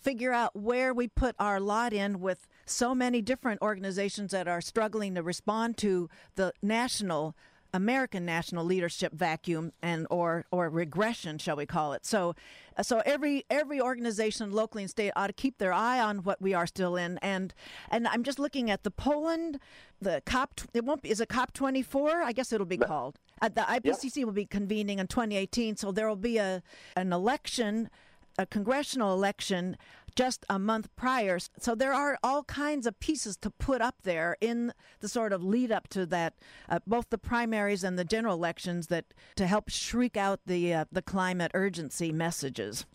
figure 0.00 0.32
out 0.32 0.56
where 0.56 0.94
we 0.94 1.08
put 1.08 1.34
our 1.38 1.60
lot 1.60 1.92
in 1.92 2.20
with 2.20 2.46
so 2.64 2.94
many 2.94 3.20
different 3.20 3.60
organizations 3.60 4.30
that 4.30 4.48
are 4.48 4.60
struggling 4.60 5.14
to 5.14 5.22
respond 5.22 5.76
to 5.76 6.08
the 6.36 6.52
national 6.62 7.36
American 7.72 8.24
national 8.24 8.64
leadership 8.64 9.12
vacuum 9.12 9.72
and 9.82 10.06
or 10.10 10.44
or 10.50 10.68
regression, 10.68 11.38
shall 11.38 11.56
we 11.56 11.66
call 11.66 11.92
it? 11.92 12.04
So, 12.04 12.34
so 12.82 13.02
every 13.04 13.44
every 13.50 13.80
organization, 13.80 14.52
locally 14.52 14.82
and 14.82 14.90
state, 14.90 15.12
ought 15.16 15.28
to 15.28 15.32
keep 15.32 15.58
their 15.58 15.72
eye 15.72 16.00
on 16.00 16.18
what 16.18 16.40
we 16.40 16.54
are 16.54 16.66
still 16.66 16.96
in. 16.96 17.18
And 17.18 17.54
and 17.90 18.08
I'm 18.08 18.22
just 18.22 18.38
looking 18.38 18.70
at 18.70 18.82
the 18.82 18.90
Poland, 18.90 19.60
the 20.00 20.22
COP. 20.26 20.60
It 20.74 20.84
won't 20.84 21.02
be. 21.02 21.10
Is 21.10 21.20
it 21.20 21.28
COP 21.28 21.52
24? 21.52 22.22
I 22.22 22.32
guess 22.32 22.52
it'll 22.52 22.66
be 22.66 22.78
called. 22.78 23.18
Uh, 23.40 23.48
the 23.48 23.62
IPCC 23.62 24.16
yep. 24.18 24.26
will 24.26 24.32
be 24.32 24.46
convening 24.46 24.98
in 24.98 25.06
2018. 25.06 25.76
So 25.76 25.92
there 25.92 26.08
will 26.08 26.16
be 26.16 26.38
a 26.38 26.62
an 26.96 27.12
election, 27.12 27.90
a 28.38 28.46
congressional 28.46 29.14
election 29.14 29.76
just 30.14 30.44
a 30.48 30.58
month 30.58 30.88
prior. 30.96 31.38
So 31.58 31.74
there 31.74 31.92
are 31.92 32.18
all 32.22 32.44
kinds 32.44 32.86
of 32.86 32.98
pieces 33.00 33.36
to 33.38 33.50
put 33.50 33.80
up 33.80 33.96
there 34.02 34.36
in 34.40 34.72
the 35.00 35.08
sort 35.08 35.32
of 35.32 35.42
lead 35.42 35.72
up 35.72 35.88
to 35.88 36.06
that, 36.06 36.34
uh, 36.68 36.80
both 36.86 37.10
the 37.10 37.18
primaries 37.18 37.84
and 37.84 37.98
the 37.98 38.04
general 38.04 38.34
elections, 38.34 38.88
that 38.88 39.06
to 39.36 39.46
help 39.46 39.68
shriek 39.68 40.16
out 40.16 40.40
the 40.46 40.74
uh, 40.74 40.84
the 40.92 41.02
climate 41.02 41.50
urgency 41.54 42.12
messages. 42.12 42.86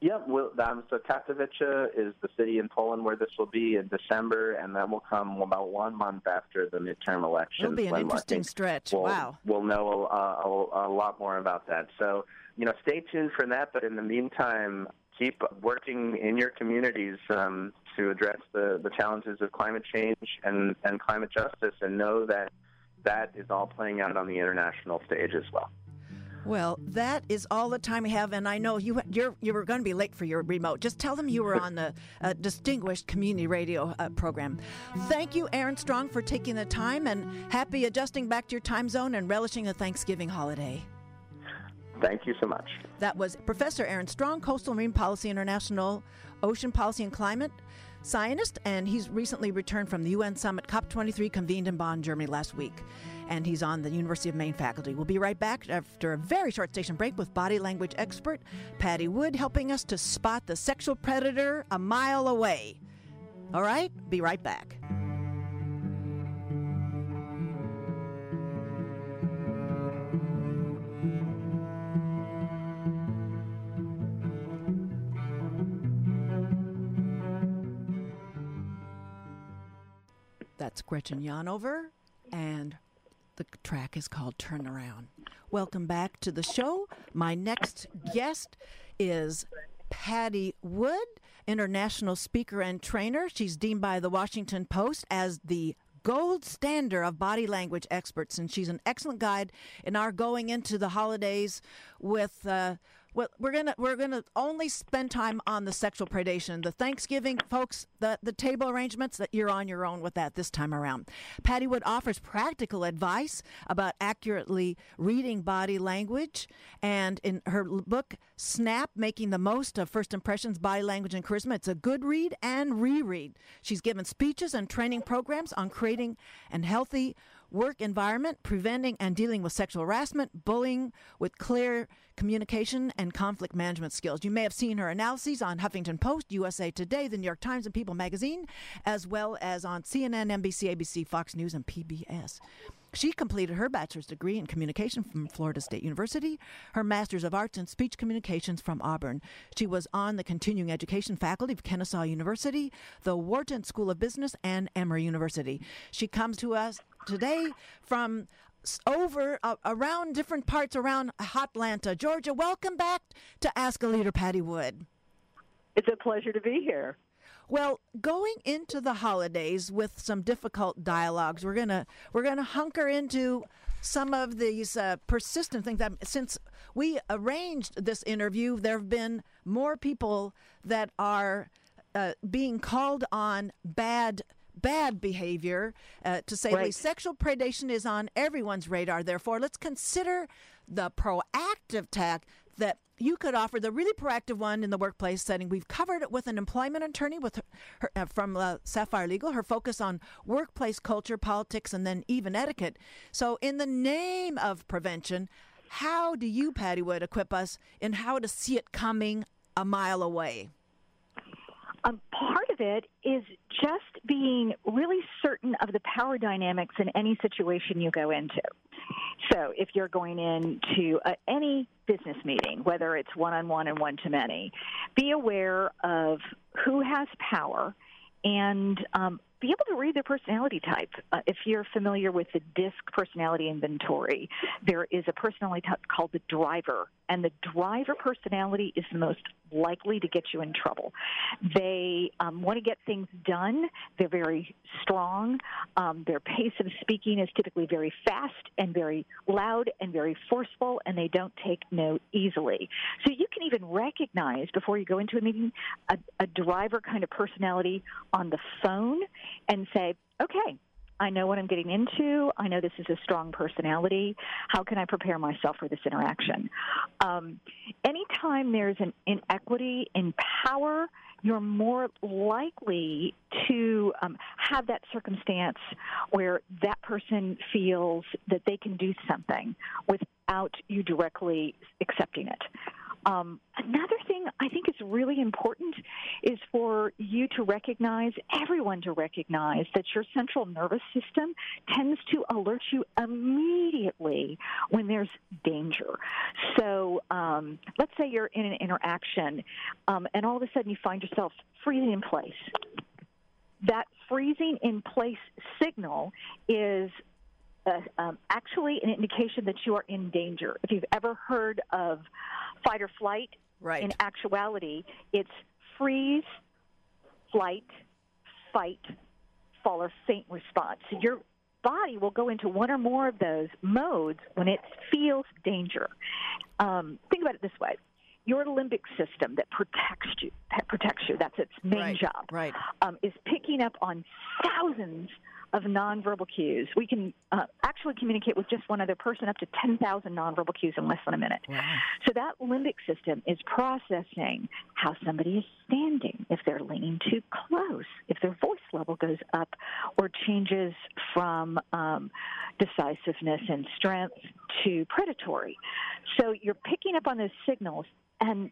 Yeah, 0.00 0.18
well, 0.28 0.50
um, 0.62 0.82
so 0.90 0.98
Katowice 0.98 1.86
is 1.96 2.12
the 2.20 2.28
city 2.36 2.58
in 2.58 2.68
Poland 2.68 3.06
where 3.06 3.16
this 3.16 3.30
will 3.38 3.46
be 3.46 3.76
in 3.76 3.88
December, 3.88 4.52
and 4.52 4.76
that 4.76 4.90
will 4.90 5.00
come 5.08 5.40
about 5.40 5.70
one 5.70 5.96
month 5.96 6.26
after 6.26 6.68
the 6.68 6.76
midterm 6.76 7.24
elections. 7.24 7.64
It'll 7.64 7.74
be 7.74 7.86
an 7.86 7.96
interesting 7.96 8.42
stretch. 8.42 8.92
We'll, 8.92 9.04
wow. 9.04 9.38
We'll 9.46 9.62
know 9.62 10.06
a, 10.10 10.16
a, 10.16 10.88
a 10.88 10.92
lot 10.92 11.18
more 11.18 11.38
about 11.38 11.66
that. 11.68 11.86
So, 11.98 12.26
you 12.58 12.66
know, 12.66 12.74
stay 12.82 13.02
tuned 13.10 13.30
for 13.34 13.46
that. 13.46 13.70
But 13.72 13.82
in 13.82 13.96
the 13.96 14.02
meantime, 14.02 14.88
keep 15.18 15.42
working 15.62 16.16
in 16.16 16.36
your 16.36 16.50
communities 16.50 17.18
um, 17.30 17.72
to 17.96 18.10
address 18.10 18.38
the, 18.52 18.80
the 18.82 18.90
challenges 18.90 19.40
of 19.40 19.52
climate 19.52 19.82
change 19.92 20.40
and, 20.42 20.74
and 20.84 21.00
climate 21.00 21.30
justice 21.30 21.74
and 21.80 21.96
know 21.96 22.26
that 22.26 22.50
that 23.04 23.30
is 23.34 23.46
all 23.50 23.66
playing 23.66 24.00
out 24.00 24.16
on 24.16 24.26
the 24.26 24.38
international 24.38 25.02
stage 25.06 25.34
as 25.34 25.44
well. 25.52 25.70
Well, 26.44 26.78
that 26.88 27.24
is 27.30 27.46
all 27.50 27.70
the 27.70 27.78
time 27.78 28.02
we 28.02 28.10
have, 28.10 28.34
and 28.34 28.46
I 28.46 28.58
know 28.58 28.76
you 28.76 29.00
you're 29.10 29.34
you 29.40 29.54
were 29.54 29.64
going 29.64 29.80
to 29.80 29.84
be 29.84 29.94
late 29.94 30.14
for 30.14 30.26
your 30.26 30.42
remote. 30.42 30.80
Just 30.80 30.98
tell 30.98 31.16
them 31.16 31.26
you 31.26 31.42
were 31.42 31.56
on 31.56 31.74
the 31.74 31.94
uh, 32.20 32.34
distinguished 32.38 33.06
community 33.06 33.46
radio 33.46 33.94
uh, 33.98 34.10
program. 34.10 34.58
Thank 35.08 35.34
you, 35.34 35.48
Aaron 35.54 35.76
Strong, 35.76 36.10
for 36.10 36.20
taking 36.20 36.54
the 36.54 36.66
time, 36.66 37.06
and 37.06 37.50
happy 37.50 37.86
adjusting 37.86 38.28
back 38.28 38.46
to 38.48 38.52
your 38.52 38.60
time 38.60 38.90
zone 38.90 39.14
and 39.14 39.26
relishing 39.26 39.64
the 39.64 39.72
Thanksgiving 39.72 40.28
holiday. 40.28 40.82
Thank 42.04 42.26
you 42.26 42.34
so 42.38 42.46
much. 42.46 42.68
That 42.98 43.16
was 43.16 43.36
Professor 43.46 43.84
Aaron 43.86 44.06
Strong, 44.06 44.42
Coastal 44.42 44.74
Marine 44.74 44.92
Policy 44.92 45.30
International, 45.30 46.02
Ocean 46.42 46.70
Policy 46.70 47.02
and 47.02 47.12
Climate 47.12 47.50
scientist, 48.02 48.58
and 48.66 48.86
he's 48.86 49.08
recently 49.08 49.50
returned 49.50 49.88
from 49.88 50.04
the 50.04 50.10
UN 50.10 50.36
Summit 50.36 50.66
COP23 50.66 51.32
convened 51.32 51.66
in 51.66 51.78
Bonn, 51.78 52.02
Germany 52.02 52.26
last 52.26 52.54
week. 52.54 52.82
And 53.30 53.46
he's 53.46 53.62
on 53.62 53.80
the 53.80 53.88
University 53.88 54.28
of 54.28 54.34
Maine 54.34 54.52
faculty. 54.52 54.94
We'll 54.94 55.06
be 55.06 55.18
right 55.18 55.38
back 55.38 55.70
after 55.70 56.12
a 56.12 56.18
very 56.18 56.50
short 56.50 56.74
station 56.74 56.94
break 56.96 57.16
with 57.16 57.32
body 57.32 57.58
language 57.58 57.94
expert 57.96 58.42
Patti 58.78 59.08
Wood 59.08 59.34
helping 59.34 59.72
us 59.72 59.82
to 59.84 59.96
spot 59.96 60.46
the 60.46 60.56
sexual 60.56 60.96
predator 60.96 61.64
a 61.70 61.78
mile 61.78 62.28
away. 62.28 62.74
All 63.54 63.62
right, 63.62 63.90
be 64.10 64.20
right 64.20 64.42
back. 64.42 64.76
That's 80.74 80.82
Gretchen 80.82 81.20
Yanover, 81.20 81.90
and 82.32 82.76
the 83.36 83.46
track 83.62 83.96
is 83.96 84.08
called 84.08 84.36
Turn 84.38 84.66
Around. 84.66 85.06
Welcome 85.52 85.86
back 85.86 86.18
to 86.18 86.32
the 86.32 86.42
show. 86.42 86.88
My 87.12 87.36
next 87.36 87.86
guest 88.12 88.56
is 88.98 89.46
Patti 89.88 90.56
Wood, 90.62 91.06
international 91.46 92.16
speaker 92.16 92.60
and 92.60 92.82
trainer. 92.82 93.28
She's 93.32 93.56
deemed 93.56 93.82
by 93.82 94.00
the 94.00 94.10
Washington 94.10 94.66
Post 94.66 95.04
as 95.12 95.38
the 95.44 95.76
gold 96.02 96.44
standard 96.44 97.04
of 97.04 97.20
body 97.20 97.46
language 97.46 97.86
experts, 97.88 98.36
and 98.36 98.50
she's 98.50 98.68
an 98.68 98.80
excellent 98.84 99.20
guide 99.20 99.52
in 99.84 99.94
our 99.94 100.10
going 100.10 100.48
into 100.48 100.76
the 100.76 100.88
holidays 100.88 101.62
with. 102.00 102.44
Uh, 102.44 102.78
well, 103.14 103.28
we're 103.38 103.52
gonna 103.52 103.74
we're 103.78 103.96
gonna 103.96 104.24
only 104.34 104.68
spend 104.68 105.10
time 105.10 105.40
on 105.46 105.64
the 105.64 105.72
sexual 105.72 106.06
predation. 106.06 106.62
The 106.62 106.72
Thanksgiving 106.72 107.38
folks, 107.48 107.86
the 108.00 108.18
the 108.22 108.32
table 108.32 108.68
arrangements 108.68 109.16
that 109.18 109.30
you're 109.32 109.50
on 109.50 109.68
your 109.68 109.86
own 109.86 110.00
with 110.00 110.14
that 110.14 110.34
this 110.34 110.50
time 110.50 110.74
around. 110.74 111.08
Patti 111.44 111.66
Wood 111.66 111.84
offers 111.86 112.18
practical 112.18 112.82
advice 112.82 113.42
about 113.68 113.94
accurately 114.00 114.76
reading 114.98 115.42
body 115.42 115.78
language, 115.78 116.48
and 116.82 117.20
in 117.22 117.40
her 117.46 117.64
book 117.64 118.14
Snap: 118.36 118.90
Making 118.96 119.30
the 119.30 119.38
Most 119.38 119.78
of 119.78 119.88
First 119.88 120.12
Impressions, 120.12 120.58
Body 120.58 120.82
Language 120.82 121.14
and 121.14 121.24
Charisma, 121.24 121.54
it's 121.54 121.68
a 121.68 121.74
good 121.74 122.04
read 122.04 122.34
and 122.42 122.82
reread. 122.82 123.38
She's 123.62 123.80
given 123.80 124.04
speeches 124.04 124.54
and 124.54 124.68
training 124.68 125.02
programs 125.02 125.52
on 125.52 125.70
creating 125.70 126.16
and 126.50 126.64
healthy 126.64 127.14
work 127.54 127.80
environment, 127.80 128.38
preventing 128.42 128.96
and 129.00 129.14
dealing 129.16 129.40
with 129.42 129.52
sexual 129.52 129.84
harassment, 129.84 130.44
bullying 130.44 130.92
with 131.18 131.38
clear 131.38 131.88
communication 132.16 132.92
and 132.98 133.14
conflict 133.14 133.54
management 133.54 133.92
skills. 133.92 134.20
You 134.24 134.30
may 134.30 134.42
have 134.42 134.52
seen 134.52 134.78
her 134.78 134.88
analyses 134.88 135.40
on 135.40 135.58
Huffington 135.58 136.00
Post, 136.00 136.32
USA 136.32 136.70
Today, 136.70 137.08
the 137.08 137.16
New 137.16 137.24
York 137.24 137.40
Times, 137.40 137.66
and 137.66 137.74
People 137.74 137.94
magazine, 137.94 138.46
as 138.84 139.06
well 139.06 139.38
as 139.40 139.64
on 139.64 139.82
CNN, 139.82 140.30
NBC, 140.30 140.76
ABC, 140.76 141.06
Fox 141.06 141.34
News, 141.34 141.54
and 141.54 141.66
PBS. 141.66 142.40
She 142.94 143.12
completed 143.12 143.56
her 143.56 143.68
bachelor's 143.68 144.06
degree 144.06 144.38
in 144.38 144.46
communication 144.46 145.02
from 145.02 145.26
Florida 145.26 145.60
State 145.60 145.82
University, 145.82 146.38
her 146.74 146.84
master's 146.84 147.24
of 147.24 147.34
arts 147.34 147.58
in 147.58 147.66
speech 147.66 147.98
communications 147.98 148.60
from 148.60 148.80
Auburn. 148.82 149.20
She 149.58 149.66
was 149.66 149.88
on 149.92 150.14
the 150.14 150.22
continuing 150.22 150.70
education 150.70 151.16
faculty 151.16 151.52
of 151.52 151.64
Kennesaw 151.64 152.02
University, 152.02 152.72
the 153.02 153.16
Wharton 153.16 153.64
School 153.64 153.90
of 153.90 153.98
Business, 153.98 154.36
and 154.44 154.70
Emory 154.76 155.02
University. 155.02 155.60
She 155.90 156.06
comes 156.06 156.36
to 156.36 156.54
us 156.54 156.78
today 157.06 157.50
from 157.82 158.28
over 158.86 159.38
uh, 159.42 159.56
around 159.64 160.14
different 160.14 160.46
parts 160.46 160.74
around 160.74 161.12
Atlanta, 161.34 161.94
Georgia. 161.94 162.32
Welcome 162.32 162.76
back 162.76 163.02
to 163.40 163.58
Ask 163.58 163.82
a 163.82 163.88
Leader, 163.88 164.12
Patti 164.12 164.40
Wood. 164.40 164.86
It's 165.76 165.88
a 165.88 165.96
pleasure 165.96 166.32
to 166.32 166.40
be 166.40 166.60
here. 166.62 166.96
Well, 167.48 167.80
going 168.00 168.36
into 168.44 168.80
the 168.80 168.94
holidays 168.94 169.70
with 169.70 169.98
some 169.98 170.22
difficult 170.22 170.82
dialogues, 170.82 171.44
we're 171.44 171.54
gonna 171.54 171.86
we're 172.12 172.22
gonna 172.22 172.42
hunker 172.42 172.88
into 172.88 173.44
some 173.82 174.14
of 174.14 174.38
these 174.38 174.76
uh, 174.76 174.96
persistent 175.06 175.64
things. 175.64 175.78
That 175.78 175.92
since 176.02 176.38
we 176.74 176.98
arranged 177.10 177.84
this 177.84 178.02
interview, 178.04 178.58
there 178.58 178.78
have 178.78 178.88
been 178.88 179.22
more 179.44 179.76
people 179.76 180.32
that 180.64 180.90
are 180.98 181.50
uh, 181.94 182.12
being 182.28 182.58
called 182.58 183.04
on 183.12 183.52
bad 183.62 184.22
bad 184.60 185.00
behavior, 185.00 185.74
uh, 186.04 186.20
to 186.26 186.36
say 186.36 186.52
right. 186.52 186.66
least. 186.66 186.80
Sexual 186.80 187.14
predation 187.14 187.70
is 187.70 187.84
on 187.86 188.10
everyone's 188.16 188.68
radar. 188.68 189.02
Therefore, 189.02 189.40
let's 189.40 189.56
consider 189.56 190.28
the 190.66 190.90
proactive 190.90 191.88
tack 191.90 192.26
that 192.56 192.78
you 192.98 193.16
could 193.16 193.34
offer 193.34 193.58
the 193.58 193.72
really 193.72 193.92
proactive 193.92 194.36
one 194.36 194.62
in 194.62 194.70
the 194.70 194.78
workplace 194.78 195.22
setting. 195.22 195.48
We've 195.48 195.66
covered 195.66 196.02
it 196.02 196.12
with 196.12 196.26
an 196.26 196.38
employment 196.38 196.84
attorney 196.84 197.18
with 197.18 197.36
her, 197.36 197.42
her 197.80 197.90
uh, 197.96 198.06
from 198.06 198.36
uh, 198.36 198.58
Sapphire 198.64 199.08
Legal. 199.08 199.32
Her 199.32 199.42
focus 199.42 199.80
on 199.80 200.00
workplace 200.24 200.78
culture, 200.78 201.18
politics, 201.18 201.74
and 201.74 201.86
then 201.86 202.04
even 202.06 202.36
etiquette. 202.36 202.78
So, 203.10 203.38
in 203.40 203.58
the 203.58 203.66
name 203.66 204.38
of 204.38 204.66
prevention, 204.68 205.28
how 205.68 206.14
do 206.14 206.26
you, 206.26 206.52
Patti 206.52 206.82
Wood, 206.82 207.02
equip 207.02 207.32
us 207.32 207.58
in 207.80 207.94
how 207.94 208.20
to 208.20 208.28
see 208.28 208.56
it 208.56 208.70
coming 208.70 209.24
a 209.56 209.64
mile 209.64 210.02
away? 210.02 210.50
Um, 211.82 212.00
part 212.12 212.33
of 212.54 212.60
it 212.60 212.86
is 213.04 213.22
just 213.60 214.06
being 214.06 214.54
really 214.64 215.00
certain 215.22 215.54
of 215.60 215.72
the 215.72 215.80
power 215.80 216.18
dynamics 216.18 216.74
in 216.78 216.88
any 216.94 217.18
situation 217.20 217.80
you 217.80 217.90
go 217.90 218.10
into. 218.10 218.40
So 219.32 219.52
if 219.56 219.70
you're 219.74 219.88
going 219.88 220.18
into 220.18 221.00
uh, 221.04 221.12
any 221.28 221.68
business 221.86 222.16
meeting, 222.24 222.60
whether 222.64 222.96
it's 222.96 223.14
one 223.14 223.32
on 223.32 223.48
one 223.48 223.68
and 223.68 223.78
one 223.78 223.96
to 224.04 224.10
many, 224.10 224.52
be 224.94 225.10
aware 225.10 225.70
of 225.82 226.20
who 226.64 226.80
has 226.80 227.08
power 227.18 227.74
and 228.24 228.78
um, 228.94 229.20
be 229.40 229.48
able 229.48 229.64
to 229.68 229.76
read 229.80 229.94
their 229.94 230.02
personality 230.02 230.60
type. 230.60 230.90
Uh, 231.12 231.20
if 231.26 231.36
you're 231.44 231.66
familiar 231.72 232.10
with 232.12 232.26
the 232.32 232.40
DISC 232.54 232.74
personality 232.92 233.48
inventory, 233.48 234.28
there 234.66 234.86
is 234.90 235.04
a 235.06 235.12
personality 235.12 235.66
type 235.66 235.80
called 235.94 236.10
the 236.12 236.20
driver, 236.28 236.88
and 237.08 237.22
the 237.24 237.30
driver 237.52 237.94
personality 237.94 238.72
is 238.76 238.84
the 238.92 238.98
most 238.98 239.20
likely 239.52 240.00
to 240.00 240.08
get 240.08 240.24
you 240.32 240.42
in 240.42 240.52
trouble. 240.52 240.92
They 241.54 242.10
um, 242.20 242.42
want 242.42 242.56
to 242.56 242.62
get 242.62 242.78
things 242.86 243.06
done. 243.24 243.66
They're 243.98 244.08
very 244.08 244.54
strong. 244.82 245.38
Um, 245.76 246.04
their 246.06 246.20
pace 246.20 246.52
of 246.58 246.66
speaking 246.80 247.18
is 247.18 247.28
typically 247.36 247.66
very 247.66 247.92
fast 248.06 248.32
and 248.58 248.74
very 248.74 249.06
loud 249.28 249.70
and 249.80 249.92
very 249.92 250.16
forceful, 250.28 250.80
and 250.86 250.96
they 250.96 251.08
don't 251.08 251.32
take 251.46 251.60
no 251.70 251.98
easily. 252.12 252.68
So 253.06 253.12
you 253.12 253.26
can 253.32 253.44
even 253.44 253.64
recognize 253.64 254.48
before 254.52 254.78
you 254.78 254.84
go 254.84 254.98
into 254.98 255.18
a 255.18 255.20
meeting 255.20 255.52
a, 255.88 255.98
a 256.20 256.26
driver 256.26 256.80
kind 256.80 257.04
of 257.04 257.10
personality 257.10 257.82
on 258.12 258.30
the 258.30 258.38
phone 258.62 259.00
and 259.48 259.66
say, 259.74 259.94
okay, 260.22 260.58
I 261.00 261.10
know 261.10 261.26
what 261.26 261.38
I'm 261.38 261.46
getting 261.46 261.70
into. 261.70 262.30
I 262.36 262.48
know 262.48 262.60
this 262.60 262.72
is 262.78 262.86
a 262.88 262.96
strong 263.02 263.32
personality. 263.32 264.16
How 264.48 264.62
can 264.62 264.78
I 264.78 264.84
prepare 264.84 265.18
myself 265.18 265.56
for 265.58 265.68
this 265.68 265.80
interaction? 265.84 266.48
Um, 267.04 267.40
anytime 267.84 268.52
there's 268.52 268.76
an 268.78 268.92
inequity 269.06 269.86
in 269.94 270.14
power, 270.46 270.86
you're 271.22 271.40
more 271.40 271.88
likely 272.02 273.14
to 273.48 273.92
um, 274.02 274.16
have 274.36 274.66
that 274.68 274.82
circumstance 274.92 275.58
where 276.10 276.42
that 276.62 276.80
person 276.82 277.38
feels 277.52 278.04
that 278.28 278.42
they 278.46 278.58
can 278.58 278.76
do 278.76 278.92
something 279.08 279.56
without 279.88 280.54
you 280.68 280.82
directly 280.82 281.54
accepting 281.80 282.28
it. 282.28 282.42
Um, 283.06 283.40
another 283.56 283.96
thing 284.06 284.24
I 284.40 284.48
think 284.48 284.68
is 284.68 284.74
really 284.82 285.20
important 285.20 285.74
is 286.22 286.38
for 286.50 286.92
you 286.98 287.28
to 287.36 287.42
recognize, 287.42 288.12
everyone 288.32 288.80
to 288.82 288.92
recognize, 288.92 289.66
that 289.74 289.84
your 289.94 290.04
central 290.14 290.46
nervous 290.46 290.80
system 290.92 291.34
tends 291.74 292.00
to 292.12 292.24
alert 292.30 292.62
you 292.72 292.84
immediately 292.98 294.38
when 294.70 294.86
there's 294.86 295.08
danger. 295.44 295.98
So 296.58 297.02
um, 297.10 297.58
let's 297.78 297.92
say 297.98 298.08
you're 298.08 298.26
in 298.26 298.46
an 298.46 298.54
interaction 298.54 299.44
um, 299.88 300.06
and 300.14 300.24
all 300.24 300.36
of 300.36 300.42
a 300.42 300.48
sudden 300.54 300.70
you 300.70 300.76
find 300.82 301.02
yourself 301.02 301.32
freezing 301.62 301.92
in 301.92 302.00
place. 302.00 302.32
That 303.66 303.86
freezing 304.08 304.58
in 304.62 304.82
place 304.82 305.16
signal 305.62 306.12
is 306.48 306.90
uh, 307.66 307.80
um, 307.98 308.18
actually 308.30 308.80
an 308.82 308.90
indication 308.90 309.44
that 309.46 309.56
you 309.64 309.74
are 309.76 309.84
in 309.88 310.10
danger. 310.10 310.56
If 310.62 310.70
you've 310.70 310.84
ever 310.92 311.14
heard 311.14 311.60
of 311.72 312.00
fight 312.64 312.82
or 312.82 312.90
flight, 312.98 313.30
right. 313.60 313.82
in 313.82 313.92
actuality, 314.00 314.84
it's 315.12 315.30
freeze, 315.78 316.24
flight, 317.32 317.64
fight, 318.52 318.80
fall, 319.62 319.82
or 319.82 319.92
faint 320.06 320.26
response. 320.28 320.80
So 320.90 320.98
your 321.00 321.20
body 321.62 321.96
will 321.96 322.10
go 322.10 322.28
into 322.28 322.48
one 322.48 322.70
or 322.70 322.78
more 322.78 323.08
of 323.08 323.18
those 323.18 323.48
modes 323.62 324.20
when 324.34 324.48
it 324.48 324.60
feels 324.92 325.24
danger. 325.44 325.88
Um, 326.58 326.98
think 327.10 327.22
about 327.22 327.34
it 327.34 327.42
this 327.42 327.58
way 327.60 327.76
your 328.26 328.44
limbic 328.46 328.80
system 328.96 329.34
that 329.36 329.50
protects 329.50 330.08
you 330.22 330.30
that 330.50 330.66
protects 330.68 331.02
you 331.08 331.16
that's 331.18 331.38
its 331.38 331.52
main 331.62 331.80
right, 331.80 331.96
job 331.98 332.24
right. 332.32 332.54
Um, 332.80 332.96
is 333.02 333.12
picking 333.26 333.62
up 333.62 333.76
on 333.82 334.04
thousands 334.42 335.10
of 335.54 335.62
nonverbal 335.62 336.26
cues. 336.34 336.68
We 336.76 336.86
can 336.86 337.14
uh, 337.30 337.44
actually 337.62 337.94
communicate 337.94 338.36
with 338.36 338.50
just 338.50 338.68
one 338.68 338.80
other 338.80 338.96
person 338.96 339.28
up 339.28 339.36
to 339.38 339.46
10,000 339.64 340.12
nonverbal 340.12 340.54
cues 340.58 340.74
in 340.76 340.88
less 340.88 340.98
than 341.06 341.14
a 341.14 341.18
minute. 341.18 341.40
Wow. 341.48 341.60
So 342.06 342.12
that 342.14 342.32
limbic 342.42 342.74
system 342.86 343.22
is 343.26 343.38
processing 343.46 344.48
how 344.74 344.96
somebody 345.06 345.38
is 345.38 345.44
standing, 345.66 346.26
if 346.28 346.40
they're 346.44 346.60
leaning 346.60 346.98
too 347.08 347.22
close, 347.30 347.84
if 348.08 348.18
their 348.20 348.36
voice 348.40 348.58
level 348.72 348.96
goes 348.96 349.18
up 349.32 349.48
or 349.96 350.10
changes 350.26 350.74
from 351.14 351.60
um, 351.72 352.10
decisiveness 352.58 353.40
and 353.48 353.64
strength 353.76 354.16
to 354.64 354.84
predatory. 354.88 355.56
So 356.18 356.34
you're 356.42 356.54
picking 356.54 356.96
up 356.96 357.06
on 357.06 357.16
those 357.16 357.30
signals 357.48 357.86
and 358.20 358.50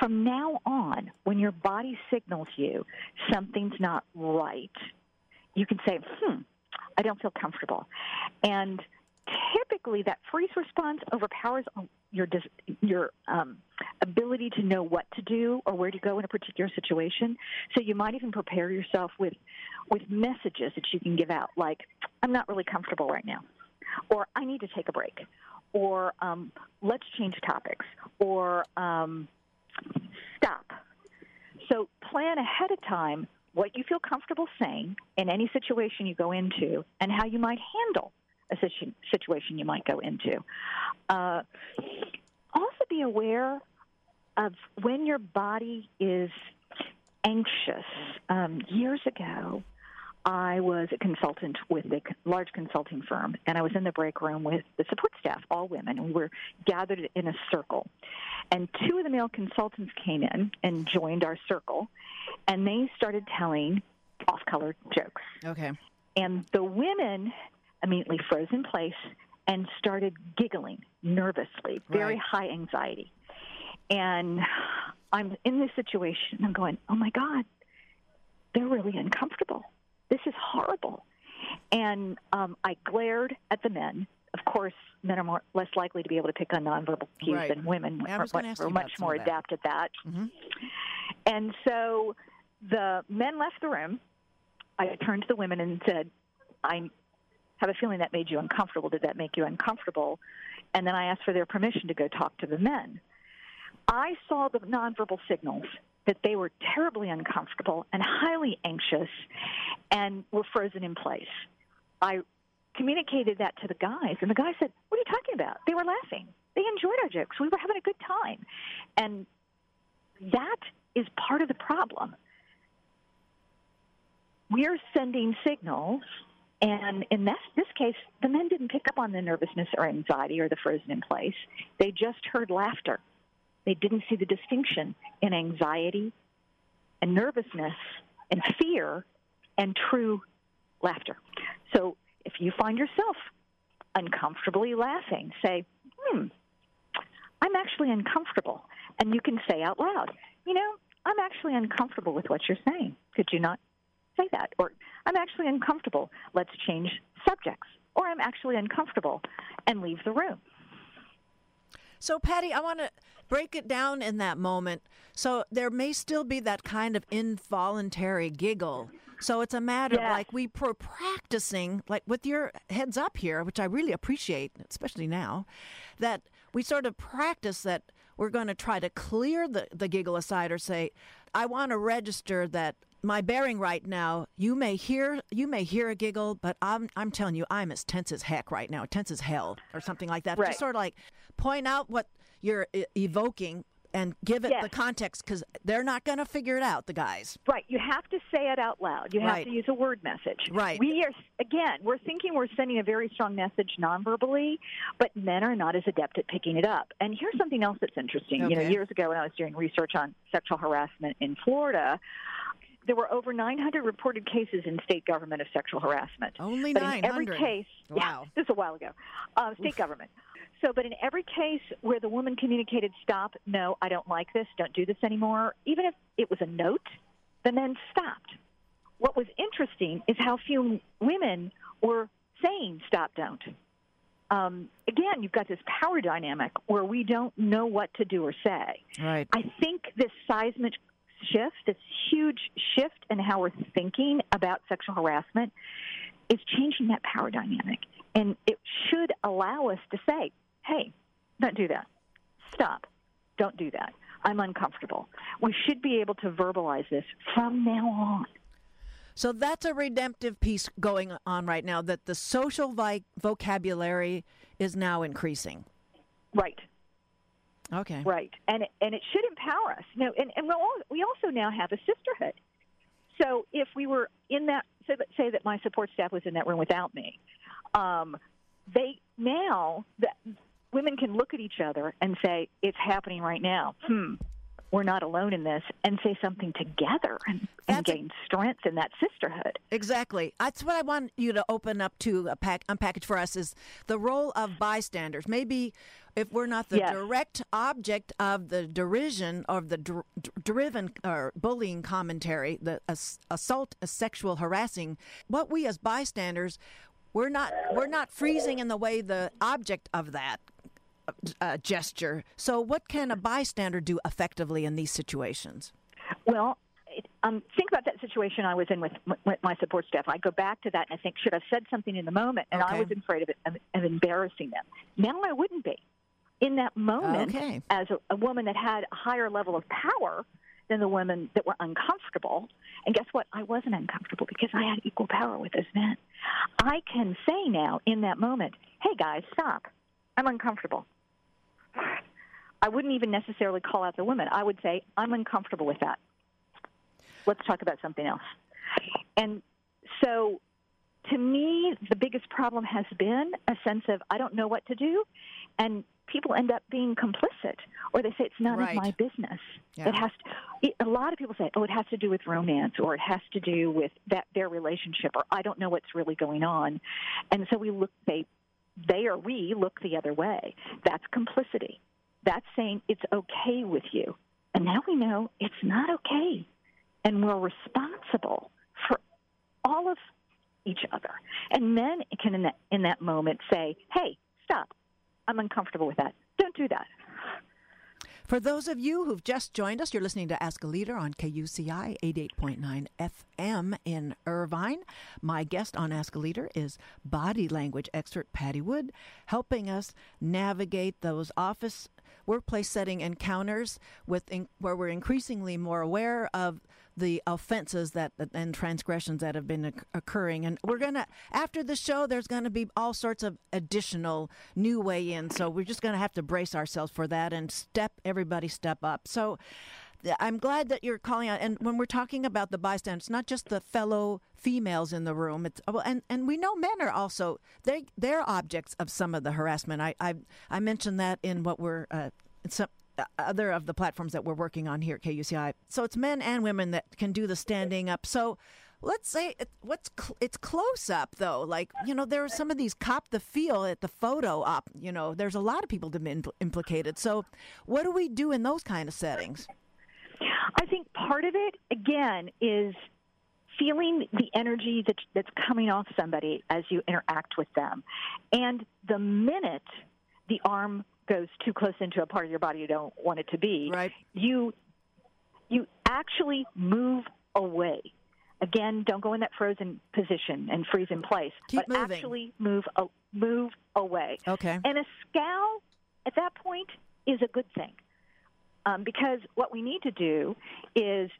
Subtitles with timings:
[0.00, 2.84] from now on, when your body signals you
[3.32, 4.70] something's not right,
[5.54, 6.40] you can say, hmm,
[6.98, 7.86] I don't feel comfortable.
[8.42, 8.80] And
[9.56, 11.64] typically that freeze response overpowers
[12.10, 12.28] your
[12.80, 13.56] your um,
[14.02, 17.36] ability to know what to do or where to go in a particular situation.
[17.74, 19.34] So you might even prepare yourself with
[19.90, 21.80] with messages that you can give out, like
[22.22, 23.40] "I'm not really comfortable right now,"
[24.10, 25.18] or "I need to take a break,"
[25.72, 26.52] or um,
[26.82, 27.86] "Let's change topics,"
[28.18, 29.28] or um,
[30.36, 30.66] "Stop."
[31.70, 36.32] So plan ahead of time what you feel comfortable saying in any situation you go
[36.32, 38.12] into and how you might handle
[38.50, 38.56] a
[39.10, 40.44] situation you might go into.
[41.08, 41.42] Uh,
[42.52, 43.60] also, be aware
[44.36, 44.52] of
[44.82, 46.30] when your body is
[47.24, 47.84] anxious.
[48.28, 49.62] Um, years ago,
[50.26, 54.22] I was a consultant with a large consulting firm, and I was in the break
[54.22, 56.02] room with the support staff, all women.
[56.02, 56.30] We were
[56.64, 57.86] gathered in a circle,
[58.50, 61.88] and two of the male consultants came in and joined our circle,
[62.48, 63.82] and they started telling
[64.28, 65.22] off-color jokes.
[65.44, 65.72] Okay.
[66.16, 67.32] And the women
[67.82, 68.94] immediately froze in place
[69.46, 72.22] and started giggling nervously, very right.
[72.22, 73.12] high anxiety.
[73.90, 74.40] And
[75.12, 76.38] I'm in this situation.
[76.42, 77.44] I'm going, oh my God,
[78.54, 79.62] they're really uncomfortable.
[80.10, 81.04] This is horrible.
[81.72, 84.06] And um, I glared at the men.
[84.32, 87.36] Of course, men are more, less likely to be able to pick on nonverbal cues
[87.36, 87.48] right.
[87.48, 88.02] than women.
[88.06, 88.26] Yeah, are,
[88.60, 89.90] are much more adept at that.
[90.06, 90.26] Mm-hmm.
[91.26, 92.16] And so
[92.68, 94.00] the men left the room.
[94.78, 96.10] I turned to the women and said,
[96.64, 96.90] I
[97.58, 98.88] have a feeling that made you uncomfortable.
[98.88, 100.18] Did that make you uncomfortable?
[100.74, 103.00] And then I asked for their permission to go talk to the men.
[103.86, 105.64] I saw the nonverbal signals
[106.06, 109.08] that they were terribly uncomfortable and highly anxious
[109.90, 111.26] and were frozen in place.
[112.02, 112.20] I
[112.76, 115.58] communicated that to the guys, and the guys said, What are you talking about?
[115.66, 116.28] They were laughing.
[116.54, 117.36] They enjoyed our jokes.
[117.40, 118.44] We were having a good time.
[118.96, 119.26] And
[120.32, 120.56] that
[120.94, 122.14] is part of the problem.
[124.50, 126.02] We're sending signals,
[126.60, 130.40] and in this, this case, the men didn't pick up on the nervousness or anxiety
[130.40, 131.34] or the frozen in place.
[131.78, 133.00] They just heard laughter.
[133.66, 136.12] They didn't see the distinction in anxiety
[137.00, 137.74] and nervousness
[138.30, 139.04] and fear
[139.58, 140.22] and true
[140.82, 141.16] laughter.
[141.74, 143.16] So if you find yourself
[143.94, 145.64] uncomfortably laughing, say,
[145.96, 146.26] hmm,
[147.42, 148.64] I'm actually uncomfortable.
[148.98, 150.12] And you can say out loud,
[150.46, 150.74] you know,
[151.06, 152.96] I'm actually uncomfortable with what you're saying.
[153.14, 153.58] Could you not
[154.16, 154.52] say that?
[154.58, 154.72] Or
[155.06, 156.10] I'm actually uncomfortable.
[156.32, 156.90] Let's change
[157.28, 157.68] subjects.
[157.94, 159.20] Or I'm actually uncomfortable
[159.66, 160.40] and leave the room.
[162.04, 162.90] So, Patti, I want to
[163.30, 164.82] break it down in that moment.
[165.14, 168.90] So, there may still be that kind of involuntary giggle.
[169.20, 173.42] So, it's a matter of like we were practicing, like with your heads up here,
[173.42, 175.46] which I really appreciate, especially now,
[175.98, 176.20] that
[176.52, 177.84] we sort of practice that
[178.18, 180.90] we're going to try to clear the, the giggle aside or say,
[181.34, 185.90] I want to register that my bearing right now, you may hear you may hear
[185.90, 189.10] a giggle, but I'm I'm telling you, I'm as tense as heck right now, tense
[189.10, 190.38] as hell, or something like that.
[190.38, 190.48] Right.
[190.48, 190.94] Just sort of like
[191.36, 192.08] point out what
[192.40, 194.62] you're evoking and give it yes.
[194.62, 196.86] the context because they're not going to figure it out.
[196.86, 197.64] The guys, right?
[197.68, 199.12] You have to say it out loud.
[199.12, 199.44] You have right.
[199.44, 200.50] to use a word message.
[200.50, 200.80] Right.
[200.80, 204.58] We are again, we're thinking we're sending a very strong message nonverbally,
[204.98, 206.88] but men are not as adept at picking it up.
[207.00, 208.44] And here's something else that's interesting.
[208.44, 208.54] Okay.
[208.54, 212.00] You know, years ago when I was doing research on sexual harassment in Florida,
[212.86, 216.34] there were over 900 reported cases in state government of sexual harassment.
[216.38, 216.98] Only but 900.
[216.98, 218.90] in every case, wow, yeah, this is a while ago,
[219.36, 219.76] uh, state Oof.
[219.76, 220.10] government.
[220.60, 224.46] So, but in every case where the woman communicated, "Stop, no, I don't like this,
[224.56, 226.86] don't do this anymore," even if it was a note,
[227.44, 228.30] the men stopped.
[228.98, 232.08] What was interesting is how few women were
[232.42, 233.42] saying, "Stop, don't."
[234.30, 238.32] Um, again, you've got this power dynamic where we don't know what to do or
[238.42, 238.82] say.
[239.00, 239.28] Right.
[239.32, 240.74] I think this seismic
[241.32, 241.76] shift, this
[242.10, 242.38] huge
[242.74, 245.52] shift in how we're thinking about sexual harassment,
[246.28, 247.80] is changing that power dynamic.
[248.14, 248.58] And it
[248.88, 250.30] should allow us to say,
[250.64, 250.92] hey,
[251.40, 251.86] don't do that.
[252.52, 252.86] Stop.
[253.36, 253.92] Don't do that.
[254.24, 255.08] I'm uncomfortable.
[255.40, 257.04] We should be able to verbalize this
[257.34, 258.26] from now on.
[259.14, 264.24] So that's a redemptive piece going on right now that the social vi- vocabulary
[264.58, 265.64] is now increasing.
[266.34, 266.58] Right.
[267.72, 268.02] Okay.
[268.04, 268.30] Right.
[268.48, 269.84] And it, and it should empower us.
[269.96, 272.34] No, and and we'll all, we also now have a sisterhood.
[273.22, 276.34] So if we were in that, say that, say that my support staff was in
[276.34, 277.18] that room without me,
[277.74, 278.16] um,
[278.72, 280.08] they now the
[280.72, 284.14] women can look at each other and say, "It's happening right now." Hmm.
[284.74, 288.90] We're not alone in this, and say something together and, and gain strength in that
[288.98, 289.56] sisterhood.
[289.70, 290.34] Exactly.
[290.40, 293.54] That's what I want you to open up to a pack, unpackage for us is
[293.86, 295.28] the role of bystanders.
[295.28, 295.72] Maybe
[296.16, 296.90] if we're not the yes.
[296.90, 300.06] direct object of the derision of the dr-
[300.42, 304.96] driven or bullying commentary, the ass- assault, a sexual harassing,
[305.28, 306.58] what we as bystanders,
[307.12, 310.38] we're not we're not freezing in the way the object of that
[311.40, 312.24] uh, gesture.
[312.36, 315.72] So, what can a bystander do effectively in these situations?
[316.26, 318.92] Well, it, um, think about that situation I was in with,
[319.24, 320.04] with my support staff.
[320.08, 322.12] I go back to that and I think, should I have said something in the
[322.12, 322.46] moment?
[322.52, 322.76] And okay.
[322.76, 324.64] I was afraid of, it, of, of embarrassing them.
[324.96, 325.76] Now I wouldn't be.
[326.40, 327.62] In that moment, okay.
[327.70, 330.26] as a, a woman that had a higher level of power
[330.68, 332.48] than the women that were uncomfortable,
[332.86, 333.26] and guess what?
[333.32, 335.96] I wasn't uncomfortable because I had equal power with those men.
[336.58, 339.68] I can say now in that moment, hey guys, stop.
[340.16, 340.86] I'm uncomfortable.
[342.62, 344.28] I wouldn't even necessarily call out the women.
[344.30, 345.98] I would say, I'm uncomfortable with that.
[347.26, 348.22] Let's talk about something else.
[349.16, 349.42] And
[350.02, 350.40] so,
[351.10, 354.74] to me, the biggest problem has been a sense of, I don't know what to
[354.74, 355.04] do.
[355.58, 357.56] And people end up being complicit,
[357.92, 358.76] or they say it's none right.
[358.76, 359.40] of my business.
[359.74, 359.88] Yeah.
[359.88, 360.10] It has.
[360.10, 362.94] To, it, a lot of people say, "Oh, it has to do with romance, or
[362.94, 366.42] it has to do with that their relationship, or I don't know what's really going
[366.42, 366.80] on,"
[367.30, 367.90] and so we look.
[368.06, 368.26] They,
[368.88, 370.54] they or we look the other way.
[370.84, 371.80] That's complicity.
[372.24, 374.16] That's saying it's okay with you,
[374.54, 376.46] and now we know it's not okay,
[377.04, 378.50] and we're responsible
[378.88, 378.98] for
[379.64, 379.98] all of
[380.64, 381.10] each other.
[381.50, 384.74] And men can, in that, in that moment, say, "Hey, stop!
[385.28, 386.14] I'm uncomfortable with that.
[386.38, 386.86] Don't do that."
[388.26, 391.12] For those of you who've just joined us, you're listening to Ask a Leader on
[391.12, 394.78] KUCI 88.9 FM in Irvine.
[395.20, 398.92] My guest on Ask a Leader is body language expert Patti Wood,
[399.26, 401.90] helping us navigate those office
[402.24, 406.62] workplace setting encounters with in, where we're increasingly more aware of
[406.96, 410.44] the offenses that and transgressions that have been occurring.
[410.46, 415.12] And we're gonna after the show, there's gonna be all sorts of additional new way
[415.12, 415.30] in.
[415.30, 419.08] So we're just gonna have to brace ourselves for that and step everybody step up.
[419.08, 419.38] So.
[420.20, 421.40] I'm glad that you're calling out.
[421.40, 425.46] And when we're talking about the bystanders, not just the fellow females in the room.
[425.46, 429.24] It's well, and and we know men are also they they're objects of some of
[429.24, 429.80] the harassment.
[429.80, 430.16] I I,
[430.50, 432.10] I mentioned that in what we're uh,
[432.50, 432.68] some
[433.18, 435.54] other of the platforms that we're working on here at KUCI.
[435.68, 438.06] So it's men and women that can do the standing up.
[438.06, 438.38] So
[438.84, 441.42] let's say it, what's cl- it's close up though.
[441.42, 444.70] Like you know, there are some of these cop the feel at the photo op.
[444.78, 446.98] You know, there's a lot of people to be implicated.
[446.98, 447.24] So
[447.66, 449.46] what do we do in those kind of settings?
[450.60, 452.74] I think part of it again is
[453.58, 457.82] feeling the energy that, that's coming off somebody as you interact with them,
[458.32, 459.62] and the minute
[460.28, 463.28] the arm goes too close into a part of your body you don't want it
[463.30, 463.92] to be, right.
[464.12, 464.52] you
[465.48, 467.80] you actually move away.
[468.40, 471.96] Again, don't go in that frozen position and freeze in place, Keep but moving.
[471.96, 472.64] actually move
[473.12, 474.18] move away.
[474.26, 474.58] Okay.
[474.64, 475.62] And a scowl
[476.06, 476.68] at that point
[477.06, 477.72] is a good thing.
[478.66, 480.36] Um, because what we need to do
[480.74, 481.10] is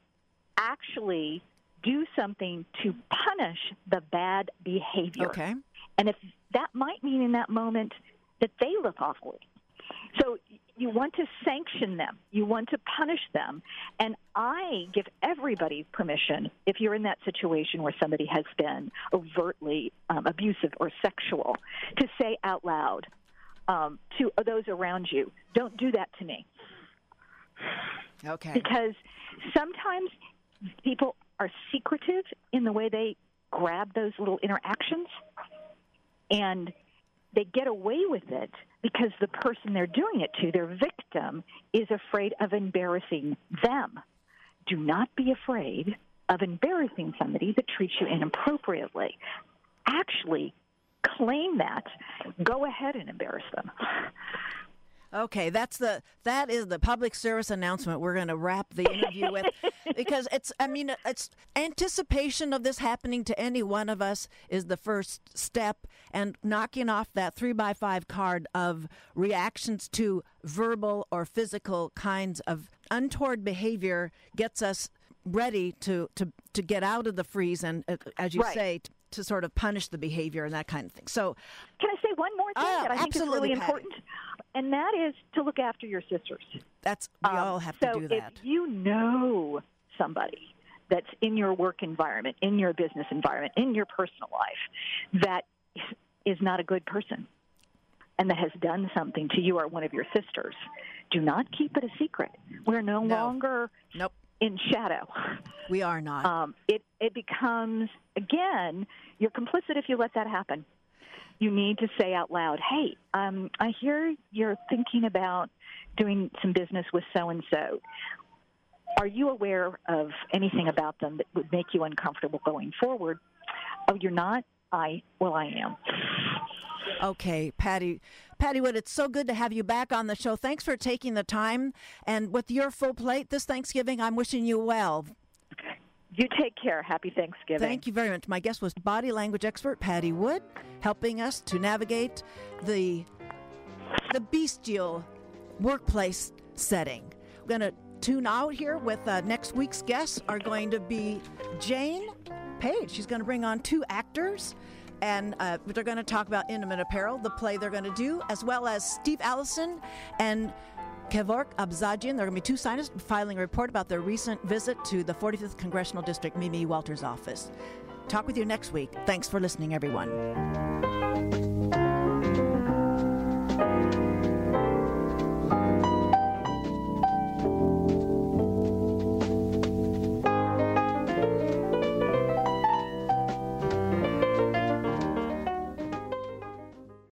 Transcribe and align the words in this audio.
actually 0.57 1.43
do 1.82 2.07
something 2.16 2.64
to 2.82 2.95
punish 3.11 3.59
the 3.87 4.01
bad 4.11 4.51
behavior. 4.62 5.26
Okay. 5.26 5.55
And 5.99 6.09
if 6.09 6.16
that 6.53 6.68
might 6.72 7.03
mean 7.03 7.22
in 7.22 7.32
that 7.32 7.51
moment 7.51 7.93
that 8.41 8.51
they 8.61 8.72
look 8.82 9.01
awkward, 9.01 9.41
so 10.20 10.38
you 10.76 10.90
want 10.90 11.14
to 11.14 11.24
sanction 11.44 11.96
them, 11.96 12.18
you 12.30 12.44
want 12.44 12.68
to 12.70 12.78
punish 12.98 13.20
them. 13.32 13.62
And 14.00 14.16
I 14.34 14.86
give 14.92 15.06
everybody 15.22 15.86
permission, 15.92 16.50
if 16.66 16.80
you're 16.80 16.94
in 16.94 17.04
that 17.04 17.18
situation 17.24 17.82
where 17.82 17.94
somebody 18.00 18.26
has 18.26 18.44
been 18.58 18.90
overtly 19.12 19.92
um, 20.10 20.26
abusive 20.26 20.72
or 20.78 20.90
sexual, 21.00 21.56
to 21.98 22.08
say 22.20 22.38
out 22.42 22.64
loud 22.64 23.06
um, 23.68 23.98
to 24.18 24.32
those 24.44 24.64
around 24.68 25.08
you, 25.10 25.30
don't 25.54 25.76
do 25.76 25.92
that 25.92 26.08
to 26.18 26.24
me. 26.24 26.44
Okay. 28.26 28.52
Because 28.52 28.94
sometimes 29.56 30.10
people 30.82 31.14
are 31.38 31.50
secretive 31.72 32.24
in 32.52 32.64
the 32.64 32.72
way 32.72 32.88
they 32.88 33.16
grab 33.50 33.94
those 33.94 34.12
little 34.18 34.38
interactions. 34.42 35.06
And 36.30 36.72
they 37.34 37.44
get 37.44 37.66
away 37.66 38.00
with 38.06 38.24
it 38.28 38.50
because 38.85 39.11
the 39.18 39.28
person 39.28 39.72
they're 39.72 39.87
doing 39.87 40.20
it 40.20 40.30
to, 40.43 40.53
their 40.53 40.66
victim, 40.66 41.43
is 41.72 41.89
afraid 41.91 42.35
of 42.39 42.53
embarrassing 42.53 43.35
them. 43.62 43.99
Do 44.66 44.76
not 44.76 45.09
be 45.16 45.32
afraid 45.32 45.97
of 46.28 46.43
embarrassing 46.43 47.14
somebody 47.18 47.55
that 47.57 47.66
treats 47.66 47.95
you 47.99 48.07
inappropriately. 48.07 49.16
Actually, 49.87 50.53
claim 51.03 51.57
that. 51.59 51.85
Go 52.43 52.66
ahead 52.66 52.95
and 52.95 53.09
embarrass 53.09 53.45
them. 53.55 53.70
Okay, 55.14 55.48
that's 55.48 55.76
the 55.76 56.02
that 56.24 56.50
is 56.50 56.66
the 56.66 56.80
public 56.80 57.14
service 57.14 57.48
announcement 57.48 58.00
we're 58.00 58.14
going 58.14 58.28
to 58.28 58.36
wrap 58.36 58.74
the 58.74 58.90
interview 58.90 59.30
with 59.30 59.46
because 59.96 60.26
it's 60.32 60.52
I 60.58 60.66
mean 60.66 60.94
it's 61.04 61.30
anticipation 61.54 62.52
of 62.52 62.64
this 62.64 62.78
happening 62.78 63.22
to 63.24 63.38
any 63.38 63.62
one 63.62 63.88
of 63.88 64.02
us 64.02 64.26
is 64.48 64.64
the 64.66 64.76
first 64.76 65.36
step 65.38 65.86
and 66.10 66.36
knocking 66.42 66.88
off 66.88 67.12
that 67.14 67.34
3 67.36 67.52
by 67.52 67.74
5 67.74 68.08
card 68.08 68.48
of 68.54 68.88
reactions 69.14 69.88
to 69.90 70.24
verbal 70.42 71.06
or 71.12 71.24
physical 71.24 71.92
kinds 71.94 72.40
of 72.40 72.68
untoward 72.90 73.44
behavior 73.44 74.10
gets 74.34 74.62
us 74.62 74.90
ready 75.24 75.72
to 75.80 76.08
to 76.16 76.32
to 76.52 76.62
get 76.62 76.82
out 76.82 77.06
of 77.06 77.14
the 77.14 77.24
freeze 77.24 77.62
and 77.62 77.84
uh, 77.86 77.96
as 78.18 78.34
you 78.34 78.42
right. 78.42 78.54
say 78.54 78.78
to, 78.82 78.90
to 79.12 79.24
sort 79.24 79.44
of 79.44 79.54
punish 79.54 79.88
the 79.88 79.98
behavior 79.98 80.44
and 80.44 80.52
that 80.54 80.66
kind 80.66 80.86
of 80.86 80.92
thing. 80.92 81.06
So 81.06 81.36
Can 81.80 81.90
I 81.90 81.94
say 82.02 82.08
one 82.16 82.36
more 82.36 82.52
thing 82.54 82.64
uh, 82.64 82.82
that 82.82 82.90
I 82.90 82.96
think 82.98 83.14
is 83.14 83.22
really 83.22 83.50
Patti. 83.50 83.60
important? 83.60 83.94
And 84.55 84.72
that 84.72 84.92
is 84.94 85.14
to 85.34 85.42
look 85.42 85.59
after 85.59 85.86
your 85.86 86.02
sisters. 86.02 86.42
That's 86.82 87.09
we 87.22 87.30
um, 87.30 87.36
all 87.36 87.59
have 87.59 87.76
so 87.82 87.94
to 87.94 88.00
do 88.00 88.09
that. 88.09 88.32
if 88.36 88.44
you 88.44 88.66
know 88.68 89.61
somebody 89.98 90.55
that's 90.90 91.07
in 91.22 91.36
your 91.36 91.55
work 91.55 91.82
environment, 91.82 92.36
in 92.42 92.59
your 92.59 92.72
business 92.72 93.07
environment, 93.11 93.52
in 93.57 93.74
your 93.74 93.86
personal 93.86 94.28
life 94.32 95.22
that 95.22 95.44
is 96.24 96.36
not 96.40 96.61
a 96.61 96.64
good 96.64 96.84
person 96.86 97.26
and 98.18 98.30
that 98.30 98.38
has 98.38 98.50
done 98.61 98.90
something 98.94 99.28
to 99.30 99.40
you 99.40 99.59
or 99.59 99.66
one 99.66 99.82
of 99.82 99.92
your 99.92 100.05
sisters, 100.14 100.55
do 101.11 101.20
not 101.20 101.46
keep 101.57 101.76
it 101.76 101.84
a 101.84 101.88
secret. 101.98 102.30
We're 102.66 102.80
no, 102.82 103.02
No. 103.02 103.14
longer 103.16 103.70
Nope. 103.94 104.12
in 104.40 104.59
shadow. 104.70 105.09
We 105.70 105.82
are 105.82 106.00
not. 106.00 106.24
Um, 106.26 106.55
it 106.68 106.82
it 107.00 107.14
becomes 107.14 107.88
again 108.16 108.86
you're 109.18 109.30
complicit 109.30 109.76
if 109.76 109.88
you 109.88 109.96
let 109.96 110.12
that 110.14 110.26
happen 110.26 110.64
you 111.39 111.51
need 111.51 111.78
to 111.78 111.89
say 111.99 112.14
out 112.14 112.30
loud, 112.30 112.61
"Hey, 112.61 112.97
um, 113.12 113.51
I 113.61 113.72
hear 113.80 114.14
you're 114.30 114.57
thinking 114.68 115.05
about 115.05 115.51
doing 115.97 116.30
some 116.43 116.53
business 116.53 116.87
with 116.93 117.05
so 117.16 117.30
and 117.30 117.43
so. 117.53 117.80
Are 119.01 119.07
you 119.07 119.28
aware 119.28 119.78
of 119.89 120.11
anything 120.32 120.68
about 120.68 120.99
them 121.01 121.16
that 121.16 121.26
would 121.35 121.51
make 121.51 121.66
you 121.72 121.85
uncomfortable 121.85 122.41
going 122.45 122.72
forward?" 122.80 123.18
Oh, 123.89 123.97
you're 124.01 124.12
not. 124.12 124.45
I 124.72 125.03
well, 125.18 125.35
I 125.35 125.47
am. 125.47 125.76
Okay, 127.03 127.53
Patti. 127.57 128.01
Patti 128.39 128.61
Wood, 128.61 128.76
it's 128.76 128.91
so 128.91 129.09
good 129.09 129.26
to 129.28 129.35
have 129.35 129.53
you 129.53 129.62
back 129.62 129.93
on 129.93 130.07
the 130.07 130.14
show. 130.14 130.37
Thanks 130.37 130.64
for 130.64 130.76
taking 130.76 131.14
the 131.14 131.22
time. 131.22 131.72
And 132.07 132.32
with 132.32 132.51
your 132.51 132.70
full 132.70 132.95
plate 132.95 133.30
this 133.30 133.45
Thanksgiving, 133.45 134.01
I'm 134.01 134.16
wishing 134.16 134.45
you 134.45 134.59
well. 134.59 135.07
You 136.16 136.28
take 136.40 136.54
care. 136.54 136.82
Happy 136.82 137.10
Thanksgiving. 137.10 137.66
Thank 137.66 137.86
you 137.86 137.92
very 137.92 138.08
much. 138.10 138.28
My 138.28 138.38
guest 138.38 138.62
was 138.62 138.72
body 138.74 139.10
language 139.10 139.44
expert 139.44 139.80
Patti 139.80 140.12
Wood, 140.12 140.42
helping 140.80 141.20
us 141.20 141.40
to 141.42 141.58
navigate 141.58 142.22
the 142.62 143.04
the 144.12 144.20
bestial 144.20 145.04
workplace 145.60 146.32
setting. 146.54 147.02
We're 147.42 147.58
going 147.58 147.72
to 147.72 147.74
tune 148.00 148.26
out 148.26 148.54
here 148.54 148.78
with 148.78 149.06
uh, 149.08 149.22
next 149.22 149.56
week's 149.56 149.82
guests 149.82 150.20
are 150.28 150.38
going 150.38 150.70
to 150.70 150.78
be 150.78 151.20
Jane 151.58 152.08
Page. 152.60 152.90
She's 152.90 153.06
going 153.06 153.20
to 153.20 153.24
bring 153.24 153.44
on 153.44 153.60
two 153.60 153.84
actors. 153.88 154.54
And 155.02 155.34
uh, 155.38 155.58
they're 155.66 155.84
going 155.84 155.98
to 155.98 156.02
talk 156.02 156.28
about 156.28 156.48
intimate 156.48 156.80
apparel, 156.80 157.18
the 157.18 157.28
play 157.28 157.58
they're 157.58 157.68
going 157.68 157.84
to 157.84 157.94
do, 157.94 158.22
as 158.30 158.42
well 158.42 158.66
as 158.66 158.88
Steve 158.88 159.18
Allison 159.20 159.80
and 160.18 160.50
Kevork 161.14 161.54
Abzajian. 161.60 162.16
There 162.16 162.26
are 162.26 162.28
going 162.28 162.30
to 162.30 162.32
be 162.32 162.40
two 162.40 162.56
scientists 162.56 162.90
filing 162.98 163.38
a 163.38 163.40
report 163.40 163.70
about 163.70 163.88
their 163.88 164.00
recent 164.00 164.42
visit 164.42 164.76
to 164.86 165.04
the 165.04 165.14
45th 165.14 165.56
Congressional 165.56 166.02
District, 166.02 166.36
Mimi 166.36 166.66
Walters' 166.66 167.04
office. 167.04 167.52
Talk 168.08 168.26
with 168.26 168.36
you 168.36 168.44
next 168.44 168.72
week. 168.72 168.90
Thanks 169.06 169.28
for 169.28 169.38
listening, 169.38 169.74
everyone. 169.74 171.03